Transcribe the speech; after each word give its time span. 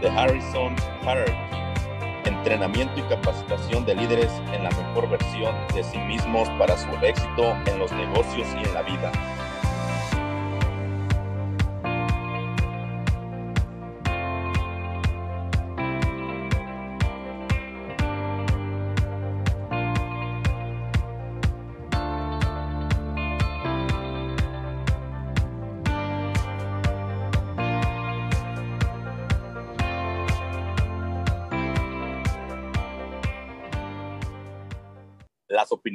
de 0.00 0.08
Harrison 0.08 0.74
Hierarchy. 1.02 1.34
Entrenamiento 2.24 3.00
y 3.00 3.02
capacitación 3.02 3.84
de 3.84 3.94
líderes 3.94 4.30
en 4.52 4.64
la 4.64 4.70
mejor 4.70 5.08
versión 5.08 5.54
de 5.74 5.82
sí 5.82 5.98
mismos 5.98 6.48
para 6.58 6.76
su 6.76 6.88
éxito 7.02 7.56
en 7.66 7.78
los 7.78 7.90
negocios 7.92 8.46
y 8.54 8.66
en 8.66 8.74
la 8.74 8.82
vida. 8.82 9.12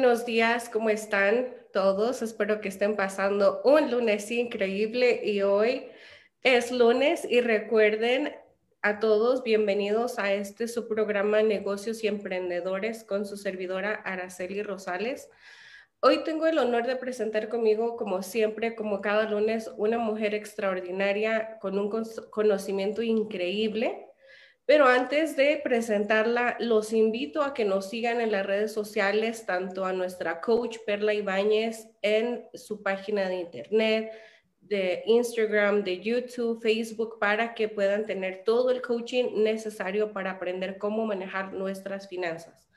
Buenos 0.00 0.24
días, 0.24 0.70
¿cómo 0.70 0.88
están 0.88 1.48
todos? 1.74 2.22
Espero 2.22 2.62
que 2.62 2.68
estén 2.68 2.96
pasando 2.96 3.60
un 3.64 3.90
lunes 3.90 4.30
increíble 4.30 5.20
y 5.22 5.42
hoy 5.42 5.88
es 6.42 6.72
lunes 6.72 7.26
y 7.28 7.42
recuerden 7.42 8.34
a 8.80 8.98
todos 8.98 9.42
bienvenidos 9.42 10.18
a 10.18 10.32
este 10.32 10.68
su 10.68 10.88
programa 10.88 11.42
Negocios 11.42 12.02
y 12.02 12.06
Emprendedores 12.06 13.04
con 13.04 13.26
su 13.26 13.36
servidora 13.36 13.92
Araceli 13.92 14.62
Rosales. 14.62 15.28
Hoy 16.00 16.24
tengo 16.24 16.46
el 16.46 16.56
honor 16.56 16.86
de 16.86 16.96
presentar 16.96 17.50
conmigo, 17.50 17.98
como 17.98 18.22
siempre, 18.22 18.74
como 18.74 19.02
cada 19.02 19.28
lunes, 19.28 19.70
una 19.76 19.98
mujer 19.98 20.34
extraordinaria 20.34 21.58
con 21.60 21.78
un 21.78 21.90
conocimiento 22.30 23.02
increíble 23.02 24.09
pero 24.70 24.86
antes 24.86 25.34
de 25.34 25.60
presentarla, 25.64 26.56
los 26.60 26.92
invito 26.92 27.42
a 27.42 27.54
que 27.54 27.64
nos 27.64 27.90
sigan 27.90 28.20
en 28.20 28.30
las 28.30 28.46
redes 28.46 28.72
sociales, 28.72 29.44
tanto 29.44 29.84
a 29.84 29.92
nuestra 29.92 30.40
coach 30.40 30.76
Perla 30.86 31.12
Ibáñez 31.12 31.88
en 32.02 32.44
su 32.54 32.80
página 32.80 33.28
de 33.28 33.40
internet, 33.40 34.12
de 34.60 35.02
Instagram, 35.06 35.82
de 35.82 35.98
YouTube, 35.98 36.62
Facebook, 36.62 37.18
para 37.18 37.52
que 37.52 37.68
puedan 37.68 38.06
tener 38.06 38.44
todo 38.44 38.70
el 38.70 38.80
coaching 38.80 39.42
necesario 39.42 40.12
para 40.12 40.30
aprender 40.30 40.78
cómo 40.78 41.04
manejar 41.04 41.52
nuestras 41.52 42.06
finanzas. 42.08 42.70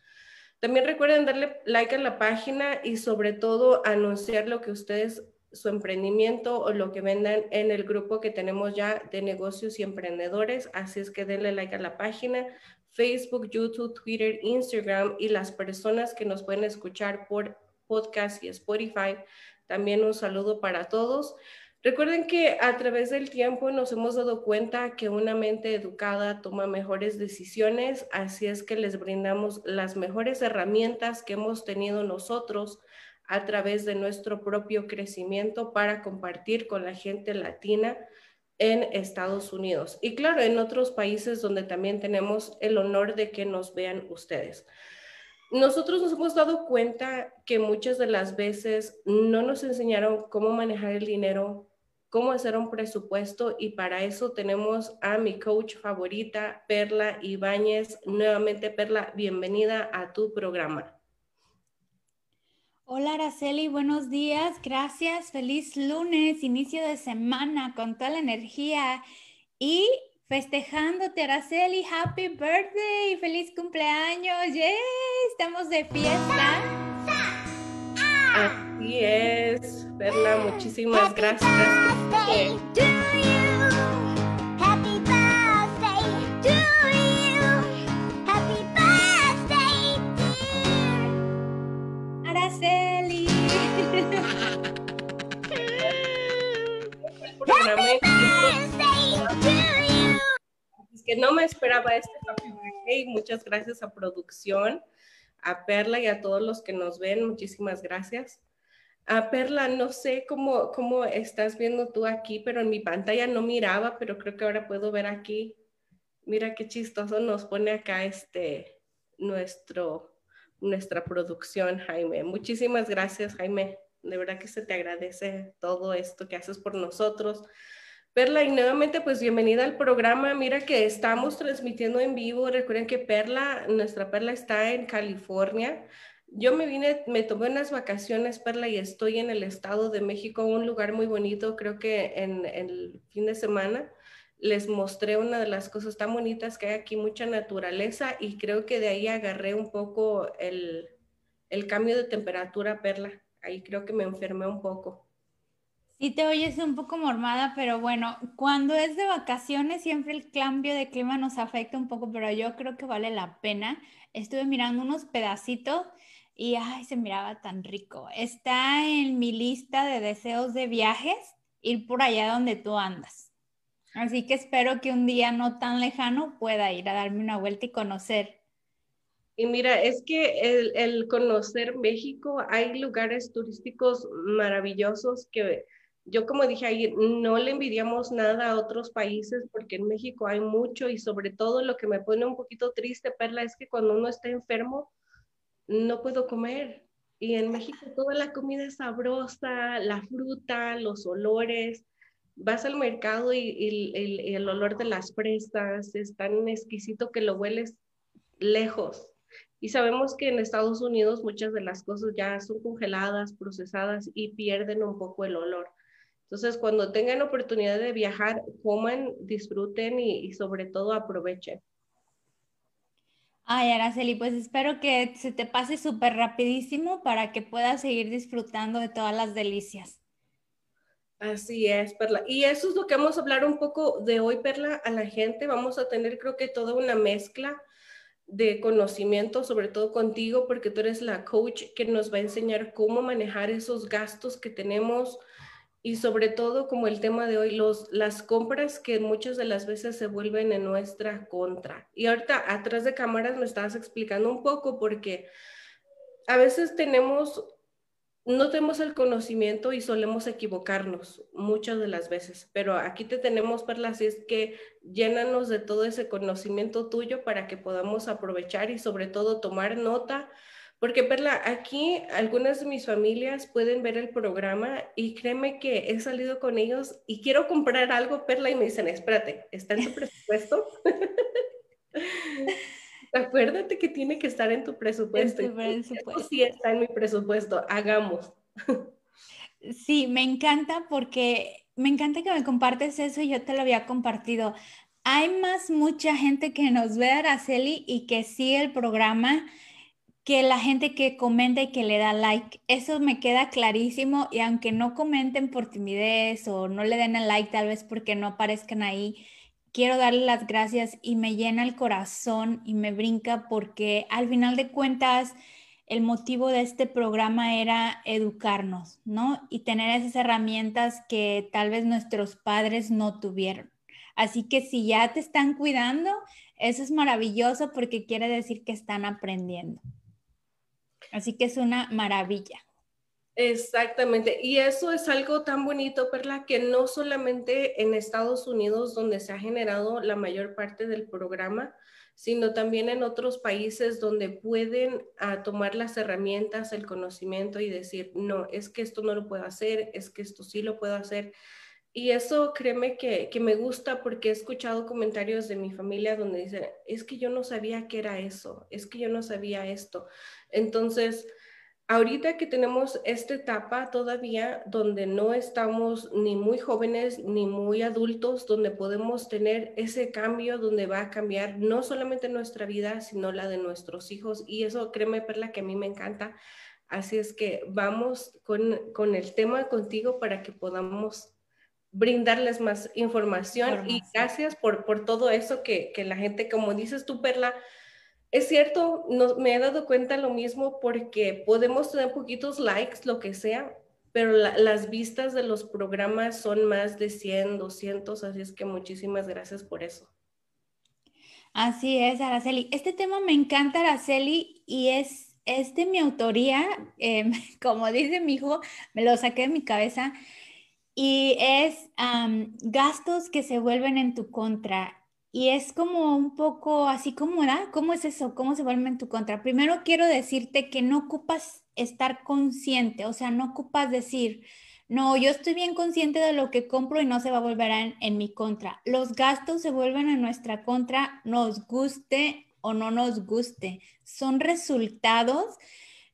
También 0.59 0.87
recuerden 0.87 1.27
darle 1.27 1.61
like 1.65 1.93
a 1.93 1.99
la 1.99 2.17
página 2.17 2.79
y 2.83 2.97
sobre 2.97 3.33
todo 3.33 3.85
anunciar 3.85 4.47
lo 4.47 4.61
que 4.61 4.71
ustedes 4.71 5.21
su 5.53 5.69
emprendimiento 5.69 6.59
o 6.59 6.73
lo 6.73 6.91
que 6.91 7.01
vendan 7.01 7.43
en 7.51 7.71
el 7.71 7.83
grupo 7.83 8.19
que 8.19 8.31
tenemos 8.31 8.75
ya 8.75 9.01
de 9.11 9.21
negocios 9.21 9.79
y 9.79 9.83
emprendedores. 9.83 10.69
Así 10.73 10.99
es 10.99 11.11
que 11.11 11.25
denle 11.25 11.51
like 11.51 11.75
a 11.75 11.79
la 11.79 11.97
página, 11.97 12.47
Facebook, 12.91 13.49
YouTube, 13.49 13.93
Twitter, 13.93 14.39
Instagram 14.41 15.15
y 15.19 15.29
las 15.29 15.51
personas 15.51 16.13
que 16.13 16.25
nos 16.25 16.43
pueden 16.43 16.63
escuchar 16.63 17.27
por 17.27 17.57
podcast 17.87 18.43
y 18.43 18.47
Spotify. 18.49 19.17
También 19.67 20.03
un 20.03 20.13
saludo 20.13 20.59
para 20.59 20.85
todos. 20.85 21.35
Recuerden 21.83 22.27
que 22.27 22.57
a 22.61 22.77
través 22.77 23.09
del 23.09 23.29
tiempo 23.29 23.69
nos 23.69 23.91
hemos 23.91 24.15
dado 24.15 24.43
cuenta 24.43 24.95
que 24.95 25.09
una 25.09 25.35
mente 25.35 25.75
educada 25.75 26.41
toma 26.41 26.65
mejores 26.65 27.19
decisiones, 27.19 28.07
así 28.13 28.45
es 28.45 28.63
que 28.63 28.77
les 28.77 28.97
brindamos 28.97 29.61
las 29.65 29.97
mejores 29.97 30.41
herramientas 30.41 31.23
que 31.23 31.33
hemos 31.33 31.65
tenido 31.65 32.03
nosotros 32.03 32.79
a 33.27 33.45
través 33.45 33.85
de 33.85 33.95
nuestro 33.95 34.41
propio 34.41 34.87
crecimiento 34.87 35.73
para 35.73 36.01
compartir 36.01 36.67
con 36.67 36.85
la 36.85 36.93
gente 36.93 37.33
latina 37.33 37.97
en 38.59 38.83
Estados 38.93 39.51
Unidos 39.51 39.97
y 40.01 40.15
claro, 40.15 40.41
en 40.41 40.57
otros 40.57 40.91
países 40.91 41.41
donde 41.41 41.63
también 41.63 41.99
tenemos 41.99 42.57
el 42.61 42.77
honor 42.77 43.15
de 43.15 43.31
que 43.31 43.45
nos 43.45 43.73
vean 43.73 44.05
ustedes. 44.09 44.65
Nosotros 45.51 46.01
nos 46.01 46.13
hemos 46.13 46.33
dado 46.33 46.65
cuenta 46.65 47.33
que 47.45 47.59
muchas 47.59 47.97
de 47.97 48.07
las 48.07 48.35
veces 48.35 49.01
no 49.05 49.41
nos 49.41 49.63
enseñaron 49.63 50.25
cómo 50.29 50.49
manejar 50.49 50.93
el 50.93 51.05
dinero, 51.05 51.69
cómo 52.09 52.31
hacer 52.31 52.57
un 52.57 52.69
presupuesto 52.71 53.55
y 53.59 53.69
para 53.69 54.03
eso 54.03 54.31
tenemos 54.31 54.97
a 55.01 55.17
mi 55.17 55.39
coach 55.39 55.75
favorita, 55.77 56.63
Perla 56.67 57.19
Ibáñez. 57.21 57.99
Nuevamente, 58.05 58.69
Perla, 58.69 59.13
bienvenida 59.15 59.89
a 59.93 60.13
tu 60.13 60.33
programa. 60.33 60.97
Hola 62.95 63.15
Araceli, 63.15 63.69
buenos 63.69 64.11
días, 64.11 64.57
gracias, 64.63 65.31
feliz 65.31 65.75
lunes, 65.75 66.43
inicio 66.43 66.79
de 66.87 66.95
semana 66.95 67.73
con 67.75 67.97
toda 67.97 68.11
la 68.11 68.19
energía 68.19 69.03
y 69.57 69.89
festejándote 70.29 71.23
Araceli, 71.23 71.83
happy 71.91 72.27
birthday, 72.27 73.17
feliz 73.19 73.51
cumpleaños, 73.57 74.53
¡yay! 74.53 74.75
Estamos 75.31 75.71
de 75.71 75.85
fiesta. 75.85 76.61
Así 78.35 78.99
es, 78.99 79.87
Perla, 79.97 80.37
muchísimas 80.51 81.15
gracias. 81.15 81.49
Es 100.91 101.03
que 101.05 101.15
no 101.15 101.31
me 101.31 101.43
esperaba 101.43 101.95
este 101.95 102.11
happy 102.27 103.05
Muchas 103.05 103.43
gracias 103.43 103.83
a 103.83 103.93
producción, 103.93 104.81
a 105.43 105.65
Perla 105.67 105.99
y 105.99 106.07
a 106.07 106.21
todos 106.21 106.41
los 106.41 106.63
que 106.63 106.73
nos 106.73 106.97
ven. 106.97 107.23
Muchísimas 107.27 107.83
gracias. 107.83 108.41
A 109.05 109.29
Perla, 109.29 109.67
no 109.67 109.91
sé 109.91 110.25
cómo, 110.27 110.71
cómo 110.71 111.05
estás 111.05 111.59
viendo 111.59 111.89
tú 111.89 112.07
aquí, 112.07 112.39
pero 112.39 112.61
en 112.61 112.71
mi 112.71 112.79
pantalla 112.79 113.27
no 113.27 113.43
miraba, 113.43 113.99
pero 113.99 114.17
creo 114.17 114.37
que 114.37 114.45
ahora 114.45 114.67
puedo 114.67 114.91
ver 114.91 115.05
aquí. 115.05 115.55
Mira 116.25 116.55
qué 116.55 116.67
chistoso 116.67 117.19
nos 117.19 117.45
pone 117.45 117.69
acá 117.71 118.05
este 118.05 118.81
nuestro 119.19 120.13
nuestra 120.63 121.03
producción, 121.03 121.77
Jaime. 121.79 122.23
Muchísimas 122.23 122.89
gracias, 122.89 123.35
Jaime. 123.35 123.77
De 124.03 124.17
verdad 124.17 124.37
que 124.37 124.47
se 124.47 124.61
te 124.61 124.73
agradece 124.73 125.55
todo 125.59 125.93
esto 125.93 126.27
que 126.27 126.35
haces 126.35 126.59
por 126.59 126.75
nosotros. 126.75 127.43
Perla, 128.13 128.43
y 128.43 128.51
nuevamente, 128.51 129.01
pues 129.01 129.21
bienvenida 129.21 129.63
al 129.63 129.77
programa. 129.77 130.35
Mira 130.35 130.59
que 130.59 130.85
estamos 130.85 131.37
transmitiendo 131.37 131.99
en 131.99 132.13
vivo. 132.13 132.49
Recuerden 132.49 132.85
que 132.85 132.99
Perla, 132.99 133.65
nuestra 133.67 134.11
Perla 134.11 134.33
está 134.33 134.71
en 134.73 134.85
California. 134.85 135.87
Yo 136.27 136.55
me 136.55 136.65
vine, 136.65 137.03
me 137.07 137.23
tomé 137.23 137.49
unas 137.49 137.71
vacaciones, 137.71 138.39
Perla, 138.39 138.67
y 138.67 138.77
estoy 138.77 139.19
en 139.19 139.29
el 139.29 139.41
Estado 139.41 139.89
de 139.89 140.01
México, 140.01 140.45
un 140.45 140.65
lugar 140.65 140.91
muy 140.91 141.05
bonito, 141.05 141.55
creo 141.55 141.79
que 141.79 142.13
en, 142.15 142.45
el 142.45 143.01
fin 143.09 143.27
de 143.27 143.35
semana 143.35 143.91
les 144.39 144.67
mostré 144.67 145.17
una 145.17 145.39
de 145.39 145.47
las 145.47 145.69
cosas 145.69 145.95
tan 145.95 146.11
bonitas 146.11 146.57
que 146.57 146.67
hay 146.67 146.73
aquí, 146.73 146.97
mucha 146.97 147.27
naturaleza, 147.27 148.17
y 148.19 148.37
creo 148.37 148.65
que 148.65 148.79
de 148.79 148.89
ahí 148.89 149.07
agarré 149.07 149.53
un 149.53 149.71
poco 149.71 150.33
el, 150.39 150.89
el 151.49 151.67
cambio 151.67 151.95
de 151.95 152.03
temperatura, 152.03 152.81
Perla. 152.81 153.23
Ahí 153.43 153.61
creo 153.61 153.85
que 153.85 153.93
me 153.93 154.03
enfermé 154.03 154.47
un 154.47 154.61
poco. 154.61 155.05
Sí, 155.99 156.11
te 156.11 156.25
oyes 156.27 156.57
un 156.57 156.75
poco 156.75 156.97
mormada, 156.97 157.53
pero 157.55 157.79
bueno, 157.79 158.17
cuando 158.35 158.73
es 158.73 158.97
de 158.97 159.05
vacaciones 159.05 159.83
siempre 159.83 160.13
el 160.13 160.31
cambio 160.31 160.75
de 160.75 160.89
clima 160.89 161.17
nos 161.17 161.37
afecta 161.37 161.77
un 161.77 161.87
poco, 161.87 162.11
pero 162.11 162.31
yo 162.31 162.55
creo 162.55 162.75
que 162.77 162.85
vale 162.85 163.09
la 163.11 163.39
pena. 163.41 163.81
Estuve 164.11 164.45
mirando 164.45 164.81
unos 164.81 165.05
pedacitos 165.05 165.85
y 166.35 166.55
ay, 166.55 166.83
se 166.85 166.97
miraba 166.97 167.41
tan 167.41 167.63
rico. 167.63 168.09
Está 168.15 168.85
en 168.85 169.19
mi 169.19 169.31
lista 169.31 169.85
de 169.85 169.99
deseos 169.99 170.53
de 170.53 170.67
viajes 170.67 171.15
ir 171.61 171.87
por 171.87 172.01
allá 172.01 172.33
donde 172.33 172.55
tú 172.55 172.77
andas. 172.77 173.31
Así 173.93 174.25
que 174.25 174.33
espero 174.33 174.81
que 174.81 174.91
un 174.91 175.05
día 175.05 175.31
no 175.31 175.59
tan 175.59 175.79
lejano 175.79 176.37
pueda 176.39 176.71
ir 176.71 176.89
a 176.89 176.93
darme 176.93 177.19
una 177.19 177.37
vuelta 177.37 177.67
y 177.67 177.71
conocer. 177.71 178.42
Y 179.35 179.47
mira, 179.47 179.81
es 179.81 180.03
que 180.05 180.39
el, 180.41 180.71
el 180.75 181.07
conocer 181.07 181.75
México, 181.77 182.43
hay 182.49 182.79
lugares 182.79 183.31
turísticos 183.31 184.07
maravillosos 184.25 185.27
que 185.31 185.65
yo 186.05 186.25
como 186.25 186.45
dije 186.45 186.65
ayer, 186.65 186.93
no 186.93 187.37
le 187.37 187.51
envidiamos 187.51 188.11
nada 188.11 188.51
a 188.51 188.59
otros 188.59 188.91
países 188.91 189.45
porque 189.51 189.77
en 189.77 189.87
México 189.87 190.27
hay 190.27 190.41
mucho 190.41 190.89
y 190.89 190.97
sobre 190.97 191.31
todo 191.31 191.63
lo 191.63 191.77
que 191.77 191.87
me 191.87 192.01
pone 192.01 192.25
un 192.25 192.35
poquito 192.35 192.73
triste, 192.73 193.11
Perla, 193.11 193.43
es 193.43 193.55
que 193.55 193.67
cuando 193.67 193.93
uno 193.93 194.09
está 194.09 194.29
enfermo, 194.29 194.91
no 195.67 196.01
puedo 196.01 196.27
comer. 196.27 196.83
Y 197.19 197.35
en 197.35 197.51
México 197.51 197.77
toda 197.95 198.15
la 198.15 198.33
comida 198.33 198.65
es 198.65 198.77
sabrosa, 198.77 199.79
la 199.79 200.01
fruta, 200.01 200.75
los 200.77 201.05
olores. 201.07 201.85
Vas 202.35 202.65
al 202.65 202.75
mercado 202.75 203.31
y, 203.31 203.93
el 204.35 204.49
olor 204.49 204.77
de 204.77 204.85
las 204.85 205.13
fresas 205.15 205.95
es 205.95 206.17
tan 206.17 206.49
exquisito 206.49 207.11
que 207.11 207.21
lo 207.21 207.35
hueles 207.35 207.75
lejos. 208.39 209.12
Y 209.63 209.69
sabemos 209.69 210.17
que 210.17 210.27
en 210.27 210.39
Estados 210.39 210.81
Unidos 210.81 211.23
muchas 211.23 211.53
de 211.53 211.61
las 211.61 211.83
cosas 211.83 212.13
ya 212.17 212.37
son 212.41 212.61
congeladas, 212.61 213.31
procesadas 213.31 214.09
y 214.13 214.35
pierden 214.35 214.83
un 214.83 214.99
poco 214.99 215.23
el 215.23 215.37
olor. 215.37 215.69
Entonces, 216.23 216.57
cuando 216.57 216.91
tengan 216.91 217.21
oportunidad 217.21 217.79
de 217.79 217.93
viajar, 217.93 218.43
coman, 218.61 219.13
disfruten 219.21 220.01
y 220.01 220.33
sobre 220.33 220.65
todo 220.65 220.91
aprovechen. 220.91 221.61
Ay, 223.45 223.71
Araceli, 223.71 224.15
pues 224.15 224.33
espero 224.33 224.81
que 224.81 225.15
se 225.15 225.31
te 225.31 225.45
pase 225.45 225.77
súper 225.77 226.17
rapidísimo 226.17 227.01
para 227.01 227.31
que 227.31 227.41
puedas 227.41 227.79
seguir 227.79 228.09
disfrutando 228.09 228.81
de 228.81 228.89
todas 228.89 229.15
las 229.15 229.33
delicias. 229.33 230.01
Así 231.19 231.67
es, 231.67 231.93
Perla. 231.93 232.25
Y 232.27 232.43
eso 232.43 232.67
es 232.67 232.75
lo 232.75 232.85
que 232.85 232.97
vamos 232.97 233.17
a 233.17 233.21
hablar 233.21 233.45
un 233.45 233.59
poco 233.59 234.01
de 234.01 234.19
hoy, 234.19 234.39
Perla, 234.43 234.81
a 234.83 234.91
la 234.91 235.05
gente. 235.05 235.47
Vamos 235.47 235.79
a 235.79 235.87
tener, 235.87 236.19
creo 236.19 236.35
que, 236.35 236.49
toda 236.49 236.73
una 236.73 236.95
mezcla 236.95 237.55
de 238.27 238.59
conocimiento, 238.59 239.43
sobre 239.43 239.67
todo 239.67 239.91
contigo, 239.91 240.47
porque 240.47 240.69
tú 240.69 240.81
eres 240.81 241.01
la 241.01 241.25
coach 241.25 241.63
que 241.75 241.85
nos 241.85 242.11
va 242.11 242.17
a 242.17 242.21
enseñar 242.21 242.73
cómo 242.73 243.01
manejar 243.01 243.49
esos 243.49 243.89
gastos 243.89 244.37
que 244.37 244.49
tenemos 244.49 245.19
y 245.85 245.97
sobre 245.97 246.29
todo 246.29 246.69
como 246.69 246.87
el 246.87 247.01
tema 247.01 247.27
de 247.27 247.37
hoy, 247.37 247.51
los, 247.51 247.89
las 247.91 248.23
compras 248.23 248.79
que 248.79 248.99
muchas 248.99 249.35
de 249.35 249.43
las 249.43 249.67
veces 249.67 249.97
se 249.97 250.07
vuelven 250.07 250.53
en 250.53 250.63
nuestra 250.63 251.27
contra. 251.27 251.89
Y 251.93 252.05
ahorita 252.05 252.45
atrás 252.47 252.85
de 252.85 252.93
cámaras 252.93 253.37
me 253.37 253.45
estabas 253.45 253.75
explicando 253.75 254.31
un 254.31 254.43
poco 254.43 254.79
porque 254.79 255.27
a 256.27 256.37
veces 256.37 256.77
tenemos, 256.77 257.52
no 258.25 258.49
tenemos 258.49 258.79
el 258.79 258.93
conocimiento 258.93 259.73
y 259.73 259.81
solemos 259.81 260.27
equivocarnos 260.27 261.25
muchas 261.33 261.79
de 261.79 261.87
las 261.87 262.09
veces, 262.09 262.49
pero 262.53 262.77
aquí 262.77 263.05
te 263.05 263.17
tenemos, 263.17 263.63
Perla, 263.63 263.89
así 263.89 264.05
es 264.05 264.23
que 264.27 264.57
llénanos 264.81 265.49
de 265.49 265.59
todo 265.59 265.85
ese 265.85 266.07
conocimiento 266.07 266.89
tuyo 266.89 267.23
para 267.23 267.47
que 267.47 267.57
podamos 267.57 268.07
aprovechar 268.07 268.71
y 268.71 268.79
sobre 268.79 269.07
todo 269.07 269.41
tomar 269.41 269.77
nota 269.77 270.29
porque, 270.83 271.05
Perla, 271.05 271.41
aquí 271.45 272.03
algunas 272.11 272.59
de 272.59 272.65
mis 272.65 272.85
familias 272.85 273.47
pueden 273.47 273.83
ver 273.83 273.97
el 273.97 274.09
programa 274.09 274.83
y 274.97 275.15
créeme 275.15 275.57
que 275.57 275.91
he 275.91 275.99
salido 276.01 276.41
con 276.41 276.57
ellos 276.57 276.99
y 277.07 277.21
quiero 277.21 277.47
comprar 277.47 277.93
algo, 277.93 278.25
Perla, 278.25 278.49
y 278.49 278.55
me 278.55 278.65
dicen, 278.65 278.89
espérate, 278.89 279.47
¿está 279.53 279.75
en 279.75 279.85
tu 279.85 279.93
presupuesto? 279.93 280.67
Acuérdate 283.13 283.77
que 283.77 283.89
tiene 283.89 284.17
que 284.17 284.27
estar 284.27 284.51
en 284.51 284.63
tu 284.63 284.77
presupuesto. 284.77 285.41
En 285.41 285.49
tu 285.49 285.55
presupuesto. 285.55 286.27
Sí 286.29 286.43
está 286.43 286.71
en 286.71 286.79
mi 286.79 286.87
presupuesto, 286.87 287.65
hagamos. 287.69 288.33
Sí, 289.71 290.07
me 290.07 290.21
encanta 290.21 290.87
porque 290.89 291.63
me 291.77 291.87
encanta 291.87 292.21
que 292.21 292.33
me 292.33 292.43
compartes 292.43 292.99
eso 292.99 293.21
y 293.21 293.29
yo 293.29 293.41
te 293.43 293.53
lo 293.53 293.61
había 293.61 293.85
compartido. 293.85 294.53
Hay 295.05 295.29
más 295.39 295.69
mucha 295.69 296.17
gente 296.17 296.53
que 296.53 296.69
nos 296.69 296.97
ve, 296.97 297.11
Araceli, 297.11 297.85
y 297.87 298.05
que 298.05 298.23
sigue 298.23 298.61
el 298.61 298.73
programa 298.73 299.45
que 300.23 300.41
la 300.43 300.59
gente 300.59 300.95
que 300.95 301.17
comenta 301.17 301.61
y 301.61 301.71
que 301.71 301.83
le 301.83 301.97
da 301.97 302.13
like. 302.13 302.61
Eso 302.67 302.99
me 302.99 303.19
queda 303.19 303.49
clarísimo 303.49 304.29
y 304.31 304.39
aunque 304.39 304.71
no 304.71 304.95
comenten 304.95 305.49
por 305.49 305.69
timidez 305.69 306.47
o 306.47 306.67
no 306.69 306.83
le 306.83 306.97
den 306.97 307.15
el 307.15 307.27
like 307.27 307.51
tal 307.51 307.67
vez 307.67 307.83
porque 307.83 308.15
no 308.15 308.27
aparezcan 308.27 308.83
ahí, 308.83 309.25
quiero 309.73 309.97
darle 309.97 310.25
las 310.25 310.47
gracias 310.47 310.97
y 311.01 311.15
me 311.15 311.35
llena 311.35 311.63
el 311.63 311.75
corazón 311.75 312.61
y 312.63 312.75
me 312.75 312.93
brinca 312.93 313.47
porque 313.49 314.05
al 314.09 314.29
final 314.29 314.55
de 314.55 314.69
cuentas 314.69 315.33
el 315.87 316.01
motivo 316.01 316.47
de 316.47 316.61
este 316.61 316.87
programa 316.87 317.55
era 317.55 318.01
educarnos, 318.05 319.01
¿no? 319.03 319.45
Y 319.49 319.59
tener 319.59 319.99
esas 319.99 320.15
herramientas 320.15 321.01
que 321.09 321.49
tal 321.51 321.69
vez 321.69 321.85
nuestros 321.85 322.37
padres 322.37 322.89
no 322.89 323.19
tuvieron. 323.19 323.71
Así 324.15 324.43
que 324.43 324.61
si 324.61 324.87
ya 324.87 325.11
te 325.11 325.19
están 325.19 325.55
cuidando, 325.55 326.11
eso 326.57 326.83
es 326.83 326.91
maravilloso 326.91 327.71
porque 327.73 328.05
quiere 328.05 328.29
decir 328.29 328.63
que 328.63 328.71
están 328.71 329.05
aprendiendo. 329.05 329.81
Así 331.11 331.33
que 331.33 331.45
es 331.45 331.57
una 331.57 331.89
maravilla. 331.91 332.62
Exactamente. 333.35 334.39
Y 334.43 334.57
eso 334.57 334.91
es 334.91 335.09
algo 335.09 335.41
tan 335.41 335.65
bonito, 335.65 336.11
Perla, 336.11 336.45
que 336.45 336.59
no 336.59 336.85
solamente 336.87 337.81
en 337.81 337.95
Estados 337.95 338.47
Unidos, 338.47 338.93
donde 338.93 339.19
se 339.19 339.33
ha 339.33 339.39
generado 339.39 340.01
la 340.01 340.15
mayor 340.15 340.53
parte 340.53 340.85
del 340.85 341.09
programa, 341.09 341.75
sino 342.15 342.53
también 342.53 342.89
en 342.89 343.01
otros 343.01 343.39
países 343.39 343.99
donde 343.99 344.29
pueden 344.29 345.03
ah, 345.17 345.41
tomar 345.41 345.73
las 345.73 345.97
herramientas, 345.97 346.73
el 346.73 346.85
conocimiento 346.85 347.59
y 347.59 347.71
decir, 347.71 348.11
no, 348.13 348.47
es 348.51 348.69
que 348.69 348.83
esto 348.83 349.01
no 349.01 349.15
lo 349.15 349.27
puedo 349.27 349.43
hacer, 349.43 349.89
es 349.95 350.11
que 350.11 350.21
esto 350.21 350.43
sí 350.43 350.61
lo 350.61 350.77
puedo 350.77 350.95
hacer. 350.95 351.33
Y 351.91 352.11
eso 352.11 352.53
créeme 352.53 352.97
que, 352.97 353.29
que 353.31 353.39
me 353.39 353.55
gusta 353.55 354.03
porque 354.03 354.29
he 354.29 354.31
escuchado 354.31 354.85
comentarios 354.85 355.47
de 355.47 355.55
mi 355.55 355.71
familia 355.71 356.15
donde 356.15 356.39
dicen, 356.39 356.67
es 356.85 357.03
que 357.03 357.17
yo 357.17 357.29
no 357.29 357.43
sabía 357.43 357.87
que 357.87 357.99
era 357.99 358.19
eso, 358.19 358.67
es 358.69 358.85
que 358.85 358.99
yo 358.99 359.09
no 359.09 359.23
sabía 359.23 359.65
esto. 359.67 360.07
Entonces, 360.49 361.27
ahorita 361.87 362.37
que 362.37 362.45
tenemos 362.45 362.99
esta 363.03 363.33
etapa 363.33 363.91
todavía 363.91 364.63
donde 364.65 365.05
no 365.05 365.33
estamos 365.33 366.11
ni 366.13 366.35
muy 366.35 366.57
jóvenes 366.57 367.19
ni 367.19 367.45
muy 367.45 367.81
adultos, 367.81 368.45
donde 368.45 368.71
podemos 368.71 369.27
tener 369.27 369.73
ese 369.77 370.11
cambio, 370.11 370.57
donde 370.57 370.87
va 370.87 371.01
a 371.01 371.09
cambiar 371.09 371.57
no 371.57 371.83
solamente 371.83 372.29
nuestra 372.29 372.65
vida, 372.65 373.01
sino 373.01 373.31
la 373.31 373.47
de 373.47 373.57
nuestros 373.57 374.11
hijos. 374.11 374.43
Y 374.47 374.63
eso, 374.63 374.91
créeme, 374.91 375.21
Perla, 375.21 375.51
que 375.51 375.59
a 375.59 375.63
mí 375.63 375.75
me 375.75 375.87
encanta. 375.87 376.35
Así 376.87 377.17
es 377.17 377.33
que 377.33 377.63
vamos 377.67 378.39
con, 378.43 379.15
el 379.15 379.33
tema 379.33 379.67
contigo 379.67 380.19
para 380.19 380.43
que 380.43 380.51
podamos 380.51 381.29
brindarles 381.91 382.59
más 382.59 382.89
información, 382.95 383.87
y 383.87 384.01
gracias 384.15 384.55
por, 384.55 384.83
por 384.83 385.05
todo 385.05 385.29
eso 385.29 385.61
que, 385.61 385.91
que 385.93 386.03
la 386.03 386.15
gente, 386.15 386.49
como 386.49 386.73
dices 386.73 387.05
tú, 387.05 387.21
Perla, 387.21 387.53
es 388.33 388.47
cierto, 388.47 389.05
no, 389.09 389.35
me 389.35 389.53
he 389.53 389.59
dado 389.59 389.85
cuenta 389.85 390.17
lo 390.17 390.31
mismo 390.31 390.79
porque 390.79 391.43
podemos 391.45 391.91
tener 391.91 392.11
poquitos 392.13 392.59
likes, 392.59 393.01
lo 393.03 393.19
que 393.19 393.35
sea, 393.35 393.77
pero 394.11 394.31
las 394.31 394.89
vistas 394.89 395.35
de 395.35 395.43
los 395.43 395.63
programas 395.63 396.41
son 396.41 396.65
más 396.65 396.97
de 396.97 397.11
100, 397.11 397.59
200, 397.59 398.23
así 398.23 398.41
es 398.41 398.51
que 398.51 398.65
muchísimas 398.65 399.27
gracias 399.27 399.63
por 399.63 399.83
eso. 399.83 400.09
Así 401.53 401.99
es, 401.99 402.21
Araceli. 402.21 402.69
Este 402.71 402.91
tema 402.91 403.19
me 403.19 403.33
encanta, 403.33 403.81
Araceli, 403.81 404.63
y 404.65 404.89
es, 404.89 405.35
es 405.45 405.75
de 405.75 405.85
mi 405.85 405.99
autoría, 405.99 406.65
em, 406.97 407.33
como 407.61 407.91
dice 407.91 408.19
mi 408.19 408.33
hijo, 408.33 408.61
me 408.95 409.03
lo 409.03 409.15
saqué 409.15 409.43
de 409.43 409.49
mi 409.49 409.63
cabeza, 409.63 410.11
y 410.95 411.37
es 411.39 411.87
gastos 412.63 413.29
que 413.29 413.43
se 413.43 413.59
vuelven 413.59 413.99
en 413.99 414.15
tu 414.15 414.31
contra 414.31 415.02
y 415.35 415.49
es 415.49 415.73
como 415.73 416.15
un 416.15 416.35
poco 416.35 416.87
así 416.87 417.13
como, 417.15 417.41
¿verdad? 417.41 417.65
¿Cómo 417.73 417.91
es 417.91 418.05
eso? 418.05 418.35
¿Cómo 418.35 418.55
se 418.55 418.61
vuelve 418.61 418.87
en 418.87 418.99
tu 418.99 419.09
contra? 419.09 419.41
Primero 419.41 419.81
quiero 419.83 420.05
decirte 420.05 420.69
que 420.69 420.83
no 420.83 420.99
ocupas 420.99 421.63
estar 421.75 422.23
consciente, 422.23 423.07
o 423.07 423.13
sea, 423.13 423.31
no 423.31 423.45
ocupas 423.45 423.89
decir, 423.89 424.45
no, 424.87 425.17
yo 425.17 425.31
estoy 425.31 425.55
bien 425.55 425.73
consciente 425.73 426.19
de 426.19 426.33
lo 426.33 426.51
que 426.51 426.67
compro 426.67 427.01
y 427.01 427.07
no 427.07 427.19
se 427.19 427.31
va 427.31 427.37
a 427.37 427.41
volver 427.41 427.71
en, 427.71 427.95
en 427.99 428.17
mi 428.19 428.31
contra. 428.31 428.79
Los 428.85 429.13
gastos 429.13 429.63
se 429.63 429.71
vuelven 429.71 430.07
en 430.07 430.21
nuestra 430.21 430.63
contra, 430.63 431.21
nos 431.25 431.65
guste 431.65 432.45
o 432.61 432.75
no 432.75 432.91
nos 432.91 433.25
guste. 433.25 433.79
Son 434.03 434.39
resultados 434.39 435.55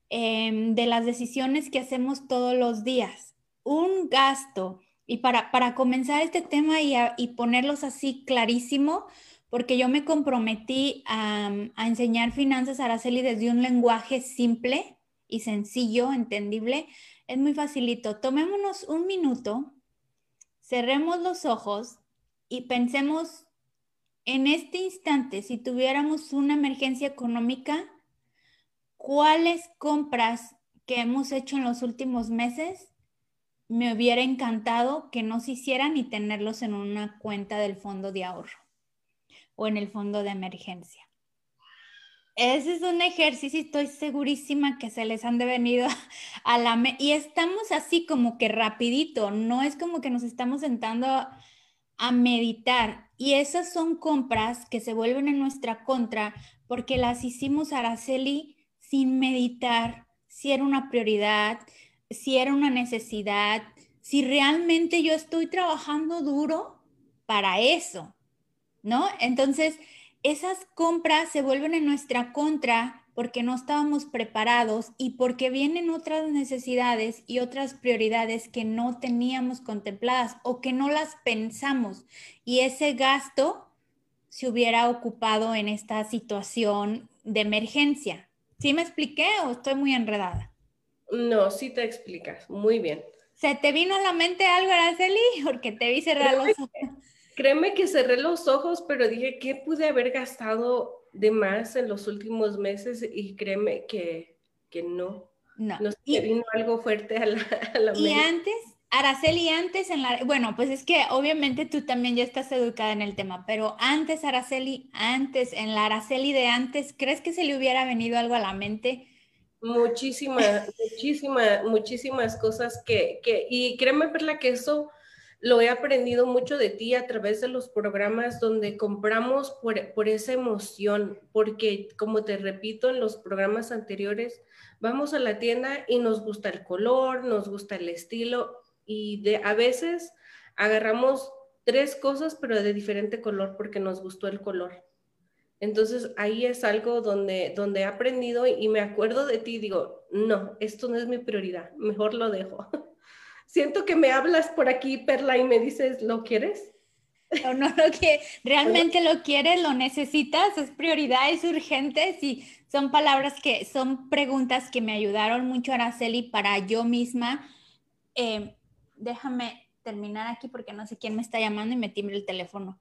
em, 0.09 0.75
de 0.75 0.85
las 0.85 1.05
decisiones 1.05 1.69
que 1.69 1.79
hacemos 1.79 2.25
todos 2.29 2.55
los 2.55 2.85
días. 2.85 3.35
Un 3.63 4.07
gasto 4.09 4.79
y 5.09 5.17
para, 5.17 5.49
para 5.49 5.73
comenzar 5.73 6.21
este 6.21 6.43
tema 6.43 6.83
y, 6.83 6.93
y, 7.17 7.29
ponerlos 7.29 7.83
así 7.83 8.23
clarísimo, 8.27 9.07
porque 9.49 9.75
yo 9.75 9.89
me 9.89 10.05
comprometí 10.05 11.03
a, 11.07 11.51
a 11.75 11.87
enseñar 11.87 12.31
finanzas 12.31 12.79
a 12.79 12.85
Araceli 12.85 13.23
desde 13.23 13.49
un 13.49 13.63
lenguaje 13.63 14.21
simple 14.21 14.99
y 15.27 15.39
sencillo, 15.39 16.13
entendible, 16.13 16.85
es 17.25 17.39
muy 17.39 17.55
facilito. 17.55 18.17
Tomémonos 18.17 18.83
un 18.83 19.07
minuto, 19.07 19.73
cerremos 20.61 21.19
los 21.21 21.43
ojos 21.43 21.97
y 22.47 22.67
pensemos 22.67 23.47
en 24.25 24.45
este 24.45 24.77
instante, 24.77 25.41
si 25.41 25.57
tuviéramos 25.57 26.33
una 26.33 26.53
emergencia 26.53 27.07
económica, 27.07 27.83
¿cuáles 28.95 29.71
compras 29.79 30.55
que 30.85 31.01
hemos 31.01 31.31
hecho 31.31 31.57
en 31.57 31.63
los 31.63 31.81
últimos 31.81 32.29
meses 32.29 32.88
me 33.69 33.93
hubiera 33.93 34.21
encantado 34.21 35.09
que 35.11 35.23
no 35.23 35.39
se 35.39 35.51
hicieran 35.51 35.95
y 35.95 36.03
tenerlos 36.03 36.63
en 36.63 36.73
una 36.73 37.17
cuenta 37.19 37.57
del 37.59 37.75
fondo 37.75 38.11
de 38.11 38.25
ahorro 38.25 38.57
o 39.55 39.67
en 39.67 39.77
el 39.77 39.87
fondo 39.87 40.23
de 40.23 40.31
emergencia. 40.31 41.07
Ese 42.35 42.73
es 42.73 42.81
un 42.81 43.01
ejercicio, 43.01 43.59
estoy 43.59 43.87
segurísima 43.87 44.77
que 44.79 44.89
se 44.89 45.05
les 45.05 45.23
han 45.23 45.37
de 45.37 45.45
venido 45.45 45.87
a 46.43 46.57
la... 46.57 46.81
y 46.97 47.11
estamos 47.11 47.71
así 47.71 48.05
como 48.05 48.37
que 48.37 48.47
rapidito, 48.47 49.29
no 49.29 49.61
es 49.61 49.75
como 49.75 50.01
que 50.01 50.09
nos 50.09 50.23
estamos 50.23 50.61
sentando 50.61 51.27
a 51.97 52.11
meditar. 52.11 53.09
Y 53.17 53.33
esas 53.33 53.71
son 53.71 53.97
compras 53.97 54.67
que 54.69 54.79
se 54.79 54.93
vuelven 54.93 55.27
en 55.27 55.37
nuestra 55.37 55.83
contra 55.83 56.33
porque 56.67 56.97
las 56.97 57.23
hicimos 57.23 57.73
Araceli 57.73 58.55
sin 58.79 59.19
meditar 59.19 60.07
si 60.27 60.53
era 60.53 60.63
una 60.63 60.89
prioridad, 60.89 61.59
si 62.09 62.37
era 62.37 62.53
una 62.53 62.69
necesidad, 62.69 63.63
si 64.01 64.23
realmente 64.23 65.03
yo 65.03 65.13
estoy 65.13 65.47
trabajando 65.47 66.21
duro 66.21 66.79
para 67.25 67.59
eso, 67.59 68.15
¿no? 68.81 69.07
Entonces, 69.19 69.77
esas 70.23 70.57
compras 70.73 71.29
se 71.29 71.41
vuelven 71.41 71.73
en 71.73 71.85
nuestra 71.85 72.33
contra 72.33 73.05
porque 73.13 73.43
no 73.43 73.53
estábamos 73.53 74.05
preparados 74.05 74.93
y 74.97 75.11
porque 75.11 75.49
vienen 75.49 75.89
otras 75.89 76.29
necesidades 76.29 77.23
y 77.27 77.39
otras 77.39 77.73
prioridades 77.73 78.47
que 78.47 78.63
no 78.63 78.99
teníamos 78.99 79.61
contempladas 79.61 80.37
o 80.43 80.61
que 80.61 80.73
no 80.73 80.89
las 80.89 81.17
pensamos. 81.23 82.05
Y 82.45 82.61
ese 82.61 82.93
gasto 82.93 83.69
se 84.29 84.47
hubiera 84.47 84.89
ocupado 84.89 85.53
en 85.53 85.67
esta 85.67 86.03
situación 86.05 87.09
de 87.23 87.41
emergencia. 87.41 88.29
¿Sí 88.57 88.73
me 88.73 88.81
expliqué 88.81 89.27
o 89.45 89.51
estoy 89.51 89.75
muy 89.75 89.93
enredada? 89.93 90.48
No, 91.11 91.51
sí 91.51 91.69
te 91.69 91.83
explicas, 91.83 92.49
muy 92.49 92.79
bien. 92.79 93.03
¿Se 93.33 93.55
te 93.55 93.71
vino 93.71 93.95
a 93.95 94.01
la 94.01 94.13
mente 94.13 94.45
algo, 94.45 94.71
Araceli? 94.71 95.19
Porque 95.43 95.71
te 95.71 95.89
vi 95.89 96.01
cerrar 96.01 96.35
los 96.35 96.49
ojos. 96.59 96.69
Créeme 97.35 97.73
que 97.73 97.87
cerré 97.87 98.17
los 98.17 98.47
ojos, 98.49 98.83
pero 98.87 99.07
dije, 99.07 99.39
¿qué 99.39 99.55
pude 99.55 99.87
haber 99.87 100.11
gastado 100.11 101.07
de 101.13 101.31
más 101.31 101.77
en 101.77 101.87
los 101.87 102.07
últimos 102.07 102.57
meses? 102.57 103.07
Y 103.13 103.37
créeme 103.37 103.85
que, 103.85 104.37
que 104.69 104.83
no. 104.83 105.31
No. 105.55 105.77
no 105.79 105.89
y, 106.03 106.19
vino 106.19 106.43
algo 106.53 106.81
fuerte 106.81 107.17
a 107.17 107.25
la, 107.25 107.41
a 107.73 107.79
la 107.79 107.97
Y 107.97 108.11
antes, 108.11 108.55
Araceli, 108.89 109.49
antes 109.49 109.89
en 109.89 110.01
la, 110.01 110.23
bueno, 110.25 110.55
pues 110.55 110.69
es 110.69 110.83
que 110.83 111.03
obviamente 111.11 111.65
tú 111.65 111.85
también 111.85 112.15
ya 112.15 112.23
estás 112.23 112.51
educada 112.51 112.91
en 112.91 113.01
el 113.01 113.15
tema, 113.15 113.45
pero 113.45 113.75
antes, 113.79 114.23
Araceli, 114.23 114.89
antes, 114.93 115.53
en 115.53 115.75
la 115.75 115.85
Araceli 115.85 116.33
de 116.33 116.47
antes, 116.47 116.93
¿crees 116.97 117.21
que 117.21 117.31
se 117.31 117.43
le 117.43 117.55
hubiera 117.55 117.85
venido 117.85 118.17
algo 118.17 118.35
a 118.35 118.39
la 118.39 118.53
mente? 118.53 119.07
Muchísimas, 119.61 120.73
muchísimas, 120.79 121.63
muchísimas 121.65 122.37
cosas 122.37 122.81
que, 122.85 123.19
que, 123.23 123.45
y 123.49 123.75
créeme, 123.77 124.07
Perla, 124.07 124.39
que 124.39 124.49
eso 124.49 124.89
lo 125.41 125.61
he 125.61 125.69
aprendido 125.69 126.25
mucho 126.25 126.57
de 126.57 126.69
ti 126.69 126.95
a 126.95 127.07
través 127.07 127.39
de 127.41 127.47
los 127.47 127.69
programas 127.69 128.39
donde 128.39 128.77
compramos 128.77 129.51
por, 129.61 129.93
por 129.93 130.09
esa 130.09 130.33
emoción, 130.33 131.19
porque 131.31 131.87
como 131.97 132.25
te 132.25 132.37
repito 132.37 132.89
en 132.89 132.99
los 132.99 133.17
programas 133.17 133.71
anteriores, 133.71 134.41
vamos 134.79 135.13
a 135.13 135.19
la 135.19 135.39
tienda 135.39 135.85
y 135.87 135.99
nos 135.99 136.21
gusta 136.21 136.49
el 136.49 136.63
color, 136.63 137.23
nos 137.23 137.47
gusta 137.47 137.77
el 137.77 137.87
estilo 137.87 138.61
y 138.85 139.21
de, 139.23 139.37
a 139.43 139.53
veces 139.53 140.11
agarramos 140.55 141.31
tres 141.63 141.95
cosas 141.95 142.35
pero 142.39 142.61
de 142.61 142.73
diferente 142.73 143.21
color 143.21 143.55
porque 143.55 143.79
nos 143.79 144.01
gustó 144.01 144.27
el 144.27 144.41
color. 144.41 144.88
Entonces 145.59 146.11
ahí 146.17 146.45
es 146.45 146.63
algo 146.63 147.01
donde, 147.01 147.53
donde 147.55 147.81
he 147.81 147.85
aprendido 147.85 148.47
y 148.47 148.67
me 148.69 148.79
acuerdo 148.79 149.25
de 149.25 149.39
ti, 149.39 149.59
digo, 149.59 150.05
no, 150.11 150.55
esto 150.59 150.87
no 150.87 150.97
es 150.97 151.07
mi 151.07 151.17
prioridad, 151.17 151.71
mejor 151.75 152.13
lo 152.13 152.29
dejo. 152.29 152.67
Siento 153.45 153.83
que 153.85 153.95
me 153.95 154.11
hablas 154.11 154.49
por 154.49 154.69
aquí, 154.69 154.97
Perla, 154.97 155.37
y 155.37 155.43
me 155.43 155.59
dices, 155.59 156.01
¿lo 156.01 156.23
quieres? 156.23 156.71
O 157.45 157.53
no 157.53 157.67
lo 157.69 157.91
que 157.99 158.21
realmente 158.43 159.01
lo 159.01 159.21
quieres, 159.21 159.61
lo 159.61 159.73
necesitas, 159.73 160.57
es 160.57 160.71
prioridad, 160.71 161.29
es 161.29 161.43
urgente, 161.43 162.17
sí, 162.19 162.47
son 162.71 162.91
palabras 162.91 163.41
que 163.41 163.65
son 163.65 164.09
preguntas 164.09 164.69
que 164.71 164.81
me 164.81 164.93
ayudaron 164.93 165.45
mucho, 165.45 165.73
Araceli, 165.73 166.23
para 166.23 166.59
yo 166.59 166.83
misma. 166.83 167.47
Eh, 168.15 168.55
déjame 168.95 169.67
terminar 169.81 170.27
aquí 170.27 170.47
porque 170.47 170.73
no 170.73 170.85
sé 170.85 170.97
quién 170.97 171.15
me 171.15 171.21
está 171.21 171.39
llamando 171.39 171.73
y 171.73 171.77
me 171.77 171.89
timbre 171.89 172.15
el 172.15 172.25
teléfono. 172.25 172.79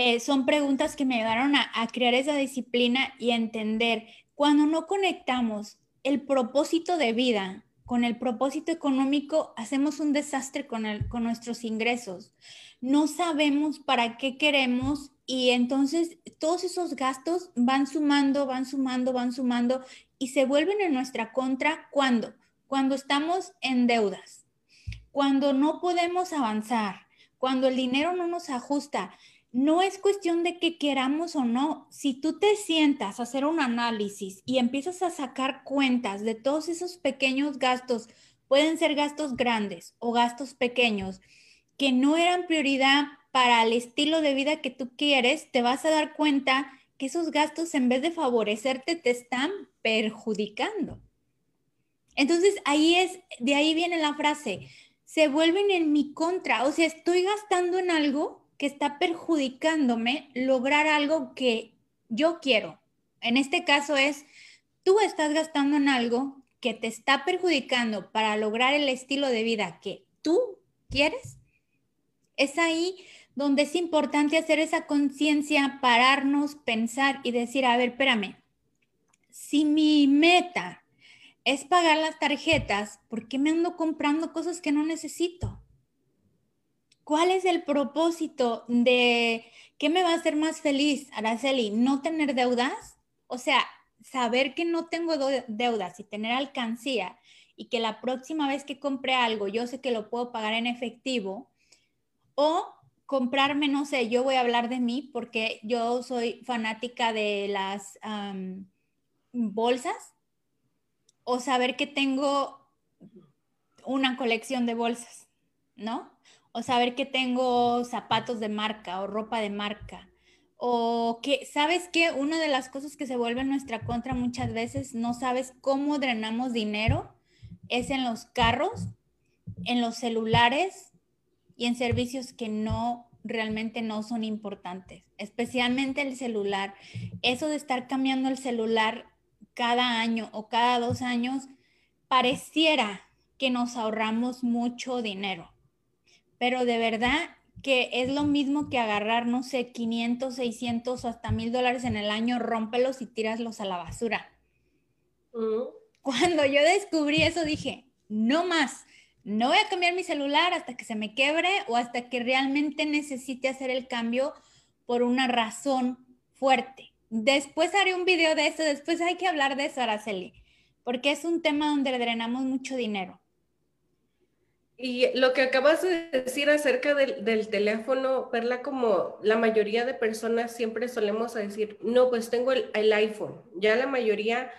Eh, 0.00 0.20
son 0.20 0.46
preguntas 0.46 0.94
que 0.94 1.04
me 1.04 1.16
ayudaron 1.16 1.56
a, 1.56 1.88
crear 1.92 2.14
esa 2.14 2.36
disciplina 2.36 3.14
y 3.18 3.32
entender 3.32 4.06
cuando 4.36 4.64
no 4.64 4.86
conectamos 4.86 5.76
el 6.04 6.20
propósito 6.20 6.96
de 6.98 7.12
vida 7.12 7.64
con 7.84 8.04
el 8.04 8.16
propósito 8.16 8.70
económico, 8.70 9.52
hacemos 9.56 9.98
un 9.98 10.12
desastre 10.12 10.68
con, 10.68 10.84
con 11.08 11.24
nuestros 11.24 11.64
ingresos. 11.64 12.32
No 12.80 13.08
sabemos 13.08 13.80
para 13.80 14.18
qué 14.18 14.38
queremos 14.38 15.10
y 15.26 15.50
entonces 15.50 16.18
todos 16.38 16.62
esos 16.62 16.94
gastos 16.94 17.50
van 17.56 17.88
sumando, 17.88 18.46
van 18.46 18.66
sumando, 18.66 19.12
van 19.12 19.32
sumando 19.32 19.82
y 20.16 20.28
se 20.28 20.44
vuelven 20.44 20.80
en 20.80 20.94
nuestra 20.94 21.32
contra 21.32 21.88
cuando, 21.90 22.34
cuando 22.68 22.94
estamos 22.94 23.50
en 23.62 23.88
deudas, 23.88 24.44
cuando 25.10 25.52
no 25.52 25.80
podemos 25.80 26.32
avanzar, 26.32 27.08
cuando 27.36 27.66
el 27.66 27.74
dinero 27.74 28.14
no 28.14 28.28
nos 28.28 28.48
ajusta 28.48 29.10
no 29.52 29.82
es 29.82 29.98
cuestión 29.98 30.42
de 30.44 30.58
que 30.58 30.78
queramos 30.78 31.34
o 31.34 31.44
no. 31.44 31.86
Si 31.90 32.14
tú 32.14 32.38
te 32.38 32.54
sientas 32.56 33.18
a 33.18 33.22
hacer 33.22 33.44
un 33.44 33.60
análisis 33.60 34.42
y 34.44 34.58
empiezas 34.58 35.02
a 35.02 35.10
sacar 35.10 35.64
cuentas 35.64 36.22
de 36.22 36.34
todos 36.34 36.68
esos 36.68 36.98
pequeños 36.98 37.58
gastos, 37.58 38.08
pueden 38.46 38.78
ser 38.78 38.94
gastos 38.94 39.36
grandes 39.36 39.94
o 39.98 40.12
gastos 40.12 40.54
pequeños, 40.54 41.20
que 41.76 41.92
no 41.92 42.16
eran 42.16 42.46
prioridad 42.46 43.06
para 43.30 43.62
el 43.62 43.72
estilo 43.72 44.20
de 44.20 44.34
vida 44.34 44.60
que 44.60 44.70
tú 44.70 44.96
quieres, 44.96 45.50
te 45.52 45.62
vas 45.62 45.84
a 45.84 45.90
dar 45.90 46.14
cuenta 46.14 46.72
que 46.96 47.06
esos 47.06 47.30
gastos 47.30 47.74
en 47.74 47.88
vez 47.88 48.02
de 48.02 48.10
favorecerte 48.10 48.96
te 48.96 49.10
están 49.10 49.50
perjudicando. 49.82 51.00
Entonces 52.16 52.56
ahí 52.64 52.96
es, 52.96 53.20
de 53.38 53.54
ahí 53.54 53.74
viene 53.74 53.98
la 53.98 54.14
frase, 54.14 54.68
se 55.04 55.28
vuelven 55.28 55.70
en 55.70 55.92
mi 55.92 56.12
contra, 56.12 56.64
o 56.64 56.72
sea, 56.72 56.86
estoy 56.86 57.22
gastando 57.22 57.78
en 57.78 57.90
algo 57.90 58.37
que 58.58 58.66
está 58.66 58.98
perjudicándome 58.98 60.28
lograr 60.34 60.86
algo 60.86 61.34
que 61.34 61.72
yo 62.08 62.40
quiero. 62.40 62.80
En 63.20 63.36
este 63.36 63.64
caso 63.64 63.96
es, 63.96 64.24
tú 64.82 65.00
estás 65.00 65.32
gastando 65.32 65.76
en 65.76 65.88
algo 65.88 66.42
que 66.60 66.74
te 66.74 66.88
está 66.88 67.24
perjudicando 67.24 68.10
para 68.10 68.36
lograr 68.36 68.74
el 68.74 68.88
estilo 68.88 69.28
de 69.28 69.44
vida 69.44 69.78
que 69.80 70.04
tú 70.22 70.58
quieres. 70.90 71.38
Es 72.36 72.58
ahí 72.58 72.96
donde 73.34 73.62
es 73.62 73.76
importante 73.76 74.36
hacer 74.36 74.58
esa 74.58 74.86
conciencia, 74.86 75.78
pararnos, 75.80 76.56
pensar 76.56 77.20
y 77.22 77.30
decir, 77.30 77.64
a 77.64 77.76
ver, 77.76 77.90
espérame, 77.90 78.36
si 79.30 79.64
mi 79.64 80.08
meta 80.08 80.82
es 81.44 81.64
pagar 81.64 81.98
las 81.98 82.18
tarjetas, 82.18 82.98
¿por 83.08 83.28
qué 83.28 83.38
me 83.38 83.50
ando 83.50 83.76
comprando 83.76 84.32
cosas 84.32 84.60
que 84.60 84.72
no 84.72 84.84
necesito? 84.84 85.62
¿Cuál 87.08 87.30
es 87.30 87.46
el 87.46 87.62
propósito 87.62 88.66
de 88.68 89.50
qué 89.78 89.88
me 89.88 90.02
va 90.02 90.10
a 90.10 90.16
hacer 90.16 90.36
más 90.36 90.60
feliz, 90.60 91.08
Araceli? 91.14 91.70
¿No 91.70 92.02
tener 92.02 92.34
deudas? 92.34 92.98
O 93.28 93.38
sea, 93.38 93.64
saber 94.02 94.54
que 94.54 94.66
no 94.66 94.88
tengo 94.88 95.14
deudas 95.46 95.98
y 96.00 96.04
tener 96.04 96.32
alcancía 96.32 97.18
y 97.56 97.70
que 97.70 97.80
la 97.80 98.02
próxima 98.02 98.46
vez 98.46 98.62
que 98.62 98.78
compre 98.78 99.14
algo 99.14 99.48
yo 99.48 99.66
sé 99.66 99.80
que 99.80 99.90
lo 99.90 100.10
puedo 100.10 100.32
pagar 100.32 100.52
en 100.52 100.66
efectivo 100.66 101.50
o 102.34 102.74
comprarme, 103.06 103.68
no 103.68 103.86
sé, 103.86 104.10
yo 104.10 104.22
voy 104.22 104.34
a 104.34 104.40
hablar 104.40 104.68
de 104.68 104.80
mí 104.80 105.08
porque 105.10 105.60
yo 105.62 106.02
soy 106.02 106.42
fanática 106.44 107.14
de 107.14 107.48
las 107.48 107.98
bolsas 109.32 110.12
o 111.24 111.40
saber 111.40 111.74
que 111.74 111.86
tengo 111.86 112.68
una 113.86 114.18
colección 114.18 114.66
de 114.66 114.74
bolsas, 114.74 115.26
¿no? 115.74 116.17
O 116.58 116.62
saber 116.64 116.96
que 116.96 117.06
tengo 117.06 117.84
zapatos 117.84 118.40
de 118.40 118.48
marca 118.48 119.00
o 119.00 119.06
ropa 119.06 119.40
de 119.40 119.48
marca. 119.48 120.08
O 120.56 121.20
que, 121.22 121.46
¿sabes 121.46 121.88
qué? 121.92 122.10
Una 122.10 122.40
de 122.40 122.48
las 122.48 122.68
cosas 122.68 122.96
que 122.96 123.06
se 123.06 123.16
vuelve 123.16 123.42
en 123.42 123.48
nuestra 123.48 123.84
contra 123.84 124.12
muchas 124.12 124.52
veces, 124.52 124.92
no 124.92 125.14
sabes 125.14 125.54
cómo 125.60 126.00
drenamos 126.00 126.52
dinero, 126.52 127.14
es 127.68 127.90
en 127.90 128.02
los 128.02 128.24
carros, 128.24 128.88
en 129.66 129.80
los 129.80 129.94
celulares 129.94 130.90
y 131.56 131.66
en 131.66 131.76
servicios 131.76 132.32
que 132.32 132.48
no 132.48 133.08
realmente 133.22 133.80
no 133.80 134.02
son 134.02 134.24
importantes, 134.24 135.04
especialmente 135.16 136.02
el 136.02 136.16
celular. 136.16 136.74
Eso 137.22 137.46
de 137.46 137.54
estar 137.54 137.86
cambiando 137.86 138.28
el 138.28 138.36
celular 138.36 139.06
cada 139.54 140.00
año 140.00 140.28
o 140.32 140.48
cada 140.48 140.80
dos 140.80 141.02
años, 141.02 141.44
pareciera 142.08 143.02
que 143.38 143.50
nos 143.50 143.76
ahorramos 143.76 144.42
mucho 144.42 145.02
dinero. 145.02 145.52
Pero 146.38 146.64
de 146.64 146.78
verdad 146.78 147.36
que 147.62 147.90
es 147.92 148.10
lo 148.10 148.24
mismo 148.24 148.70
que 148.70 148.78
agarrar, 148.78 149.26
no 149.26 149.42
sé, 149.42 149.72
500, 149.72 150.34
600 150.34 151.04
o 151.04 151.08
hasta 151.08 151.30
mil 151.30 151.52
dólares 151.52 151.84
en 151.84 151.96
el 151.96 152.10
año, 152.10 152.38
rómpelos 152.38 153.02
y 153.02 153.06
tíraslos 153.06 153.60
a 153.60 153.64
la 153.64 153.76
basura. 153.76 154.30
Cuando 156.02 156.44
yo 156.44 156.62
descubrí 156.62 157.22
eso 157.22 157.44
dije, 157.44 157.84
no 158.08 158.44
más, 158.44 158.86
no 159.24 159.48
voy 159.48 159.58
a 159.58 159.68
cambiar 159.68 159.94
mi 159.94 160.04
celular 160.04 160.54
hasta 160.54 160.76
que 160.76 160.84
se 160.84 160.94
me 160.94 161.14
quebre 161.14 161.50
o 161.66 161.76
hasta 161.76 162.08
que 162.08 162.20
realmente 162.20 162.86
necesite 162.86 163.48
hacer 163.48 163.70
el 163.70 163.86
cambio 163.86 164.32
por 164.86 165.02
una 165.02 165.28
razón 165.28 165.98
fuerte. 166.32 166.92
Después 167.10 167.74
haré 167.74 167.94
un 167.94 168.04
video 168.04 168.34
de 168.34 168.46
eso, 168.46 168.62
después 168.62 169.00
hay 169.00 169.16
que 169.16 169.26
hablar 169.26 169.56
de 169.56 169.66
eso, 169.66 169.80
Araceli, 169.80 170.32
porque 170.84 171.10
es 171.10 171.24
un 171.24 171.42
tema 171.42 171.68
donde 171.68 171.98
drenamos 171.98 172.42
mucho 172.42 172.76
dinero. 172.76 173.20
Y 174.80 175.10
lo 175.18 175.32
que 175.32 175.42
acabas 175.42 175.82
de 175.82 176.08
decir 176.12 176.48
acerca 176.50 176.94
del, 176.94 177.24
del, 177.24 177.48
teléfono, 177.48 178.30
verla 178.30 178.62
como 178.62 179.18
la 179.22 179.36
mayoría 179.36 179.84
de 179.84 179.92
personas 179.92 180.54
siempre 180.54 180.86
solemos 180.86 181.34
decir, 181.34 181.78
no, 181.82 182.10
pues 182.10 182.30
tengo 182.30 182.52
el, 182.52 182.70
el 182.74 182.92
iPhone. 182.92 183.42
Ya 183.56 183.74
la 183.74 183.88
mayoría 183.88 184.52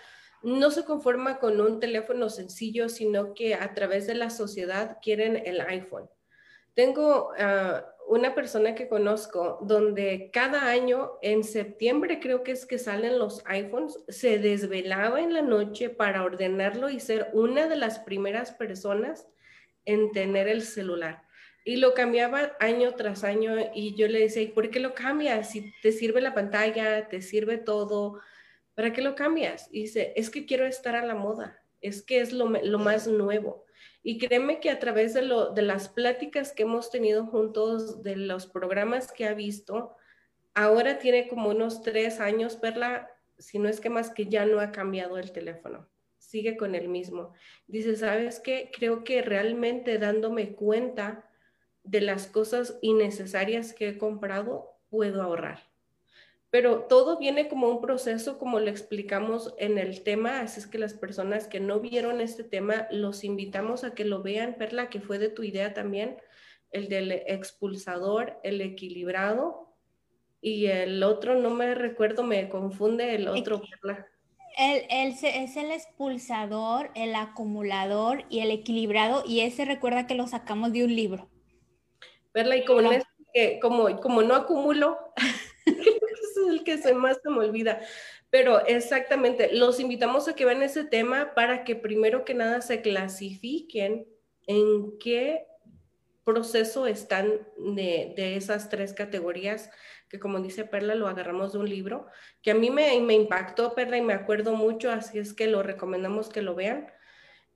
no 0.44 0.72
se 0.72 0.84
conforma 0.84 1.40
con 1.40 1.62
un 1.62 1.80
teléfono 1.80 2.30
sencillo, 2.30 2.90
sino 2.90 3.34
que 3.34 3.56
a 3.56 3.74
través 3.74 4.08
de 4.08 4.16
la 4.16 4.30
sociedad 4.30 4.98
quieren 5.02 5.42
el 5.46 5.62
iPhone. 5.62 6.10
Tengo 6.74 7.30
uh, 7.30 8.14
una 8.14 8.36
persona 8.36 8.76
que 8.76 8.88
conozco 8.88 9.60
donde 9.62 10.32
cada 10.32 10.68
año, 10.68 11.14
en 11.22 11.46
septiembre 11.46 12.20
creo 12.20 12.44
que 12.44 12.52
es 12.52 12.66
que 12.66 12.78
salen 12.78 13.20
los 13.20 13.42
iPhones, 13.46 14.00
se 14.08 14.38
desvelaba 14.38 15.22
en 15.22 15.34
la 15.34 15.42
noche 15.42 15.90
para 15.90 16.24
ordenarlo 16.24 16.90
y 16.90 17.00
ser 17.00 17.30
una 17.34 17.68
de 17.68 17.76
las 17.76 18.00
primeras 18.00 18.52
personas 18.52 19.28
en 19.90 20.12
tener 20.12 20.48
el 20.48 20.62
celular. 20.62 21.24
Y 21.66 21.78
lo 21.78 21.94
cambiaba 21.94 22.56
año 22.60 22.94
tras 22.96 23.24
año 23.24 23.56
y 23.74 23.96
yo 23.96 24.08
le 24.08 24.20
decía, 24.20 24.50
por 24.54 24.70
qué 24.70 24.80
lo 24.80 24.94
cambias? 24.94 25.52
Si 25.52 25.74
te 25.82 25.92
sirve 25.92 26.22
la 26.22 26.34
pantalla, 26.34 27.08
te 27.08 27.22
sirve 27.22 27.58
todo, 27.58 28.20
¿para 28.76 28.94
qué 28.94 29.02
lo 29.02 29.16
cambias? 29.16 29.68
Y 29.72 29.84
dice, 29.84 30.14
es 30.16 30.30
que 30.30 30.46
quiero 30.46 30.66
estar 30.66 30.96
a 30.96 31.06
la 31.06 31.16
moda, 31.16 31.60
es 31.82 32.04
que 32.04 32.22
es 32.22 32.32
lo, 32.32 32.48
lo 32.50 32.80
más 32.80 33.08
nuevo. 33.08 33.66
Y 34.04 34.20
créeme 34.20 34.60
que 34.60 34.70
a 34.70 34.80
través 34.80 35.14
de, 35.14 35.24
lo, 35.24 35.52
de 35.52 35.64
las 35.64 35.90
pláticas 35.90 36.54
que 36.54 36.64
hemos 36.64 36.90
tenido 36.90 37.26
juntos, 37.26 38.04
de 38.04 38.16
los 38.16 38.46
programas 38.46 39.12
que 39.12 39.26
ha 39.26 39.34
visto, 39.34 39.96
ahora 40.54 41.00
tiene 41.00 41.28
como 41.28 41.50
unos 41.50 41.82
tres 41.82 42.20
años, 42.20 42.56
Perla, 42.56 43.10
si 43.38 43.58
no 43.60 43.68
es 43.68 43.80
que 43.80 43.90
más 43.90 44.12
que 44.12 44.28
ya 44.28 44.46
no 44.46 44.60
ha 44.60 44.72
cambiado 44.72 45.18
el 45.18 45.32
teléfono, 45.32 45.90
sigue 46.30 46.58
con 46.58 46.76
el 46.76 46.90
mismo. 46.90 47.34
Dice, 47.68 47.96
¿sabes 47.96 48.40
qué? 48.40 48.70
Creo 48.72 49.04
que 49.04 49.24
realmente 49.24 49.98
dándome 49.98 50.54
cuenta 50.54 51.28
de 51.84 52.02
las 52.02 52.28
cosas 52.28 52.78
innecesarias 52.84 53.74
que 53.74 53.90
he 53.90 53.98
comprado, 53.98 54.76
puedo 54.92 55.24
ahorrar. 55.24 55.68
Pero 56.52 56.82
todo 56.84 57.18
viene 57.18 57.48
como 57.48 57.70
un 57.70 57.82
proceso, 57.82 58.38
como 58.38 58.60
lo 58.60 58.70
explicamos 58.70 59.56
en 59.58 59.80
el 59.80 60.04
tema, 60.04 60.42
así 60.42 60.60
es 60.60 60.68
que 60.68 60.78
las 60.78 60.94
personas 60.94 61.48
que 61.48 61.60
no 61.60 61.80
vieron 61.80 62.22
este 62.22 62.44
tema, 62.44 62.88
los 62.92 63.24
invitamos 63.24 63.84
a 63.84 63.96
que 63.96 64.06
lo 64.06 64.22
vean, 64.22 64.56
Perla, 64.56 64.90
que 64.90 65.02
fue 65.02 65.18
de 65.18 65.30
tu 65.30 65.42
idea 65.42 65.74
también, 65.74 66.18
el 66.72 66.90
del 66.90 67.12
expulsador, 67.12 68.40
el 68.44 68.62
equilibrado, 68.62 69.76
y 70.42 70.68
el 70.68 71.02
otro, 71.02 71.36
no 71.36 71.50
me 71.50 71.74
recuerdo, 71.74 72.24
me 72.24 72.50
confunde 72.50 73.16
el 73.16 73.28
otro, 73.28 73.62
Perla. 73.62 74.08
El, 74.60 74.84
el, 74.90 75.14
es 75.14 75.56
el 75.56 75.72
expulsador, 75.72 76.92
el 76.94 77.16
acumulador 77.16 78.26
y 78.30 78.42
el 78.42 78.52
equilibrado, 78.52 79.24
y 79.26 79.40
ese 79.40 79.64
recuerda 79.64 80.06
que 80.06 80.16
lo 80.16 80.28
sacamos 80.28 80.74
de 80.74 80.84
un 80.84 80.94
libro. 80.94 81.30
Perla, 82.34 82.58
y 82.58 82.66
como, 82.66 82.92
como, 83.62 84.02
como 84.02 84.22
no 84.22 84.36
acumulo, 84.36 84.98
el 86.50 86.64
que 86.64 86.78
se 86.78 86.94
más 86.94 87.20
se 87.24 87.30
me 87.30 87.38
olvida. 87.38 87.80
Pero 88.30 88.66
exactamente, 88.66 89.50
los 89.54 89.80
invitamos 89.80 90.28
a 90.28 90.36
que 90.36 90.46
vean 90.46 90.62
ese 90.62 90.84
tema 90.84 91.34
para 91.36 91.64
que 91.64 91.76
primero 91.76 92.26
que 92.26 92.34
nada 92.34 92.62
se 92.62 92.82
clasifiquen 92.82 94.08
en 94.46 95.00
qué 95.00 95.46
proceso 96.24 96.86
están 96.86 97.48
de, 97.58 98.14
de 98.16 98.36
esas 98.36 98.70
tres 98.70 98.94
categorías 98.94 99.72
que 100.10 100.20
como 100.20 100.40
dice 100.40 100.66
Perla, 100.66 100.96
lo 100.96 101.08
agarramos 101.08 101.54
de 101.54 101.60
un 101.60 101.70
libro, 101.70 102.08
que 102.42 102.52
a 102.52 102.56
mí 102.56 102.70
me, 102.70 103.00
me 103.02 103.14
impactó, 103.14 103.76
Perla, 103.76 103.98
y 103.98 104.02
me 104.02 104.14
acuerdo 104.14 104.54
mucho, 104.56 104.92
así 104.92 105.20
es 105.20 105.34
que 105.34 105.48
lo 105.48 105.64
recomendamos 105.64 106.30
que 106.30 106.42
lo 106.42 106.56
vean. 106.56 106.88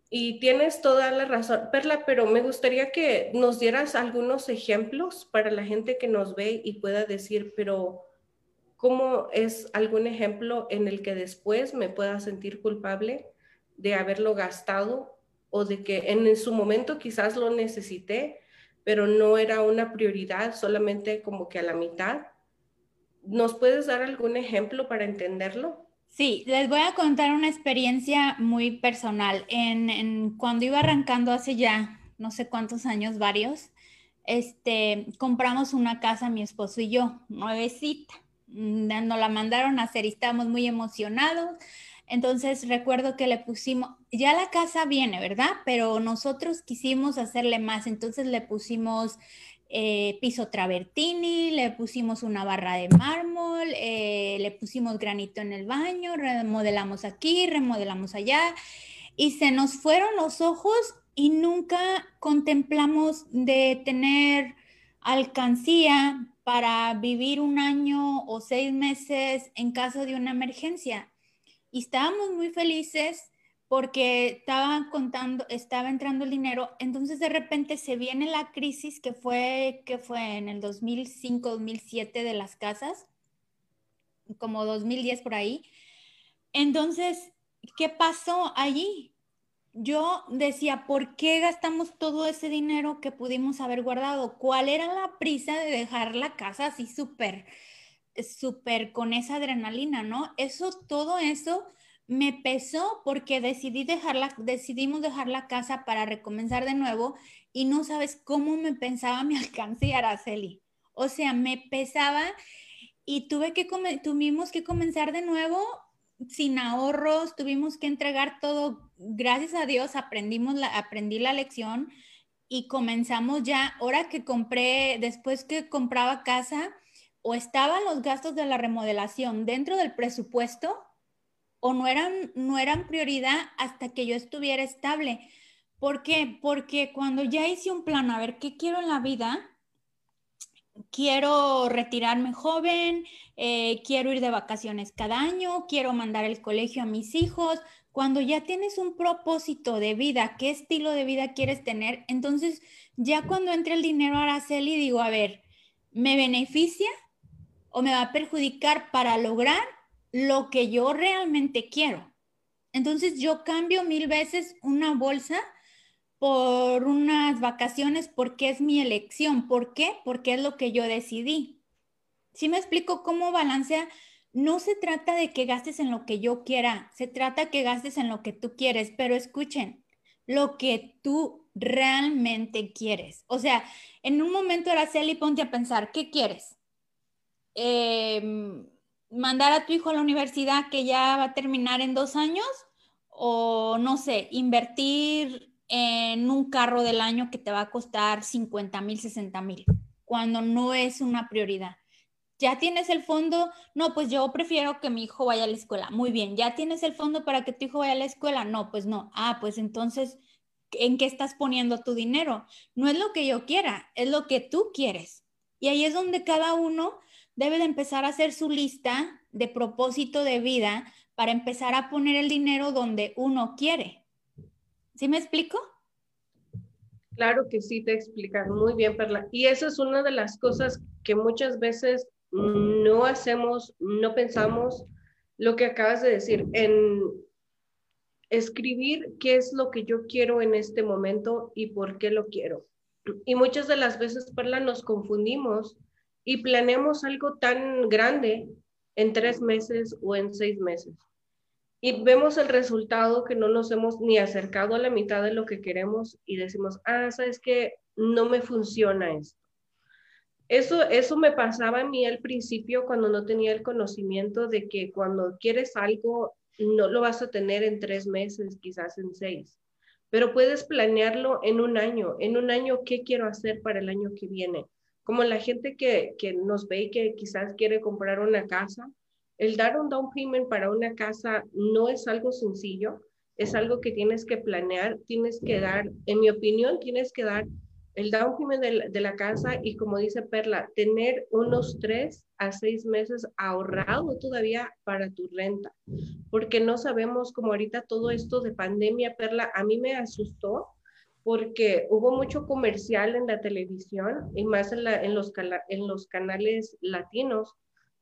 Y 0.09 0.39
tienes 0.39 0.81
toda 0.81 1.11
la 1.11 1.25
razón, 1.25 1.69
Perla, 1.71 2.03
pero 2.05 2.27
me 2.27 2.41
gustaría 2.41 2.91
que 2.91 3.31
nos 3.33 3.59
dieras 3.59 3.95
algunos 3.95 4.47
ejemplos 4.49 5.27
para 5.31 5.49
la 5.49 5.63
gente 5.63 5.97
que 5.97 6.07
nos 6.07 6.35
ve 6.35 6.61
y 6.63 6.79
pueda 6.79 7.05
decir, 7.05 7.53
pero 7.57 8.05
¿Cómo 8.83 9.29
es 9.31 9.69
algún 9.71 10.07
ejemplo 10.07 10.67
en 10.69 10.89
el 10.89 11.01
que 11.01 11.15
después 11.15 11.73
me 11.73 11.87
pueda 11.87 12.19
sentir 12.19 12.61
culpable 12.61 13.31
de 13.77 13.93
haberlo 13.93 14.35
gastado 14.35 15.21
o 15.49 15.63
de 15.63 15.85
que 15.85 16.11
en 16.11 16.35
su 16.35 16.51
momento 16.51 16.99
quizás 16.99 17.37
lo 17.37 17.49
necesité, 17.49 18.41
pero 18.83 19.07
no 19.07 19.37
era 19.37 19.61
una 19.61 19.93
prioridad, 19.93 20.53
solamente 20.53 21.21
como 21.21 21.47
que 21.47 21.59
a 21.59 21.63
la 21.63 21.75
mitad? 21.75 22.23
¿Nos 23.23 23.53
puedes 23.55 23.87
dar 23.87 24.01
algún 24.03 24.37
ejemplo 24.37 24.87
para 24.87 25.05
entenderlo? 25.05 25.87
Sí, 26.09 26.43
les 26.45 26.69
voy 26.69 26.81
a 26.81 26.93
contar 26.93 27.31
una 27.33 27.47
experiencia 27.47 28.35
muy 28.37 28.71
personal. 28.77 29.45
En, 29.49 30.37
cuando 30.37 30.65
iba 30.65 30.79
arrancando 30.79 31.31
hace 31.31 31.55
ya 31.55 31.99
no 32.17 32.29
sé 32.31 32.47
cuántos 32.47 32.85
años, 32.85 33.17
varios, 33.17 33.71
este, 34.25 35.07
compramos 35.17 35.73
una 35.73 35.99
casa 35.99 36.29
mi 36.29 36.43
esposo 36.43 36.81
y 36.81 36.89
yo, 36.89 37.19
nuevecita. 37.29 38.13
Mm, 38.47 39.07
nos 39.07 39.19
la 39.19 39.29
mandaron 39.29 39.79
a 39.79 39.83
hacer 39.83 40.05
y 40.05 40.09
estábamos 40.09 40.47
muy 40.47 40.67
emocionados. 40.67 41.57
Entonces 42.07 42.67
recuerdo 42.67 43.15
que 43.17 43.27
le 43.27 43.39
pusimos, 43.39 43.89
ya 44.11 44.33
la 44.33 44.49
casa 44.51 44.85
viene, 44.85 45.19
¿verdad? 45.19 45.51
Pero 45.65 45.99
nosotros 45.99 46.61
quisimos 46.61 47.17
hacerle 47.17 47.59
más, 47.59 47.87
entonces 47.87 48.27
le 48.27 48.41
pusimos 48.41 49.17
eh, 49.75 50.19
piso 50.21 50.49
travertini, 50.49 51.49
le 51.49 51.71
pusimos 51.71 52.21
una 52.21 52.45
barra 52.45 52.75
de 52.75 52.89
mármol, 52.89 53.69
eh, 53.75 54.37
le 54.39 54.51
pusimos 54.51 54.99
granito 54.99 55.41
en 55.41 55.51
el 55.51 55.65
baño, 55.65 56.15
remodelamos 56.15 57.03
aquí, 57.05 57.47
remodelamos 57.47 58.13
allá 58.13 58.53
y 59.15 59.31
se 59.31 59.49
nos 59.49 59.73
fueron 59.73 60.15
los 60.15 60.41
ojos 60.41 60.77
y 61.15 61.31
nunca 61.31 61.79
contemplamos 62.19 63.25
de 63.31 63.81
tener 63.83 64.53
alcancía 65.01 66.27
para 66.43 66.93
vivir 66.93 67.39
un 67.41 67.57
año 67.57 68.25
o 68.27 68.41
seis 68.41 68.71
meses 68.71 69.51
en 69.55 69.71
caso 69.71 70.05
de 70.05 70.13
una 70.13 70.31
emergencia. 70.31 71.11
Y 71.71 71.79
estábamos 71.79 72.31
muy 72.31 72.51
felices 72.51 73.31
porque 73.73 74.27
estaba 74.27 74.87
contando, 74.91 75.47
estaba 75.49 75.89
entrando 75.89 76.25
el 76.25 76.29
dinero. 76.29 76.69
Entonces 76.77 77.19
de 77.19 77.27
repente 77.27 77.77
se 77.77 77.95
viene 77.95 78.27
la 78.27 78.51
crisis 78.51 78.99
que 78.99 79.13
fue, 79.13 79.81
que 79.87 79.97
fue 79.97 80.37
en 80.37 80.47
el 80.47 80.61
2005, 80.61 81.49
2007 81.49 82.23
de 82.23 82.33
las 82.35 82.55
casas, 82.55 83.07
como 84.37 84.63
2010 84.63 85.21
por 85.21 85.33
ahí. 85.33 85.65
Entonces, 86.51 87.31
¿qué 87.75 87.89
pasó 87.89 88.53
allí? 88.55 89.15
yo 89.73 90.23
decía, 90.29 90.85
¿por 90.85 91.15
qué 91.15 91.39
gastamos 91.39 91.97
todo 91.97 92.27
ese 92.27 92.49
dinero 92.49 93.01
que 93.01 93.11
pudimos 93.11 93.59
haber 93.59 93.81
guardado? 93.81 94.37
¿Cuál 94.37 94.69
era 94.69 94.85
la 94.93 95.17
prisa 95.17 95.57
de 95.57 95.71
dejar 95.71 96.15
la 96.15 96.35
casa 96.35 96.67
así 96.67 96.85
súper, 96.85 97.47
súper 98.39 98.91
con 98.91 99.13
esa 99.13 99.37
adrenalina, 99.37 100.03
no? 100.03 100.31
Eso, 100.37 100.69
todo 100.87 101.17
eso 101.17 101.65
me 102.13 102.33
pesó 102.33 103.01
porque 103.03 103.41
decidí 103.41 103.83
dejarla, 103.83 104.33
decidimos 104.37 105.01
dejar 105.01 105.27
la 105.27 105.47
casa 105.47 105.85
para 105.85 106.05
recomenzar 106.05 106.65
de 106.65 106.73
nuevo 106.73 107.15
y 107.51 107.65
no 107.65 107.83
sabes 107.83 108.19
cómo 108.23 108.55
me 108.57 108.73
pensaba 108.73 109.23
mi 109.23 109.37
alcance 109.37 109.87
y 109.87 109.93
Araceli. 109.93 110.61
O 110.93 111.09
sea, 111.09 111.33
me 111.33 111.57
pesaba 111.69 112.23
y 113.05 113.27
tuve 113.27 113.53
que 113.53 113.67
tuvimos 114.03 114.51
que 114.51 114.63
comenzar 114.63 115.11
de 115.11 115.21
nuevo 115.21 115.59
sin 116.29 116.59
ahorros, 116.59 117.35
tuvimos 117.35 117.77
que 117.77 117.87
entregar 117.87 118.39
todo. 118.39 118.91
Gracias 118.97 119.53
a 119.53 119.65
Dios 119.65 119.95
aprendimos 119.95 120.55
la, 120.55 120.77
aprendí 120.77 121.19
la 121.19 121.33
lección 121.33 121.91
y 122.47 122.67
comenzamos 122.67 123.43
ya, 123.43 123.75
ahora 123.79 124.09
que 124.09 124.23
compré, 124.23 124.97
después 124.99 125.43
que 125.43 125.69
compraba 125.69 126.23
casa, 126.23 126.69
o 127.23 127.33
estaban 127.33 127.83
los 127.85 128.01
gastos 128.01 128.35
de 128.35 128.45
la 128.45 128.57
remodelación 128.57 129.45
dentro 129.45 129.75
del 129.77 129.95
presupuesto 129.95 130.77
o 131.65 131.73
no 131.73 131.87
eran, 131.87 132.33
no 132.35 132.59
eran 132.59 132.87
prioridad 132.87 133.37
hasta 133.57 133.93
que 133.93 134.05
yo 134.05 134.15
estuviera 134.15 134.61
estable. 134.61 135.29
¿Por 135.79 136.03
qué? 136.03 136.37
Porque 136.41 136.91
cuando 136.91 137.23
ya 137.23 137.47
hice 137.47 137.71
un 137.71 137.85
plan, 137.85 138.11
a 138.11 138.19
ver, 138.19 138.37
¿qué 138.37 138.57
quiero 138.57 138.81
en 138.81 138.89
la 138.89 138.99
vida? 138.99 139.49
Quiero 140.91 141.69
retirarme 141.69 142.33
joven, 142.33 143.05
eh, 143.37 143.81
quiero 143.85 144.11
ir 144.11 144.19
de 144.19 144.29
vacaciones 144.29 144.91
cada 144.91 145.21
año, 145.21 145.65
quiero 145.69 145.93
mandar 145.93 146.25
el 146.25 146.41
colegio 146.41 146.83
a 146.83 146.85
mis 146.85 147.15
hijos. 147.15 147.61
Cuando 147.93 148.19
ya 148.19 148.43
tienes 148.43 148.77
un 148.77 148.97
propósito 148.97 149.79
de 149.79 149.93
vida, 149.93 150.35
qué 150.37 150.49
estilo 150.49 150.91
de 150.91 151.05
vida 151.05 151.33
quieres 151.33 151.63
tener, 151.63 152.03
entonces 152.09 152.61
ya 152.97 153.21
cuando 153.25 153.53
entre 153.53 153.75
el 153.75 153.81
dinero 153.81 154.17
a 154.17 154.23
Araceli 154.23 154.75
digo, 154.75 154.99
a 154.99 155.09
ver, 155.09 155.43
¿me 155.91 156.17
beneficia 156.17 156.89
o 157.69 157.81
me 157.81 157.91
va 157.91 158.01
a 158.01 158.11
perjudicar 158.11 158.91
para 158.91 159.17
lograr 159.17 159.63
lo 160.13 160.49
que 160.49 160.69
yo 160.69 160.93
realmente 160.93 161.69
quiero. 161.69 162.13
Entonces 162.71 163.19
yo 163.19 163.43
cambio 163.43 163.83
mil 163.83 164.07
veces 164.07 164.55
una 164.61 164.93
bolsa 164.93 165.37
por 166.19 166.85
unas 166.85 167.41
vacaciones 167.41 168.07
porque 168.07 168.49
es 168.49 168.61
mi 168.61 168.79
elección. 168.79 169.47
¿Por 169.47 169.73
qué? 169.73 169.91
Porque 170.05 170.35
es 170.35 170.41
lo 170.41 170.55
que 170.55 170.71
yo 170.71 170.83
decidí. 170.83 171.61
Si 172.33 172.47
me 172.47 172.57
explico 172.57 173.03
cómo 173.03 173.31
balancea, 173.31 173.89
no 174.31 174.59
se 174.59 174.75
trata 174.75 175.15
de 175.15 175.33
que 175.33 175.45
gastes 175.45 175.79
en 175.79 175.91
lo 175.91 176.05
que 176.05 176.19
yo 176.19 176.43
quiera, 176.43 176.91
se 176.95 177.07
trata 177.07 177.49
que 177.49 177.61
gastes 177.63 177.97
en 177.97 178.07
lo 178.07 178.23
que 178.23 178.33
tú 178.33 178.55
quieres, 178.55 178.91
pero 178.97 179.15
escuchen, 179.15 179.83
lo 180.25 180.57
que 180.57 180.97
tú 181.03 181.49
realmente 181.53 182.71
quieres. 182.71 183.25
O 183.27 183.37
sea, 183.37 183.63
en 184.01 184.21
un 184.21 184.31
momento, 184.31 184.71
Araceli, 184.71 185.15
ponte 185.15 185.41
a 185.41 185.51
pensar, 185.51 185.91
¿qué 185.91 186.09
quieres? 186.09 186.55
Eh, 187.53 188.63
mandar 189.13 189.53
a 189.53 189.65
tu 189.65 189.73
hijo 189.73 189.89
a 189.89 189.93
la 189.93 190.01
universidad 190.01 190.69
que 190.69 190.85
ya 190.85 191.17
va 191.17 191.23
a 191.25 191.33
terminar 191.33 191.81
en 191.81 191.93
dos 191.93 192.15
años 192.15 192.45
o 193.09 193.77
no 193.79 193.97
sé, 193.97 194.27
invertir 194.31 195.53
en 195.67 196.29
un 196.29 196.49
carro 196.49 196.83
del 196.83 197.01
año 197.01 197.29
que 197.31 197.37
te 197.37 197.51
va 197.51 197.61
a 197.61 197.69
costar 197.69 198.23
50 198.23 198.81
mil, 198.81 198.99
60 198.99 199.41
mil, 199.41 199.65
cuando 200.03 200.41
no 200.41 200.73
es 200.73 201.01
una 201.01 201.29
prioridad. 201.29 201.77
Ya 202.39 202.59
tienes 202.59 202.89
el 202.89 203.03
fondo, 203.03 203.51
no, 203.73 203.93
pues 203.93 204.09
yo 204.09 204.31
prefiero 204.33 204.81
que 204.81 204.89
mi 204.89 205.03
hijo 205.03 205.25
vaya 205.25 205.45
a 205.45 205.47
la 205.47 205.55
escuela. 205.55 205.89
Muy 205.91 206.11
bien, 206.11 206.35
ya 206.35 206.55
tienes 206.55 206.83
el 206.83 206.93
fondo 206.93 207.23
para 207.23 207.45
que 207.45 207.53
tu 207.53 207.65
hijo 207.65 207.79
vaya 207.79 207.93
a 207.93 207.95
la 207.95 208.05
escuela. 208.05 208.43
No, 208.43 208.69
pues 208.69 208.85
no. 208.85 209.11
Ah, 209.13 209.37
pues 209.39 209.57
entonces, 209.57 210.17
¿en 210.71 210.97
qué 210.97 211.05
estás 211.05 211.35
poniendo 211.35 211.79
tu 211.79 211.93
dinero? 211.93 212.45
No 212.75 212.87
es 212.89 212.99
lo 212.99 213.13
que 213.13 213.25
yo 213.25 213.45
quiera, 213.45 213.91
es 213.95 214.09
lo 214.09 214.27
que 214.27 214.41
tú 214.41 214.71
quieres. 214.73 215.23
Y 215.59 215.69
ahí 215.69 215.85
es 215.85 215.93
donde 215.93 216.23
cada 216.25 216.53
uno 216.53 216.99
debe 217.35 217.57
de 217.57 217.65
empezar 217.65 218.05
a 218.05 218.09
hacer 218.09 218.31
su 218.31 218.49
lista 218.49 219.21
de 219.31 219.47
propósito 219.47 220.23
de 220.23 220.39
vida 220.39 220.85
para 221.15 221.31
empezar 221.31 221.75
a 221.75 221.89
poner 221.89 222.15
el 222.15 222.29
dinero 222.29 222.71
donde 222.71 223.13
uno 223.15 223.55
quiere. 223.57 224.05
¿Sí 224.95 225.07
me 225.07 225.17
explico? 225.17 225.59
Claro 227.15 227.47
que 227.49 227.61
sí, 227.61 227.83
te 227.83 227.93
explicas 227.93 228.47
muy 228.47 228.73
bien, 228.75 228.97
Perla. 228.97 229.27
Y 229.31 229.45
esa 229.45 229.67
es 229.67 229.79
una 229.79 230.01
de 230.01 230.11
las 230.11 230.39
cosas 230.39 230.81
que 231.03 231.15
muchas 231.15 231.59
veces 231.59 232.07
no 232.31 233.05
hacemos, 233.05 233.75
no 233.79 234.15
pensamos 234.15 234.85
lo 235.37 235.55
que 235.55 235.65
acabas 235.65 236.01
de 236.01 236.09
decir, 236.11 236.47
en 236.53 237.01
escribir 238.29 239.13
qué 239.19 239.35
es 239.35 239.53
lo 239.53 239.69
que 239.69 239.83
yo 239.83 240.07
quiero 240.07 240.41
en 240.41 240.55
este 240.55 240.81
momento 240.81 241.51
y 241.53 241.67
por 241.67 241.99
qué 241.99 242.09
lo 242.09 242.27
quiero. 242.27 242.65
Y 243.25 243.35
muchas 243.35 243.67
de 243.67 243.75
las 243.75 243.99
veces, 243.99 244.31
Perla, 244.35 244.59
nos 244.59 244.81
confundimos 244.81 245.77
y 246.25 246.43
planeamos 246.43 247.03
algo 247.03 247.37
tan 247.37 247.89
grande 247.89 248.47
en 248.95 249.13
tres 249.13 249.41
meses 249.41 249.97
o 250.01 250.15
en 250.15 250.33
seis 250.33 250.59
meses. 250.59 250.93
Y 251.81 252.03
vemos 252.03 252.37
el 252.37 252.47
resultado 252.47 253.25
que 253.25 253.35
no 253.35 253.49
nos 253.49 253.71
hemos 253.71 253.99
ni 253.99 254.17
acercado 254.17 254.75
a 254.75 254.79
la 254.79 254.89
mitad 254.89 255.21
de 255.21 255.33
lo 255.33 255.45
que 255.45 255.61
queremos 255.61 256.17
y 256.25 256.37
decimos, 256.37 256.79
ah, 256.85 257.11
sabes 257.11 257.39
que 257.39 257.73
no 257.95 258.29
me 258.29 258.41
funciona 258.41 259.17
esto. 259.17 259.37
Eso, 260.47 260.83
eso 260.83 261.17
me 261.17 261.31
pasaba 261.31 261.81
a 261.81 261.85
mí 261.85 262.05
al 262.05 262.19
principio 262.19 262.85
cuando 262.85 263.09
no 263.09 263.25
tenía 263.25 263.51
el 263.53 263.63
conocimiento 263.63 264.47
de 264.47 264.69
que 264.69 264.91
cuando 264.91 265.37
quieres 265.39 265.75
algo 265.75 266.35
no 266.59 266.87
lo 266.87 267.01
vas 267.01 267.21
a 267.21 267.31
tener 267.31 267.63
en 267.63 267.79
tres 267.79 268.05
meses, 268.07 268.57
quizás 268.61 268.97
en 268.97 269.13
seis, 269.15 269.57
pero 270.09 270.33
puedes 270.33 270.63
planearlo 270.65 271.39
en 271.43 271.59
un 271.59 271.77
año. 271.77 272.15
En 272.19 272.37
un 272.37 272.51
año, 272.51 272.81
¿qué 272.85 273.03
quiero 273.03 273.25
hacer 273.25 273.61
para 273.61 273.79
el 273.79 273.89
año 273.89 274.11
que 274.15 274.27
viene? 274.27 274.65
Como 275.03 275.23
la 275.23 275.39
gente 275.39 275.75
que, 275.75 276.15
que 276.17 276.33
nos 276.33 276.67
ve 276.67 276.83
y 276.83 276.91
que 276.91 277.15
quizás 277.15 277.53
quiere 277.55 277.81
comprar 277.81 278.19
una 278.19 278.47
casa, 278.47 278.89
el 279.37 279.57
dar 279.57 279.79
un 279.79 279.89
down 279.89 280.09
payment 280.13 280.47
para 280.47 280.71
una 280.71 280.93
casa 280.95 281.43
no 281.53 281.89
es 281.89 282.07
algo 282.07 282.31
sencillo, 282.31 283.01
es 283.37 283.55
algo 283.55 283.81
que 283.81 283.91
tienes 283.91 284.25
que 284.25 284.37
planear, 284.37 284.97
tienes 285.07 285.41
que 285.43 285.59
dar, 285.59 285.89
en 286.05 286.19
mi 286.19 286.29
opinión, 286.29 286.79
tienes 286.79 287.11
que 287.11 287.23
dar 287.23 287.45
el 287.95 288.09
down 288.11 288.35
payment 288.37 288.63
de 288.91 289.01
la, 289.01 289.15
casa 289.15 289.59
y 289.61 289.75
como 289.75 289.97
dice 289.97 290.23
Perla, 290.23 290.69
tener 290.75 291.27
unos 291.31 291.77
tres 291.79 292.23
a 292.37 292.51
seis 292.51 292.85
meses 292.85 293.27
ahorrado 293.37 294.17
todavía 294.19 294.71
para 294.83 295.11
tu 295.11 295.29
renta, 295.31 295.71
porque 296.31 296.59
no 296.59 296.77
sabemos 296.77 297.31
como 297.31 297.49
ahorita 297.49 297.83
todo 297.87 298.09
esto 298.09 298.41
de 298.41 298.53
pandemia, 298.53 299.15
Perla, 299.15 299.51
a 299.53 299.63
mí 299.63 299.77
me 299.77 299.95
asustó 299.95 300.69
porque 301.23 301.87
hubo 301.89 302.11
mucho 302.11 302.45
comercial 302.45 303.15
en 303.15 303.27
la 303.27 303.39
televisión 303.39 304.31
y 304.35 304.43
más 304.45 304.73
en, 304.73 304.83
los, 304.83 305.31
en 305.69 305.87
los 305.87 306.07
canales 306.07 306.77
latinos, 306.81 307.55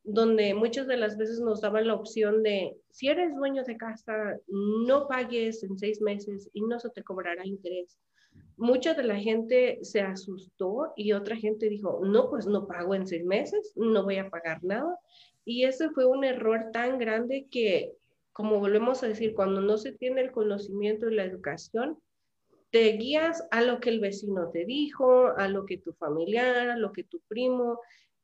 donde 0.03 0.55
muchas 0.55 0.87
de 0.87 0.97
las 0.97 1.17
veces 1.17 1.39
nos 1.39 1.61
daban 1.61 1.87
la 1.87 1.93
opción 1.93 2.41
de, 2.41 2.75
si 2.89 3.07
eres 3.07 3.35
dueño 3.35 3.63
de 3.63 3.77
casa, 3.77 4.37
no 4.47 5.07
pagues 5.07 5.63
en 5.63 5.77
seis 5.77 6.01
meses 6.01 6.49
y 6.53 6.61
no 6.61 6.79
se 6.79 6.89
te 6.89 7.03
cobrará 7.03 7.45
interés. 7.45 7.99
Mucha 8.57 8.95
de 8.95 9.03
la 9.03 9.17
gente 9.17 9.79
se 9.83 10.01
asustó 10.01 10.93
y 10.95 11.11
otra 11.11 11.35
gente 11.35 11.69
dijo, 11.69 11.99
no, 12.03 12.29
pues 12.29 12.47
no 12.47 12.67
pago 12.67 12.95
en 12.95 13.05
seis 13.05 13.23
meses, 13.23 13.73
no 13.75 14.03
voy 14.03 14.17
a 14.17 14.29
pagar 14.29 14.63
nada. 14.63 14.97
Y 15.45 15.65
ese 15.65 15.89
fue 15.91 16.05
un 16.05 16.23
error 16.23 16.69
tan 16.71 16.97
grande 16.97 17.47
que, 17.51 17.93
como 18.33 18.59
volvemos 18.59 19.03
a 19.03 19.07
decir, 19.07 19.33
cuando 19.35 19.61
no 19.61 19.77
se 19.77 19.91
tiene 19.91 20.21
el 20.21 20.31
conocimiento 20.31 21.09
y 21.09 21.15
la 21.15 21.25
educación, 21.25 21.99
te 22.71 22.93
guías 22.93 23.45
a 23.51 23.61
lo 23.61 23.81
que 23.81 23.89
el 23.89 23.99
vecino 23.99 24.49
te 24.49 24.65
dijo, 24.65 25.27
a 25.37 25.49
lo 25.49 25.65
que 25.65 25.77
tu 25.77 25.93
familiar, 25.93 26.69
a 26.69 26.77
lo 26.77 26.93
que 26.93 27.03
tu 27.03 27.19
primo. 27.27 27.81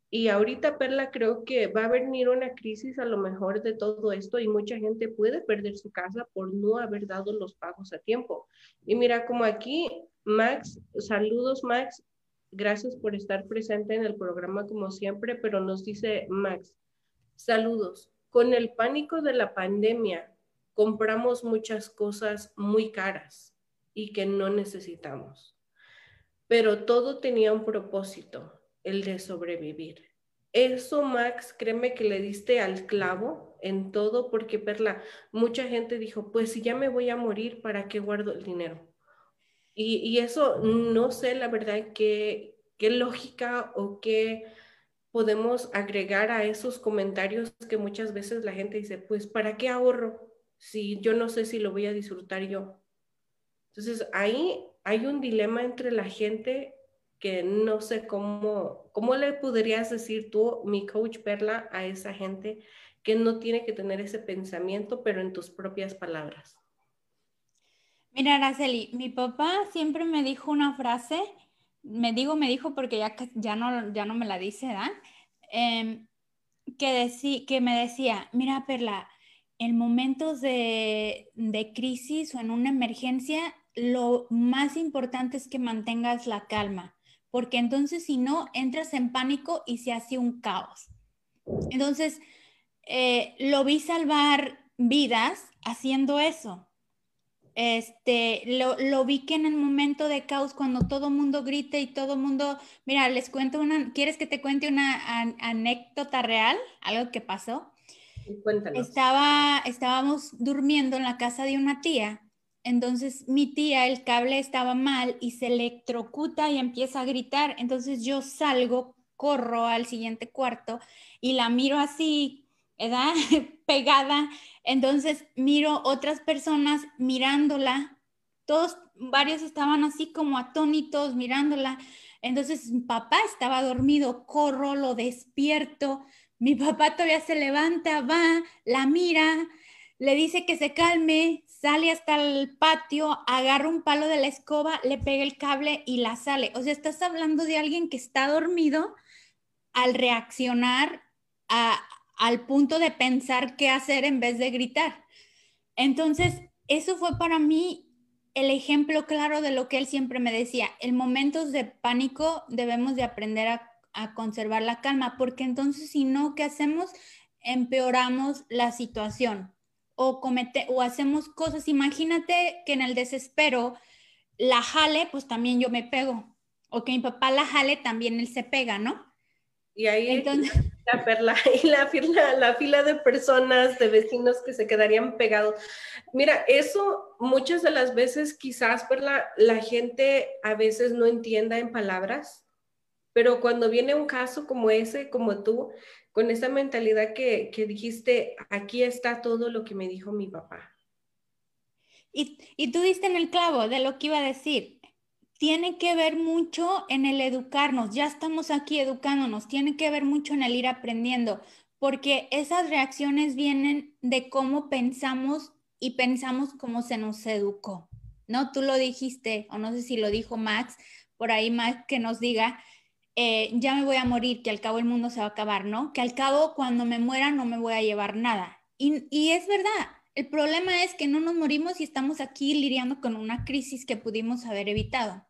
Y 0.10 0.30
ahorita, 0.30 0.78
Perla, 0.78 1.12
creo 1.12 1.44
que 1.44 1.68
va 1.68 1.86
a 1.86 1.90
venir 1.90 2.30
una 2.30 2.56
crisis 2.56 2.98
a 2.98 3.04
lo 3.04 3.18
mejor 3.18 3.62
de 3.62 3.74
todo 3.74 4.14
esto 4.14 4.40
y 4.40 4.48
mucha 4.48 4.78
gente 4.78 5.10
puede 5.10 5.42
perder 5.42 5.78
su 5.78 5.92
casa 5.92 6.30
por 6.34 6.54
no 6.54 6.78
haber 6.78 7.08
dado 7.08 7.34
los 7.34 7.56
pagos 7.56 7.92
a 7.92 8.00
tiempo. 8.00 8.48
Y 8.86 8.96
mira, 8.96 9.26
como 9.26 9.44
aquí, 9.44 9.90
Max, 10.24 10.80
saludos, 10.98 11.62
Max. 11.66 12.02
Gracias 12.52 12.96
por 12.96 13.16
estar 13.16 13.46
presente 13.48 13.96
en 13.96 14.06
el 14.06 14.16
programa 14.16 14.66
como 14.66 14.90
siempre, 14.92 15.36
pero 15.36 15.60
nos 15.60 15.84
dice 15.84 16.26
Max, 16.30 16.74
saludos. 17.36 18.14
Con 18.30 18.54
el 18.54 18.72
pánico 18.76 19.22
de 19.22 19.34
la 19.34 19.54
pandemia, 19.54 20.34
compramos 20.74 21.44
muchas 21.44 21.90
cosas 21.90 22.54
muy 22.56 22.94
caras 22.94 23.57
y 23.98 24.14
que 24.14 24.28
no 24.28 24.50
necesitamos. 24.50 25.58
Pero 26.46 26.86
todo 26.86 27.20
tenía 27.20 27.52
un 27.52 27.66
propósito, 27.66 28.62
el 28.84 29.04
de 29.04 29.18
sobrevivir. 29.18 30.06
Eso, 30.54 31.02
Max, 31.02 31.56
créeme 31.58 31.96
que 31.96 32.04
le 32.04 32.22
diste 32.22 32.60
al 32.60 32.86
clavo 32.86 33.58
en 33.60 33.92
todo, 33.92 34.30
porque 34.30 34.60
Perla, 34.60 35.02
mucha 35.32 35.64
gente 35.64 35.98
dijo, 35.98 36.32
pues 36.32 36.52
si 36.52 36.62
ya 36.62 36.76
me 36.76 36.90
voy 36.90 37.10
a 37.10 37.16
morir, 37.16 37.60
¿para 37.64 37.88
qué 37.88 37.98
guardo 37.98 38.34
el 38.34 38.44
dinero? 38.44 38.88
Y, 39.74 40.20
eso 40.20 40.60
no 40.60 41.12
sé, 41.12 41.34
la 41.34 41.48
verdad, 41.48 41.92
qué, 41.96 42.56
qué 42.78 42.92
lógica 42.92 43.72
o 43.76 44.00
qué 44.00 44.46
podemos 45.12 45.72
agregar 45.74 46.30
a 46.30 46.44
esos 46.44 46.78
comentarios 46.78 47.52
que 47.68 47.78
muchas 47.78 48.14
veces 48.14 48.44
la 48.44 48.54
gente 48.54 48.78
dice, 48.78 49.00
pues 49.00 49.26
¿para 49.26 49.58
qué 49.58 49.70
ahorro 49.70 50.32
si 50.58 51.00
yo 51.02 51.14
no 51.14 51.30
sé 51.30 51.46
si 51.46 51.58
lo 51.58 51.72
voy 51.72 51.88
a 51.88 51.94
disfrutar 51.94 52.44
yo? 52.44 52.80
Entonces, 53.78 54.08
ahí 54.12 54.66
hay 54.84 55.06
un 55.06 55.22
dilema 55.22 55.64
entre 55.64 55.92
la 55.92 56.06
gente 56.06 56.74
que 57.20 57.44
no 57.44 57.80
sé 57.80 58.08
cómo, 58.08 58.90
¿cómo 58.92 59.16
le 59.16 59.34
podrías 59.34 59.90
decir 59.90 60.32
tú, 60.32 60.62
mi 60.66 60.86
coach 60.86 61.20
Perla, 61.20 61.70
a 61.72 61.86
esa 61.86 62.14
gente 62.14 62.60
que 63.04 63.16
no 63.16 63.40
tiene 63.40 63.66
que 63.66 63.74
tener 63.74 64.02
ese 64.02 64.20
pensamiento, 64.20 65.04
pero 65.04 65.22
en 65.22 65.34
tus 65.34 65.50
propias 65.50 65.96
palabras? 65.96 66.58
Mira, 68.12 68.36
Araceli, 68.36 68.90
mi 68.94 69.10
papá 69.10 69.54
siempre 69.72 70.04
me 70.04 70.24
dijo 70.24 70.52
una 70.52 70.76
frase 70.76 71.22
me 71.88 72.14
digo, 72.14 72.36
me 72.36 72.50
dijo 72.50 72.76
porque 72.76 72.98
ya, 72.98 73.16
ya, 73.36 73.56
no, 73.56 73.94
ya 73.94 74.06
no 74.06 74.14
me 74.14 74.26
la 74.26 74.38
dice, 74.38 74.68
¿verdad? 74.68 74.92
Em, 75.52 76.08
que, 76.78 77.46
que 77.48 77.62
me 77.62 77.80
decía, 77.80 78.30
mira, 78.34 78.66
Perla, 78.68 79.08
en 79.58 79.78
momentos 79.78 80.42
de, 80.42 81.32
de 81.36 81.74
crisis 81.74 82.36
o 82.36 82.40
en 82.40 82.52
una 82.52 82.70
emergencia, 82.70 83.56
lo 83.78 84.28
más 84.30 84.76
importante 84.76 85.38
es 85.38 85.48
que 85.48 85.60
mantengas 85.60 86.28
la 86.28 86.48
calma, 86.48 86.96
porque 87.32 87.58
entonces 87.58 88.06
si 88.06 88.18
no, 88.18 88.48
entras 88.54 88.94
en 88.94 89.12
pánico 89.12 89.64
y 89.66 89.78
se 89.78 89.94
hace 89.94 90.18
un 90.18 90.42
caos. 90.42 90.90
Entonces, 91.70 92.20
eh, 92.88 93.36
lo 93.40 93.64
vi 93.64 93.80
salvar 93.80 94.60
vidas 94.78 95.44
haciendo 95.64 96.20
eso. 96.20 96.68
Este, 97.56 98.44
lo, 98.46 98.78
lo, 98.78 99.04
vi 99.06 99.26
que 99.26 99.34
en 99.34 99.48
el 99.48 99.56
momento 99.56 100.08
de 100.08 100.28
caos, 100.28 100.54
cuando 100.54 100.88
todo 100.88 101.10
mundo 101.10 101.44
grita 101.44 101.80
y 101.80 101.88
todo 101.88 102.16
mundo, 102.16 102.60
mira, 102.86 103.10
les 103.10 103.32
cuento 103.32 103.60
una, 103.60 103.94
¿quieres 103.94 104.18
que 104.18 104.28
te 104.28 104.42
cuente 104.42 104.68
una 104.68 105.02
anécdota 105.40 106.22
real? 106.22 106.56
Algo 106.82 107.12
que 107.12 107.20
pasó. 107.20 107.72
Cuéntanos. 108.44 108.88
Estaba, 108.88 109.64
estábamos 109.66 110.38
durmiendo 110.38 110.98
en 110.98 111.04
la 111.04 111.18
casa 111.18 111.46
de 111.46 111.58
una 111.58 111.82
tía, 111.82 112.22
entonces 112.68 113.28
mi 113.28 113.54
tía, 113.54 113.88
el 113.88 114.04
cable 114.04 114.40
estaba 114.40 114.76
mal 114.76 115.18
y 115.20 115.32
se 115.32 115.48
electrocuta 115.48 116.50
y 116.50 116.58
empieza 116.58 117.02
a 117.02 117.06
gritar, 117.06 117.56
entonces 117.58 118.04
yo 118.04 118.22
salgo, 118.22 118.96
corro 119.16 119.66
al 119.66 119.86
siguiente 119.86 120.30
cuarto 120.30 120.80
y 121.22 121.34
la 121.34 121.50
miro 121.50 121.80
así 121.80 122.48
¿verdad? 122.78 123.14
Pegada. 123.66 124.30
Entonces 124.64 125.26
miro 125.36 125.82
otras 125.84 126.20
personas 126.22 126.82
mirándola. 126.98 127.98
Todos, 128.46 128.78
varios 128.96 129.42
estaban 129.42 129.84
así 129.84 130.12
como 130.12 130.38
atónitos 130.38 131.16
mirándola. 131.16 131.78
Entonces 132.22 132.70
mi 132.72 132.82
papá 132.82 133.18
estaba 133.26 133.62
dormido, 133.62 134.26
corro, 134.26 134.76
lo 134.76 134.96
despierto. 134.96 136.06
Mi 136.40 136.56
papá 136.56 136.92
todavía 136.92 137.20
se 137.22 137.36
levanta, 137.36 138.02
va, 138.02 138.44
la 138.64 138.86
mira, 138.86 139.48
le 139.98 140.14
dice 140.16 140.46
que 140.46 140.56
se 140.56 140.74
calme, 140.74 141.44
sale 141.62 141.92
hasta 141.92 142.22
el 142.22 142.56
patio, 142.58 143.20
agarra 143.28 143.70
un 143.70 143.82
palo 143.82 144.08
de 144.08 144.18
la 144.18 144.28
escoba, 144.28 144.80
le 144.84 144.98
pega 144.98 145.24
el 145.24 145.38
cable 145.38 145.84
y 145.86 145.98
la 145.98 146.16
sale. 146.16 146.52
O 146.56 146.62
sea, 146.62 146.72
estás 146.72 147.02
hablando 147.02 147.46
de 147.46 147.58
alguien 147.58 147.90
que 147.90 147.98
está 147.98 148.28
dormido 148.28 148.96
al 149.74 149.94
reaccionar 149.94 151.04
a, 151.50 151.80
al 152.18 152.46
punto 152.46 152.80
de 152.80 152.92
pensar 152.92 153.56
qué 153.56 153.70
hacer 153.70 154.06
en 154.06 154.20
vez 154.20 154.38
de 154.38 154.52
gritar. 154.52 155.04
Entonces, 155.76 156.42
eso 156.68 156.98
fue 156.98 157.18
para 157.18 157.40
mí 157.40 157.88
el 158.34 158.52
ejemplo 158.52 159.08
claro 159.08 159.42
de 159.42 159.52
lo 159.52 159.68
que 159.68 159.80
él 159.80 159.88
siempre 159.88 160.20
me 160.20 160.32
decía. 160.32 160.70
En 160.80 160.96
momentos 160.96 161.52
de 161.52 161.66
pánico 161.66 162.44
debemos 162.50 162.96
de 162.96 163.04
aprender 163.04 163.48
a, 163.48 163.74
conservar 164.14 164.62
la 164.62 164.80
calma, 164.80 165.16
porque 165.18 165.44
entonces 165.44 165.90
si 165.90 166.04
no, 166.06 166.36
¿qué 166.36 166.44
hacemos? 166.44 166.92
Empeoramos 167.42 168.44
la 168.48 168.72
situación 168.72 169.57
o, 169.98 170.22
comete, 170.22 170.66
o 170.70 170.82
hacemos 170.82 171.28
cosas. 171.28 171.68
Imagínate 171.68 172.62
que 172.66 172.74
en 172.74 172.82
el 172.82 172.94
desespero 172.94 173.76
la 174.38 174.62
jale, 174.62 175.10
pues 175.12 175.28
también 175.28 175.60
yo 175.60 175.70
me 175.70 175.84
pego. 175.84 176.38
O 176.70 176.84
que 176.84 176.92
mi 176.92 177.00
papá 177.00 177.32
la 177.32 177.46
jale, 177.46 177.78
también 177.78 178.20
él 178.20 178.28
se 178.28 178.44
pega, 178.44 178.78
¿no? 178.78 179.06
Y 179.74 179.88
ahí 179.88 180.10
Entonces, 180.10 180.54
la 180.94 181.04
perla 181.04 181.36
y 181.64 181.68
la 181.68 181.88
fila, 181.88 182.34
la 182.36 182.54
fila 182.56 182.84
de 182.84 182.96
personas, 182.96 183.80
de 183.80 183.88
vecinos 183.88 184.38
que 184.46 184.54
se 184.54 184.68
quedarían 184.68 185.18
pegados. 185.18 185.56
Mira, 186.14 186.46
eso 186.48 187.16
muchas 187.20 187.64
de 187.64 187.72
las 187.72 187.96
veces 187.96 188.38
quizás 188.38 188.84
perla, 188.84 189.28
la 189.36 189.58
gente 189.58 190.30
a 190.44 190.54
veces 190.54 190.94
no 190.94 191.08
entienda 191.08 191.58
en 191.58 191.72
palabras, 191.72 192.46
pero 193.14 193.42
cuando 193.42 193.72
viene 193.72 193.96
un 193.96 194.06
caso 194.06 194.46
como 194.46 194.70
ese, 194.70 195.10
como 195.10 195.44
tú, 195.44 195.72
con 196.18 196.32
esa 196.32 196.50
mentalidad 196.50 197.14
que, 197.14 197.52
que 197.54 197.68
dijiste, 197.68 198.36
aquí 198.50 198.82
está 198.82 199.22
todo 199.22 199.52
lo 199.52 199.64
que 199.64 199.76
me 199.76 199.88
dijo 199.88 200.12
mi 200.12 200.26
papá. 200.26 200.76
Y, 202.12 202.40
y 202.56 202.72
tú 202.72 202.82
diste 202.82 203.06
en 203.06 203.16
el 203.16 203.30
clavo 203.30 203.68
de 203.68 203.78
lo 203.82 204.00
que 204.00 204.08
iba 204.08 204.18
a 204.18 204.24
decir 204.24 204.82
tiene 205.38 205.78
que 205.78 205.94
ver 205.94 206.16
mucho 206.16 206.86
en 206.90 207.06
el 207.06 207.22
educarnos, 207.22 207.94
ya 207.94 208.08
estamos 208.08 208.50
aquí 208.50 208.80
educándonos, 208.80 209.48
tiene 209.48 209.78
que 209.78 209.92
ver 209.92 210.06
mucho 210.06 210.34
en 210.34 210.42
el 210.42 210.56
ir 210.56 210.66
aprendiendo, 210.66 211.40
porque 211.78 212.28
esas 212.32 212.68
reacciones 212.72 213.36
vienen 213.36 213.96
de 214.02 214.28
cómo 214.28 214.70
pensamos 214.70 215.54
y 215.80 215.92
pensamos 215.92 216.56
cómo 216.56 216.82
se 216.82 216.98
nos 216.98 217.24
educó, 217.28 217.92
¿no? 218.26 218.52
Tú 218.52 218.64
lo 218.64 218.74
dijiste, 218.74 219.46
o 219.52 219.60
no 219.60 219.72
sé 219.72 219.84
si 219.84 219.98
lo 219.98 220.10
dijo 220.10 220.36
Max, 220.36 220.78
por 221.16 221.32
ahí 221.32 221.52
Max 221.52 221.86
que 221.88 222.00
nos 222.00 222.20
diga, 222.20 222.60
eh, 223.20 223.50
ya 223.54 223.74
me 223.74 223.84
voy 223.84 223.96
a 223.96 224.06
morir, 224.06 224.44
que 224.44 224.52
al 224.52 224.62
cabo 224.62 224.78
el 224.78 224.86
mundo 224.86 225.10
se 225.10 225.20
va 225.20 225.26
a 225.26 225.30
acabar, 225.30 225.66
¿no? 225.66 225.92
Que 225.92 226.02
al 226.02 226.14
cabo 226.14 226.54
cuando 226.54 226.86
me 226.86 227.00
muera 227.00 227.32
no 227.32 227.46
me 227.46 227.58
voy 227.58 227.74
a 227.74 227.82
llevar 227.82 228.16
nada. 228.16 228.60
Y, 228.78 229.08
y 229.10 229.32
es 229.32 229.48
verdad, 229.48 229.88
el 230.14 230.28
problema 230.28 230.84
es 230.84 230.94
que 230.94 231.08
no 231.08 231.20
nos 231.20 231.34
morimos 231.34 231.82
y 231.82 231.84
estamos 231.84 232.22
aquí 232.22 232.54
lidiando 232.54 233.02
con 233.02 233.16
una 233.16 233.44
crisis 233.44 233.88
que 233.88 233.98
pudimos 233.98 234.46
haber 234.46 234.70
evitado. 234.70 235.26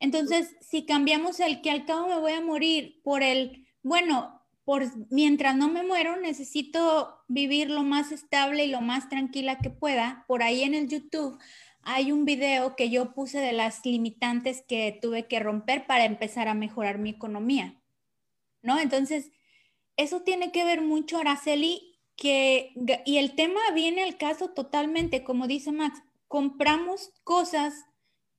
Entonces, 0.00 0.56
si 0.60 0.84
cambiamos 0.84 1.38
el 1.38 1.62
que 1.62 1.70
al 1.70 1.86
cabo 1.86 2.08
me 2.08 2.18
voy 2.18 2.32
a 2.32 2.40
morir 2.40 3.00
por 3.04 3.22
el, 3.22 3.68
bueno, 3.84 4.42
por 4.64 4.82
mientras 5.10 5.54
no 5.54 5.68
me 5.68 5.84
muero, 5.84 6.16
necesito 6.16 7.20
vivir 7.28 7.70
lo 7.70 7.84
más 7.84 8.10
estable 8.10 8.64
y 8.64 8.70
lo 8.70 8.80
más 8.80 9.08
tranquila 9.08 9.58
que 9.58 9.70
pueda. 9.70 10.24
Por 10.26 10.42
ahí 10.42 10.64
en 10.64 10.74
el 10.74 10.88
YouTube 10.88 11.38
hay 11.88 12.10
un 12.10 12.24
video 12.24 12.74
que 12.74 12.90
yo 12.90 13.14
puse 13.14 13.38
de 13.38 13.52
las 13.52 13.86
limitantes 13.86 14.64
que 14.66 14.98
tuve 15.00 15.28
que 15.28 15.38
romper 15.38 15.86
para 15.86 16.04
empezar 16.04 16.48
a 16.48 16.54
mejorar 16.54 16.98
mi 16.98 17.10
economía. 17.10 17.80
¿No? 18.60 18.80
Entonces, 18.80 19.30
eso 19.96 20.22
tiene 20.22 20.50
que 20.50 20.64
ver 20.64 20.82
mucho, 20.82 21.18
Araceli, 21.18 22.00
que, 22.16 22.72
y 23.04 23.18
el 23.18 23.36
tema 23.36 23.60
viene 23.72 24.02
al 24.02 24.16
caso 24.16 24.50
totalmente, 24.50 25.22
como 25.22 25.46
dice 25.46 25.70
Max, 25.70 26.02
compramos 26.26 27.12
cosas 27.22 27.84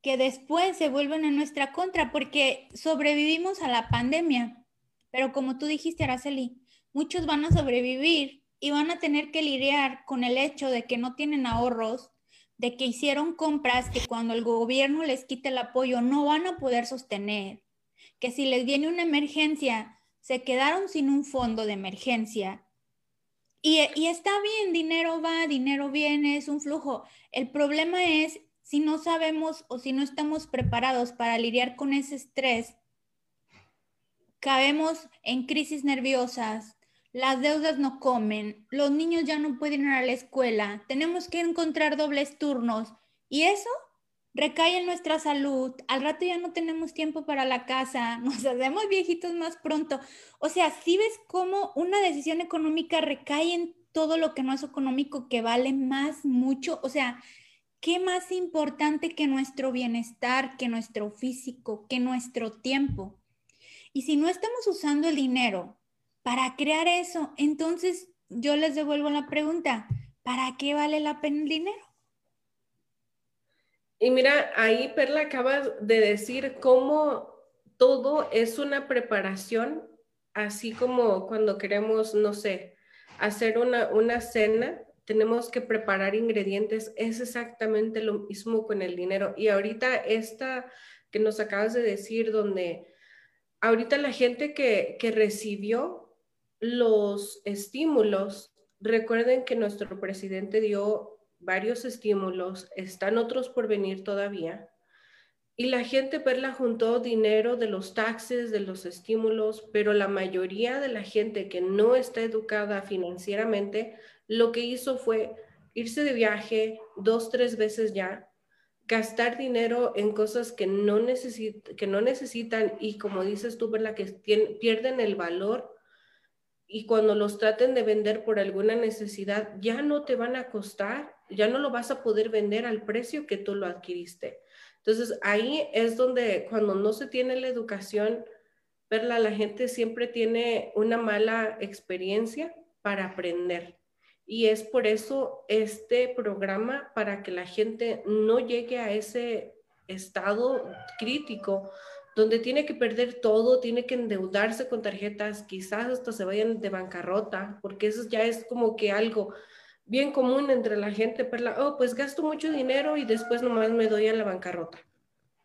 que 0.02 0.18
después 0.18 0.76
se 0.76 0.90
vuelven 0.90 1.24
en 1.24 1.38
nuestra 1.38 1.72
contra 1.72 2.12
porque 2.12 2.68
sobrevivimos 2.74 3.62
a 3.62 3.70
la 3.70 3.88
pandemia. 3.88 4.66
Pero 5.10 5.32
como 5.32 5.58
tú 5.58 5.68
dijiste, 5.68 6.04
Araceli, 6.04 6.62
muchos 6.92 7.26
van 7.26 7.46
a 7.46 7.52
sobrevivir 7.52 8.44
y 8.60 8.72
van 8.72 8.92
a 8.92 9.00
tener 9.00 9.32
que 9.32 9.42
lidiar 9.42 10.04
con 10.04 10.26
el 10.26 10.38
hecho 10.38 10.70
de 10.70 10.84
que 10.84 10.98
no 10.98 11.16
tienen 11.16 11.46
ahorros, 11.46 12.12
de 12.58 12.76
que 12.76 12.86
hicieron 12.86 13.34
compras 13.34 13.90
que 13.90 14.06
cuando 14.08 14.34
el 14.34 14.44
gobierno 14.44 15.04
les 15.04 15.26
quite 15.26 15.50
el 15.50 15.58
apoyo 15.58 16.02
no 16.02 16.26
van 16.26 16.48
a 16.48 16.58
poder 16.58 16.86
sostener, 16.86 17.62
que 18.20 18.32
si 18.32 18.46
les 18.46 18.66
viene 18.66 18.88
una 18.88 19.04
emergencia, 19.04 20.00
se 20.22 20.44
quedaron 20.44 20.90
sin 20.90 21.10
un 21.10 21.24
fondo 21.24 21.66
de 21.66 21.74
emergencia. 21.74 22.66
Y, 23.62 23.80
y 23.96 24.08
está 24.08 24.32
bien, 24.42 24.74
dinero 24.74 25.22
va, 25.22 25.48
dinero 25.48 25.92
viene, 25.92 26.38
es 26.38 26.48
un 26.48 26.62
flujo. 26.62 27.04
El 27.32 27.50
problema 27.50 28.04
es 28.04 28.40
si 28.62 28.80
no 28.80 28.98
sabemos 28.98 29.66
o 29.70 29.80
si 29.80 29.94
no 29.94 30.04
estamos 30.04 30.48
preparados 30.48 31.12
para 31.12 31.38
lidiar 31.38 31.76
con 31.76 31.94
ese 31.94 32.16
estrés, 32.16 32.76
caemos 34.40 35.08
en 35.24 35.46
crisis 35.46 35.84
nerviosas, 35.84 36.77
las 37.18 37.42
deudas 37.42 37.80
no 37.80 38.00
comen, 38.00 38.68
los 38.70 38.92
niños 38.92 39.24
ya 39.24 39.40
no 39.40 39.58
pueden 39.58 39.82
ir 39.82 39.88
a 39.88 40.06
la 40.06 40.12
escuela, 40.12 40.84
tenemos 40.88 41.28
que 41.28 41.40
encontrar 41.40 41.98
dobles 41.98 42.38
turnos 42.38 42.94
y 43.28 43.42
eso 43.42 43.70
recae 44.36 44.78
en 44.78 44.86
nuestra 44.86 45.18
salud, 45.18 45.74
al 45.88 46.04
rato 46.04 46.28
ya 46.28 46.38
no 46.38 46.54
tenemos 46.54 46.94
tiempo 46.94 47.26
para 47.26 47.44
la 47.44 47.66
casa, 47.66 48.20
nos 48.24 48.46
hacemos 48.46 48.88
viejitos 48.88 49.34
más 49.34 49.58
pronto. 49.58 50.00
O 50.38 50.48
sea, 50.48 50.70
si 50.70 50.98
ves 50.98 51.20
cómo 51.26 51.72
una 51.76 52.00
decisión 52.02 52.40
económica 52.40 53.02
recae 53.02 53.52
en 53.56 53.76
todo 53.94 54.20
lo 54.20 54.36
que 54.36 54.44
no 54.44 54.54
es 54.54 54.62
económico, 54.62 55.28
que 55.28 55.42
vale 55.42 55.74
más 55.74 56.24
mucho, 56.24 56.80
o 56.84 56.90
sea, 56.90 57.20
¿qué 57.80 58.00
más 58.00 58.32
importante 58.32 59.16
que 59.16 59.26
nuestro 59.26 59.72
bienestar, 59.72 60.56
que 60.56 60.68
nuestro 60.68 61.10
físico, 61.10 61.88
que 61.90 62.00
nuestro 62.00 62.52
tiempo? 62.52 63.20
Y 63.92 64.04
si 64.04 64.18
no 64.18 64.30
estamos 64.30 64.68
usando 64.68 65.10
el 65.10 65.16
dinero 65.16 65.77
para 66.28 66.58
crear 66.58 66.90
eso, 66.90 67.34
entonces 67.38 68.10
yo 68.28 68.58
les 68.58 68.76
devuelvo 68.76 69.10
la 69.10 69.28
pregunta, 69.28 69.88
¿para 70.24 70.58
qué 70.60 70.74
vale 70.74 71.00
la 71.00 71.22
pena 71.22 71.42
el 71.44 71.48
dinero? 71.48 71.78
Y 73.98 74.12
mira, 74.12 74.52
ahí 74.58 74.92
Perla 74.94 75.22
acaba 75.22 75.62
de 75.62 76.02
decir 76.02 76.58
cómo 76.60 77.34
todo 77.78 78.30
es 78.34 78.60
una 78.60 78.90
preparación, 78.90 79.88
así 80.34 80.74
como 80.74 81.28
cuando 81.28 81.58
queremos, 81.58 82.14
no 82.14 82.34
sé, 82.34 82.76
hacer 83.20 83.58
una, 83.58 83.88
una 83.88 84.20
cena, 84.20 84.82
tenemos 85.06 85.50
que 85.50 85.62
preparar 85.62 86.14
ingredientes, 86.14 86.92
es 86.98 87.22
exactamente 87.22 88.02
lo 88.02 88.28
mismo 88.28 88.68
con 88.68 88.82
el 88.82 88.98
dinero. 88.98 89.34
Y 89.38 89.48
ahorita 89.48 89.96
esta 89.96 90.70
que 91.10 91.20
nos 91.20 91.40
acabas 91.40 91.74
de 91.74 91.84
decir, 91.84 92.34
donde 92.34 92.94
ahorita 93.62 93.98
la 93.98 94.12
gente 94.12 94.54
que, 94.54 94.98
que 95.00 95.12
recibió 95.12 96.07
los 96.60 97.42
estímulos, 97.46 98.54
recuerden 98.80 99.46
que 99.46 99.56
nuestro 99.56 100.00
presidente 100.00 100.62
dio 100.62 101.20
varios 101.40 101.86
estímulos, 101.86 102.70
están 102.76 103.18
otros 103.18 103.50
por 103.50 103.68
venir 103.68 104.04
todavía. 104.04 104.70
Y 105.56 105.68
la 105.68 105.84
gente, 105.84 106.20
Perla, 106.20 106.54
juntó 106.54 107.00
dinero 107.00 107.58
de 107.58 107.68
los 107.68 107.96
taxes, 107.96 108.52
de 108.52 108.60
los 108.60 108.86
estímulos, 108.86 109.68
pero 109.74 109.94
la 109.94 110.08
mayoría 110.08 110.80
de 110.80 110.88
la 110.88 111.02
gente 111.02 111.50
que 111.50 111.62
no 111.62 111.96
está 111.96 112.22
educada 112.22 112.84
financieramente, 112.84 113.96
lo 114.28 114.52
que 114.52 114.60
hizo 114.60 115.00
fue 115.00 115.36
irse 115.74 116.04
de 116.04 116.14
viaje 116.14 116.80
dos, 116.96 117.32
tres 117.32 117.58
veces 117.58 117.94
ya, 117.94 118.30
gastar 118.86 119.38
dinero 119.38 119.94
en 119.96 120.14
cosas 120.14 120.52
que 120.52 120.68
no, 120.68 121.00
que 121.76 121.88
no 121.88 122.02
necesitan 122.02 122.74
y 122.80 122.98
como 122.98 123.24
dices 123.24 123.58
tú, 123.58 123.72
Perla, 123.72 123.96
que 123.96 124.06
pierden 124.62 125.00
el 125.00 125.16
valor 125.16 125.76
y 126.68 126.86
cuando 126.86 127.16
los 127.16 127.38
traten 127.38 127.74
de 127.74 127.84
vender 127.84 128.26
por 128.26 128.40
alguna 128.40 128.76
necesidad, 128.76 129.54
ya 129.60 129.82
no 129.82 130.04
te 130.04 130.16
van 130.16 130.36
a 130.36 130.50
costar, 130.50 131.16
ya 131.30 131.48
no 131.48 131.60
lo 131.60 131.72
vas 131.72 131.92
a 131.92 132.04
poder 132.04 132.30
vender 132.30 132.66
al 132.66 132.84
precio 132.84 133.26
que 133.26 133.38
tú 133.38 133.56
lo 133.56 133.66
adquiriste. 133.66 134.42
Entonces 134.78 135.18
ahí 135.22 135.68
es 135.74 135.96
donde 135.96 136.46
cuando 136.50 136.76
no 136.76 136.92
se 136.92 137.08
tiene 137.08 137.40
la 137.40 137.48
educación, 137.48 138.26
verla, 138.90 139.20
la 139.20 139.32
gente 139.32 139.70
siempre 139.70 140.08
tiene 140.08 140.72
una 140.76 140.98
mala 140.98 141.58
experiencia 141.62 142.54
para 142.82 143.06
aprender. 143.06 143.78
Y 144.26 144.48
es 144.48 144.64
por 144.64 144.88
eso 144.88 145.46
este 145.48 146.10
programa, 146.10 146.92
para 146.94 147.24
que 147.24 147.32
la 147.32 147.46
gente 147.46 148.04
no 148.06 148.40
llegue 148.40 148.80
a 148.80 148.92
ese 148.92 149.56
estado 149.88 150.70
crítico 151.00 151.72
donde 152.18 152.40
tiene 152.40 152.66
que 152.66 152.74
perder 152.74 153.22
todo, 153.22 153.60
tiene 153.60 153.86
que 153.86 153.94
endeudarse 153.94 154.68
con 154.68 154.82
tarjetas, 154.82 155.44
quizás 155.44 155.86
hasta 155.86 156.12
se 156.12 156.26
vayan 156.26 156.60
de 156.60 156.72
bancarrota, 156.72 157.60
porque 157.62 157.86
eso 157.86 158.10
ya 158.10 158.24
es 158.24 158.44
como 158.50 158.76
que 158.76 158.92
algo 158.92 159.36
bien 159.86 160.12
común 160.12 160.50
entre 160.50 160.78
la 160.78 160.90
gente, 160.90 161.30
oh, 161.60 161.78
pues 161.78 161.94
gasto 161.94 162.24
mucho 162.24 162.52
dinero 162.52 162.98
y 162.98 163.06
después 163.06 163.44
nomás 163.44 163.70
me 163.70 163.86
doy 163.86 164.08
a 164.08 164.14
la 164.14 164.24
bancarrota. 164.24 164.80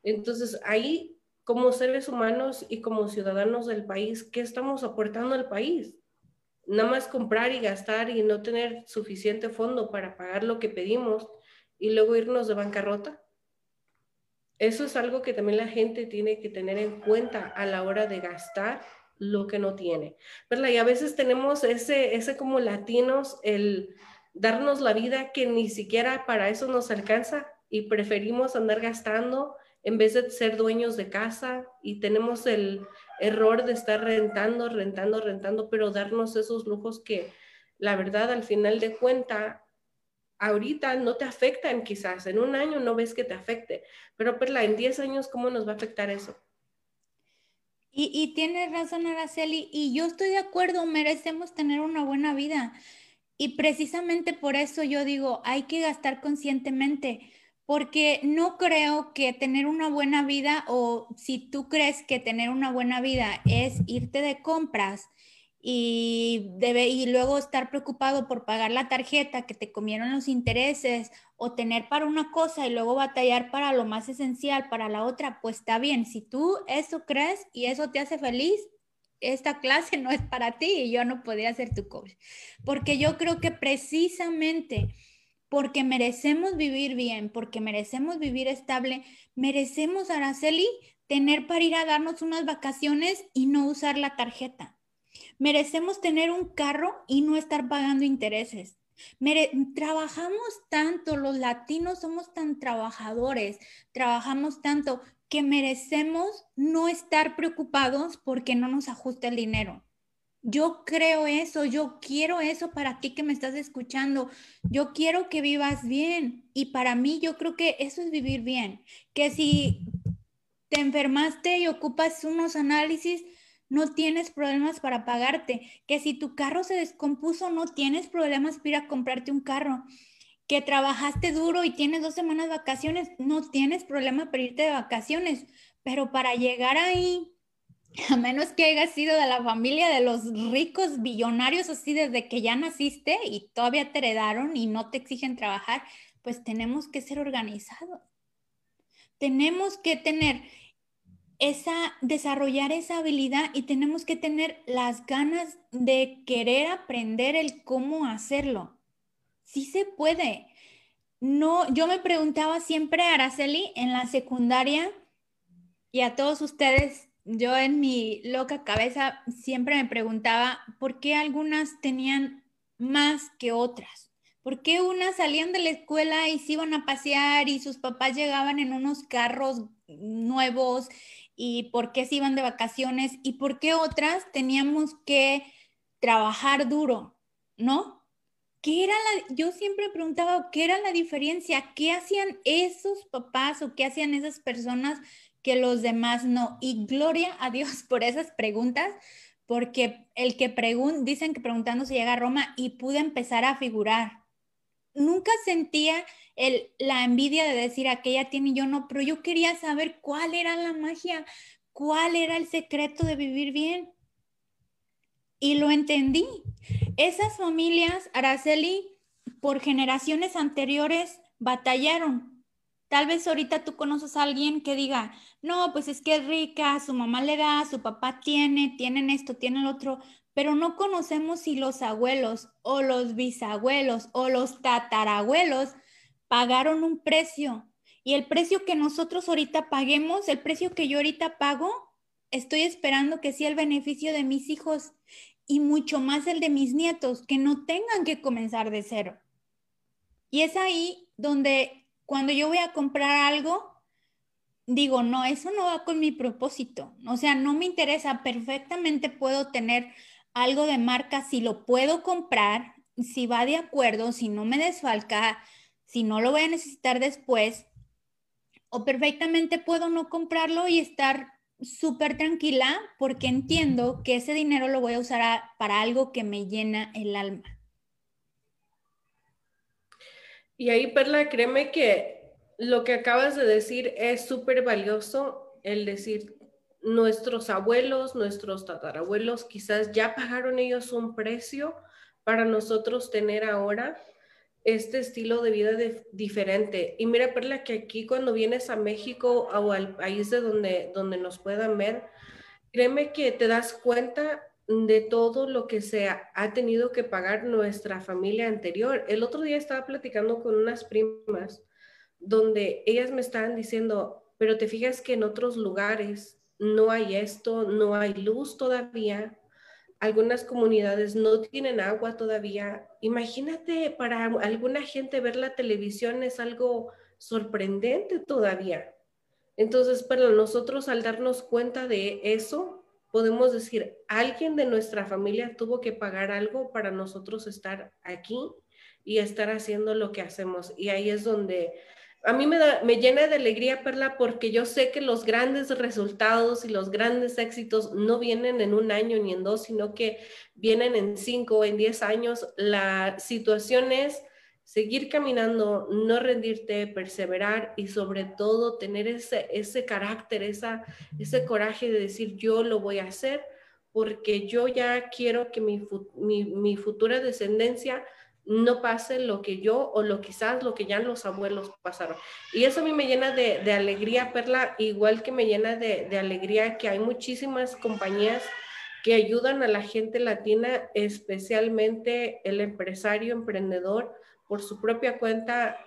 Entonces 0.03 0.59
ahí, 0.65 1.21
como 1.45 1.73
seres 1.73 2.09
humanos 2.09 2.65
y 2.71 2.81
como 2.81 3.07
ciudadanos 3.07 3.67
del 3.67 3.85
país, 3.85 4.25
¿qué 4.25 4.41
estamos 4.41 4.83
aportando 4.83 5.35
al 5.35 5.51
país? 5.51 5.95
Nada 6.67 6.89
más 6.91 7.07
comprar 7.07 7.53
y 7.53 7.61
gastar 7.61 8.09
y 8.09 8.23
no 8.23 8.41
tener 8.41 8.85
suficiente 8.87 9.51
fondo 9.51 9.91
para 9.91 10.17
pagar 10.17 10.43
lo 10.43 10.59
que 10.59 10.71
pedimos 10.71 11.29
y 11.79 11.91
luego 11.91 12.17
irnos 12.17 12.49
de 12.49 12.55
bancarrota. 12.55 13.22
Eso 14.63 14.85
es 14.85 14.95
algo 14.95 15.23
que 15.23 15.35
también 15.35 15.59
la 15.59 15.67
gente 15.67 16.07
tiene 16.07 16.39
que 16.39 16.49
tener 16.49 16.79
en 16.79 17.01
cuenta 17.01 17.49
a 17.49 17.67
la 17.67 17.83
hora 17.83 18.07
de 18.07 18.21
gastar 18.21 18.81
lo 19.19 19.49
que 19.49 19.59
no 19.59 19.75
tiene. 19.75 20.17
¿verdad? 20.49 20.69
Y 20.69 20.77
a 20.77 20.85
veces 20.85 21.17
tenemos 21.17 21.65
ese, 21.65 22.15
ese 22.15 22.37
como 22.37 22.61
latinos, 22.61 23.41
el 23.43 23.97
darnos 24.35 24.81
la 24.81 24.93
vida 24.93 25.33
que 25.33 25.47
ni 25.47 25.69
siquiera 25.69 26.27
para 26.27 26.49
eso 26.49 26.69
nos 26.69 26.93
alcanza 26.93 27.49
y 27.71 27.89
preferimos 27.89 28.55
andar 28.55 28.81
gastando 28.81 29.57
en 29.83 29.99
vez 29.99 30.15
de 30.15 30.31
ser 30.31 30.57
dueños 30.57 30.97
de 30.97 31.11
casa 31.11 31.67
y 31.83 31.99
tenemos 31.99 32.47
el 32.47 32.87
error 33.19 33.65
de 33.65 33.73
estar 33.73 34.05
rentando, 34.05 34.69
rentando, 34.69 35.21
rentando, 35.21 35.71
pero 35.71 35.91
darnos 35.91 36.37
esos 36.37 36.67
lujos 36.69 37.03
que 37.03 37.33
la 37.79 37.97
verdad 37.97 38.31
al 38.31 38.45
final 38.45 38.79
de 38.79 38.95
cuenta 38.95 39.65
ahorita 40.43 40.97
no 40.97 41.15
te 41.17 41.25
afectan 41.25 41.85
quizás, 41.85 42.27
en 42.27 42.41
un 42.41 42.57
año 42.57 42.81
no 42.81 42.97
ves 42.97 43.15
que 43.15 43.23
te 43.23 43.33
afecte, 43.33 43.85
pero 44.17 44.41
Perla, 44.41 44.65
en 44.65 44.77
10 44.77 44.99
años, 44.99 45.29
¿cómo 45.29 45.51
nos 45.51 45.69
va 45.69 45.73
a 45.73 45.77
afectar 45.77 46.11
eso? 46.11 46.37
Y, 47.93 48.11
y 48.13 48.35
tienes 48.35 48.73
razón, 48.73 49.07
Araceli, 49.07 49.71
y 49.73 49.95
yo 49.95 50.05
estoy 50.05 50.31
de 50.31 50.39
acuerdo, 50.39 50.85
merecemos 50.85 51.55
tener 51.55 51.81
una 51.81 52.03
buena 52.03 52.35
vida. 52.35 52.73
Y 53.39 53.57
precisamente 53.57 54.33
por 54.33 54.57
eso 54.57 54.83
yo 54.83 55.05
digo, 55.05 55.43
hay 55.45 55.63
que 55.65 55.79
gastar 55.79 56.21
conscientemente, 56.21 57.31
porque 57.65 58.19
no 58.25 58.59
creo 58.59 59.13
que 59.15 59.33
tener 59.33 59.67
una 59.67 59.89
buena 59.91 60.27
vida 60.27 60.65
o 60.67 61.07
si 61.17 61.39
tú 61.39 61.69
crees 61.69 62.03
que 62.03 62.19
tener 62.19 62.51
una 62.51 62.73
buena 62.73 63.01
vida 63.01 63.41
es 63.45 63.75
irte 63.87 64.21
de 64.21 64.43
compras 64.43 65.09
y, 65.65 66.51
debe, 66.57 66.89
y 66.89 67.07
luego 67.07 67.39
estar 67.39 67.71
preocupado 67.71 68.27
por 68.27 68.45
pagar 68.45 68.73
la 68.73 68.89
tarjeta 68.89 69.47
que 69.47 69.55
te 69.55 69.71
comieron 69.71 70.11
los 70.11 70.27
intereses 70.27 71.13
o 71.37 71.55
tener 71.55 71.89
para 71.89 72.05
una 72.05 72.33
cosa 72.33 72.67
y 72.67 72.71
luego 72.71 72.97
batallar 72.97 73.53
para 73.53 73.73
lo 73.73 73.85
más 73.85 74.09
esencial, 74.09 74.69
para 74.69 74.89
la 74.89 75.05
otra, 75.05 75.39
pues 75.41 75.59
está 75.59 75.79
bien. 75.79 76.05
Si 76.05 76.21
tú 76.21 76.57
eso 76.67 77.05
crees 77.07 77.47
y 77.53 77.67
eso 77.67 77.91
te 77.91 78.01
hace 78.01 78.19
feliz, 78.19 78.61
esta 79.21 79.61
clase 79.61 79.97
no 79.99 80.11
es 80.11 80.21
para 80.21 80.59
ti 80.59 80.67
y 80.67 80.91
yo 80.91 81.05
no 81.05 81.23
podía 81.23 81.55
ser 81.55 81.73
tu 81.73 81.89
coach. 81.89 82.13
Porque 82.65 82.99
yo 82.99 83.17
creo 83.17 83.41
que 83.41 83.53
precisamente 83.53 84.89
porque 85.49 85.85
merecemos 85.85 86.57
vivir 86.57 86.97
bien, 86.97 87.31
porque 87.31 87.61
merecemos 87.61 88.19
vivir 88.19 88.49
estable, 88.49 89.05
merecemos, 89.37 90.11
Araceli, 90.11 90.67
tener 91.07 91.47
para 91.47 91.63
ir 91.63 91.75
a 91.77 91.85
darnos 91.85 92.23
unas 92.23 92.47
vacaciones 92.47 93.25
y 93.35 93.47
no 93.47 93.67
usar 93.67 93.99
la 93.99 94.17
tarjeta 94.17 94.77
Merecemos 95.39 96.01
tener 96.01 96.31
un 96.31 96.49
carro 96.49 97.05
y 97.07 97.23
no 97.23 97.37
estar 97.37 97.69
pagando 97.69 98.05
intereses. 98.05 98.77
trabajamos 99.75 100.49
tanto, 100.69 101.17
los 101.17 101.37
latinos 101.37 102.01
somos 102.01 102.33
tan 102.35 102.59
trabajadores, 102.59 103.59
trabajamos 103.93 104.63
tanto 104.63 105.01
que 105.29 105.43
merecemos 105.43 106.45
no 106.57 106.89
estar 106.89 107.37
preocupados 107.37 108.19
porque 108.19 108.55
no 108.55 108.69
nos 108.69 108.89
ajuste 108.89 109.29
el 109.29 109.37
dinero. 109.37 109.83
Yo 110.43 110.85
creo 110.85 111.27
eso, 111.29 111.65
yo 111.65 112.01
quiero 112.01 112.41
eso 112.41 112.73
para 112.73 113.01
ti 113.01 113.15
que 113.15 113.23
me 113.23 113.33
estás 113.33 113.55
escuchando. 113.55 114.29
Yo 114.65 114.93
quiero 114.93 115.29
que 115.29 115.41
vivas 115.41 115.87
bien 115.87 116.51
y 116.53 116.67
para 116.67 116.97
mí 116.97 117.21
yo 117.21 117.39
creo 117.39 117.57
que 117.57 117.77
eso 117.79 118.03
es 118.03 118.11
vivir 118.11 118.43
bien. 118.43 118.83
Que 119.15 119.31
si 119.31 119.87
te 120.69 120.81
enfermaste 120.81 121.59
y 121.59 121.69
ocupas 121.69 122.25
unos 122.25 122.57
análisis, 122.57 123.25
no 123.73 123.95
tienes 123.95 124.31
problemas 124.31 124.81
para 124.81 125.07
pagarte, 125.07 125.63
que 125.87 125.99
si 125.99 126.13
tu 126.13 126.35
carro 126.35 126.63
se 126.63 126.75
descompuso, 126.75 127.49
no 127.49 127.65
tienes 127.65 128.07
problemas 128.07 128.59
para 128.59 128.69
ir 128.69 128.77
a 128.77 128.87
comprarte 128.87 129.33
un 129.33 129.41
carro, 129.41 129.83
que 130.47 130.61
trabajaste 130.61 131.33
duro 131.33 131.65
y 131.65 131.71
tienes 131.71 132.03
dos 132.03 132.15
semanas 132.15 132.51
de 132.51 132.57
vacaciones, 132.59 133.09
no 133.19 133.49
tienes 133.49 133.85
problema 133.85 134.31
para 134.31 134.43
irte 134.43 134.65
de 134.65 134.73
vacaciones, 134.73 135.47
pero 135.83 136.13
para 136.13 136.35
llegar 136.35 136.77
ahí, 136.77 137.33
a 138.11 138.17
menos 138.19 138.53
que 138.53 138.67
hayas 138.67 138.91
sido 138.91 139.19
de 139.19 139.27
la 139.27 139.43
familia 139.43 139.89
de 139.89 140.03
los 140.03 140.25
ricos 140.53 141.01
billonarios 141.01 141.71
así 141.71 141.95
desde 141.95 142.29
que 142.29 142.43
ya 142.43 142.55
naciste 142.57 143.21
y 143.25 143.49
todavía 143.55 143.91
te 143.91 144.01
heredaron 144.01 144.55
y 144.55 144.67
no 144.67 144.91
te 144.91 144.99
exigen 144.99 145.35
trabajar, 145.35 145.83
pues 146.21 146.45
tenemos 146.45 146.89
que 146.89 147.01
ser 147.01 147.19
organizados. 147.19 148.01
Tenemos 149.17 149.79
que 149.79 149.97
tener 149.97 150.43
esa, 151.43 151.95
desarrollar 152.03 152.71
esa 152.71 152.99
habilidad 152.99 153.51
y 153.53 153.63
tenemos 153.63 154.05
que 154.05 154.15
tener 154.15 154.63
las 154.65 155.05
ganas 155.07 155.59
de 155.73 156.23
querer 156.25 156.69
aprender 156.69 157.35
el 157.35 157.65
cómo 157.65 158.07
hacerlo. 158.07 158.79
Sí 159.43 159.65
se 159.65 159.85
puede. 159.85 160.47
No, 161.19 161.69
yo 161.75 161.89
me 161.89 161.99
preguntaba 161.99 162.61
siempre, 162.61 163.03
Araceli, 163.03 163.73
en 163.75 163.93
la 163.93 164.07
secundaria 164.07 164.93
y 165.91 166.03
a 166.03 166.15
todos 166.15 166.41
ustedes, 166.43 167.09
yo 167.25 167.57
en 167.57 167.81
mi 167.81 168.23
loca 168.23 168.63
cabeza 168.63 169.21
siempre 169.29 169.75
me 169.75 169.89
preguntaba 169.89 170.61
por 170.79 171.01
qué 171.01 171.17
algunas 171.17 171.81
tenían 171.81 172.45
más 172.79 173.31
que 173.41 173.51
otras. 173.51 174.12
¿Por 174.43 174.63
qué 174.63 174.83
unas 174.83 175.17
salían 175.17 175.53
de 175.53 175.61
la 175.61 175.71
escuela 175.71 176.29
y 176.29 176.39
se 176.41 176.55
iban 176.55 176.75
a 176.75 176.85
pasear 176.85 177.49
y 177.49 177.61
sus 177.61 177.79
papás 177.79 178.17
llegaban 178.17 178.59
en 178.59 178.73
unos 178.73 179.05
carros 179.05 179.67
nuevos 179.87 180.89
y 181.37 181.71
por 181.71 181.93
qué 181.93 182.07
se 182.07 182.17
iban 182.17 182.35
de 182.35 182.43
vacaciones 182.43 183.13
y 183.23 183.35
por 183.35 183.61
qué 183.61 183.75
otras 183.75 184.27
teníamos 184.33 184.95
que 185.07 185.45
trabajar 186.01 186.69
duro, 186.69 187.17
¿no? 187.57 188.03
¿Qué 188.61 188.85
era 188.85 188.95
la, 188.95 189.35
yo 189.35 189.53
siempre 189.53 189.91
preguntaba, 189.91 190.51
¿qué 190.51 190.65
era 190.65 190.79
la 190.81 190.93
diferencia? 190.93 191.73
¿Qué 191.75 191.93
hacían 191.93 192.39
esos 192.45 193.07
papás 193.11 193.63
o 193.63 193.75
qué 193.75 193.85
hacían 193.85 194.15
esas 194.15 194.41
personas 194.41 195.01
que 195.43 195.57
los 195.57 195.83
demás 195.83 196.25
no? 196.25 196.59
Y 196.61 196.87
gloria 196.87 197.37
a 197.41 197.51
Dios 197.51 197.83
por 197.89 198.03
esas 198.03 198.33
preguntas, 198.33 198.91
porque 199.47 200.07
el 200.17 200.37
que 200.37 200.49
pregunta, 200.49 201.03
dicen 201.05 201.33
que 201.33 201.41
preguntando 201.41 201.85
se 201.85 201.95
llega 201.95 202.15
a 202.15 202.17
Roma 202.17 202.55
y 202.57 202.71
pude 202.71 202.99
empezar 202.99 203.45
a 203.45 203.57
figurar 203.57 204.22
nunca 204.95 205.31
sentía 205.45 206.05
el, 206.37 206.71
la 206.79 207.05
envidia 207.05 207.45
de 207.45 207.55
decir 207.55 207.89
aquella 207.89 208.31
tiene 208.31 208.51
y 208.51 208.55
yo 208.55 208.67
no, 208.67 208.89
pero 208.89 209.03
yo 209.03 209.23
quería 209.23 209.57
saber 209.57 210.01
cuál 210.01 210.35
era 210.35 210.57
la 210.57 210.73
magia, 210.73 211.25
cuál 211.73 212.17
era 212.17 212.37
el 212.37 212.47
secreto 212.47 213.05
de 213.07 213.17
vivir 213.17 213.53
bien. 213.53 213.93
Y 215.39 215.57
lo 215.57 215.71
entendí. 215.71 216.27
Esas 216.97 217.37
familias, 217.37 218.09
Araceli, 218.15 218.93
por 219.41 219.61
generaciones 219.61 220.37
anteriores 220.37 221.21
batallaron. 221.39 222.45
Tal 222.89 223.07
vez 223.07 223.27
ahorita 223.27 223.65
tú 223.65 223.75
conoces 223.75 224.17
a 224.17 224.23
alguien 224.23 224.61
que 224.61 224.77
diga, 224.77 225.15
no, 225.41 225.73
pues 225.73 225.89
es 225.89 226.03
que 226.03 226.17
es 226.17 226.27
rica, 226.27 226.79
su 226.79 226.93
mamá 226.93 227.23
le 227.23 227.37
da, 227.37 227.65
su 227.69 227.81
papá 227.81 228.21
tiene, 228.21 228.75
tienen 228.77 229.11
esto, 229.11 229.35
tienen 229.35 229.65
lo 229.65 229.71
otro, 229.71 229.99
pero 230.35 230.55
no 230.55 230.77
conocemos 230.77 231.41
si 231.41 231.57
los 231.57 231.83
abuelos 231.83 232.49
o 232.63 232.83
los 232.83 233.15
bisabuelos 233.15 234.09
o 234.13 234.29
los 234.29 234.63
tatarabuelos 234.63 235.71
pagaron 236.29 236.83
un 236.85 237.03
precio 237.03 237.69
Y 238.05 238.15
el 238.15 238.27
precio 238.27 238.65
que 238.65 238.75
nosotros 238.75 239.29
ahorita 239.29 239.71
paguemos, 239.71 240.29
el 240.29 240.41
precio 240.41 240.75
que 240.75 240.89
yo 240.89 240.99
ahorita 240.99 241.39
pago, 241.39 241.71
estoy 242.33 242.63
esperando 242.63 243.21
que 243.21 243.33
sea 243.33 243.49
el 243.49 243.55
beneficio 243.55 244.13
de 244.13 244.25
mis 244.25 244.49
hijos 244.49 244.93
y 245.47 245.61
mucho 245.61 246.01
más 246.01 246.27
el 246.27 246.41
de 246.41 246.51
mis 246.51 246.75
nietos, 246.75 247.25
que 247.27 247.39
no 247.39 247.65
tengan 247.65 248.05
que 248.05 248.21
comenzar 248.21 248.71
de 248.71 248.83
cero. 248.83 249.21
Y 250.31 250.41
es 250.41 250.57
ahí 250.57 251.09
donde 251.17 251.87
cuando 252.07 252.33
yo 252.33 252.49
voy 252.49 252.59
a 252.59 252.73
comprar 252.73 253.33
algo, 253.33 253.73
digo, 254.67 255.03
no, 255.03 255.25
eso 255.25 255.51
no 255.51 255.67
va 255.67 255.85
con 255.85 256.01
mi 256.01 256.11
propósito. 256.11 256.95
O 257.07 257.17
sea, 257.17 257.35
no 257.35 257.55
me 257.55 257.67
interesa, 257.67 258.23
perfectamente 258.23 259.11
puedo 259.11 259.51
tener 259.51 259.93
algo 260.35 260.67
de 260.67 260.79
marca 260.79 261.23
si 261.23 261.41
lo 261.41 261.65
puedo 261.65 262.03
comprar, 262.03 262.75
si 262.97 263.27
va 263.27 263.47
de 263.47 263.57
acuerdo, 263.57 264.13
si 264.13 264.29
no 264.29 264.45
me 264.45 264.59
desfalca, 264.59 265.43
si 265.85 266.05
no 266.05 266.21
lo 266.21 266.31
voy 266.31 266.43
a 266.43 266.49
necesitar 266.49 267.01
después, 267.01 267.67
o 268.69 268.85
perfectamente 268.85 269.59
puedo 269.59 269.89
no 269.91 270.09
comprarlo 270.09 270.69
y 270.69 270.79
estar 270.79 271.29
súper 271.61 272.17
tranquila 272.17 272.81
porque 272.99 273.27
entiendo 273.27 274.03
que 274.05 274.17
ese 274.17 274.35
dinero 274.35 274.69
lo 274.69 274.81
voy 274.81 274.95
a 274.95 274.99
usar 274.99 275.43
para 275.59 275.81
algo 275.81 276.13
que 276.13 276.25
me 276.25 276.47
llena 276.47 276.91
el 276.95 277.15
alma. 277.15 277.59
Y 280.57 280.71
ahí, 280.71 280.89
Perla, 280.89 281.29
créeme 281.29 281.71
que 281.71 282.23
lo 282.57 282.85
que 282.85 282.95
acabas 282.95 283.37
de 283.37 283.45
decir 283.45 283.93
es 283.97 284.27
súper 284.27 284.63
valioso, 284.63 285.59
el 285.63 285.85
decir, 285.85 286.37
nuestros 286.83 287.51
abuelos, 287.51 288.15
nuestros 288.15 288.65
tatarabuelos, 288.65 289.45
quizás 289.45 289.93
ya 289.93 290.15
pagaron 290.15 290.59
ellos 290.59 290.93
un 290.93 291.15
precio 291.15 291.75
para 292.25 292.45
nosotros 292.45 293.11
tener 293.11 293.45
ahora 293.45 293.97
este 294.65 294.99
estilo 294.99 295.43
de 295.43 295.51
vida 295.51 295.71
diferente. 296.13 296.95
Y 296.99 297.07
mira, 297.07 297.35
Perla, 297.35 297.65
que 297.65 297.75
aquí 297.75 298.07
cuando 298.07 298.33
vienes 298.33 298.71
a 298.71 298.77
México 298.77 299.49
o 299.53 299.73
al 299.73 299.97
país 299.97 300.31
de 300.31 300.41
donde, 300.41 300.93
donde 300.95 301.19
nos 301.19 301.39
puedan 301.39 301.77
ver, 301.79 302.05
créeme 302.73 303.13
que 303.13 303.33
te 303.33 303.49
das 303.49 303.73
cuenta 303.73 304.43
de 304.69 305.01
todo 305.01 305.49
lo 305.49 305.67
que 305.67 305.81
se 305.81 306.09
ha, 306.09 306.55
tenido 306.55 306.93
que 306.93 307.05
pagar 307.05 307.45
nuestra 307.45 308.01
familia 308.01 308.49
anterior. 308.49 309.05
El 309.09 309.23
otro 309.23 309.41
día 309.41 309.57
estaba 309.57 309.87
platicando 309.87 310.43
con 310.43 310.55
unas 310.55 310.85
primas 310.85 311.63
donde 312.21 312.85
ellas 312.87 313.11
me 313.11 313.21
estaban 313.21 313.57
diciendo, 313.57 314.25
pero 314.39 314.59
te 314.59 314.69
fijas 314.69 315.01
que 315.01 315.15
en 315.15 315.25
otros 315.25 315.57
lugares 315.57 316.42
no 316.63 316.93
hay 316.93 317.17
esto, 317.17 317.65
no 317.65 317.97
hay 317.97 318.15
luz 318.15 318.57
todavía, 318.57 319.37
algunas 319.99 320.45
comunidades 320.45 321.17
no 321.17 321.41
tienen 321.41 321.81
agua 321.81 322.17
todavía. 322.17 322.89
Imagínate, 323.01 323.91
para 323.91 324.27
alguna 324.27 324.83
gente 324.83 325.21
ver 325.21 325.35
la 325.35 325.57
televisión 325.57 326.23
es 326.23 326.39
algo 326.39 326.93
sorprendente 327.19 328.21
todavía. 328.21 328.95
Entonces, 329.57 330.05
para 330.05 330.31
nosotros 330.31 330.89
al 330.89 331.03
darnos 331.03 331.43
cuenta 331.43 331.89
de 331.89 332.21
eso, 332.23 332.85
podemos 333.11 333.53
decir, 333.53 333.97
alguien 334.09 334.55
de 334.55 334.65
nuestra 334.65 335.05
familia 335.05 335.57
tuvo 335.57 335.81
que 335.81 335.93
pagar 335.93 336.31
algo 336.31 336.71
para 336.73 336.93
nosotros 336.93 337.47
estar 337.49 337.93
aquí 338.03 338.53
y 339.05 339.19
estar 339.19 339.51
haciendo 339.51 339.95
lo 339.95 340.13
que 340.13 340.23
hacemos. 340.23 340.73
Y 340.77 340.91
ahí 340.91 341.11
es 341.11 341.25
donde 341.25 341.73
a 342.25 342.33
mí 342.33 342.47
me, 342.47 342.59
me 342.85 342.97
llena 342.97 343.27
de 343.27 343.37
alegría, 343.37 343.83
Perla, 343.83 344.17
porque 344.17 344.53
yo 344.53 344.65
sé 344.65 344.91
que 344.91 345.01
los 345.01 345.25
grandes 345.25 345.77
resultados 345.77 346.65
y 346.65 346.69
los 346.69 346.91
grandes 346.91 347.37
éxitos 347.39 347.93
no 347.93 348.19
vienen 348.19 348.61
en 348.61 348.75
un 348.75 348.93
año 348.93 349.19
ni 349.19 349.33
en 349.33 349.43
dos, 349.43 349.65
sino 349.65 349.95
que 349.95 350.19
vienen 350.55 350.95
en 350.95 351.17
cinco 351.17 351.59
o 351.59 351.65
en 351.65 351.77
diez 351.77 352.03
años. 352.03 352.47
La 352.57 353.19
situación 353.19 353.91
es 353.91 354.23
seguir 354.63 355.09
caminando, 355.09 355.89
no 355.91 356.21
rendirte, 356.21 356.87
perseverar 356.87 357.75
y 357.77 357.89
sobre 357.89 358.25
todo 358.25 358.79
tener 358.79 359.09
ese, 359.09 359.49
ese 359.51 359.85
carácter, 359.85 360.45
esa, 360.45 360.85
ese 361.19 361.45
coraje 361.45 361.91
de 361.91 361.99
decir 361.99 362.37
yo 362.37 362.63
lo 362.63 362.79
voy 362.79 363.01
a 363.01 363.05
hacer 363.05 363.45
porque 363.91 364.47
yo 364.47 364.69
ya 364.69 365.11
quiero 365.11 365.51
que 365.51 365.61
mi, 365.61 365.87
mi, 366.15 366.45
mi 366.45 366.77
futura 366.77 367.21
descendencia 367.21 368.05
no 368.45 368.83
pase 368.83 369.21
lo 369.21 369.41
que 369.41 369.59
yo 369.61 369.91
o 369.93 370.03
lo 370.03 370.21
quizás 370.21 370.63
lo 370.63 370.75
que 370.75 370.85
ya 370.85 370.99
los 370.99 371.25
abuelos 371.27 371.71
pasaron. 371.83 372.17
Y 372.53 372.65
eso 372.65 372.81
a 372.81 372.85
mí 372.85 372.93
me 372.93 373.07
llena 373.07 373.31
de, 373.31 373.73
alegría, 373.73 374.33
Perla, 374.33 374.75
igual 374.79 375.23
que 375.23 375.33
me 375.33 375.47
llena 375.47 375.77
de, 375.77 376.07
de, 376.11 376.19
alegría 376.19 376.77
que 376.77 376.89
hay 376.89 376.99
muchísimas 376.99 377.77
compañías 377.77 378.43
que 379.05 379.15
ayudan 379.15 379.63
a 379.63 379.69
la 379.69 379.83
gente 379.83 380.19
latina, 380.19 380.89
especialmente 380.95 382.41
el 382.45 382.61
empresario, 382.61 383.33
emprendedor, 383.33 384.15
por 384.49 384.63
su 384.63 384.81
propia 384.81 385.19
cuenta, 385.19 385.79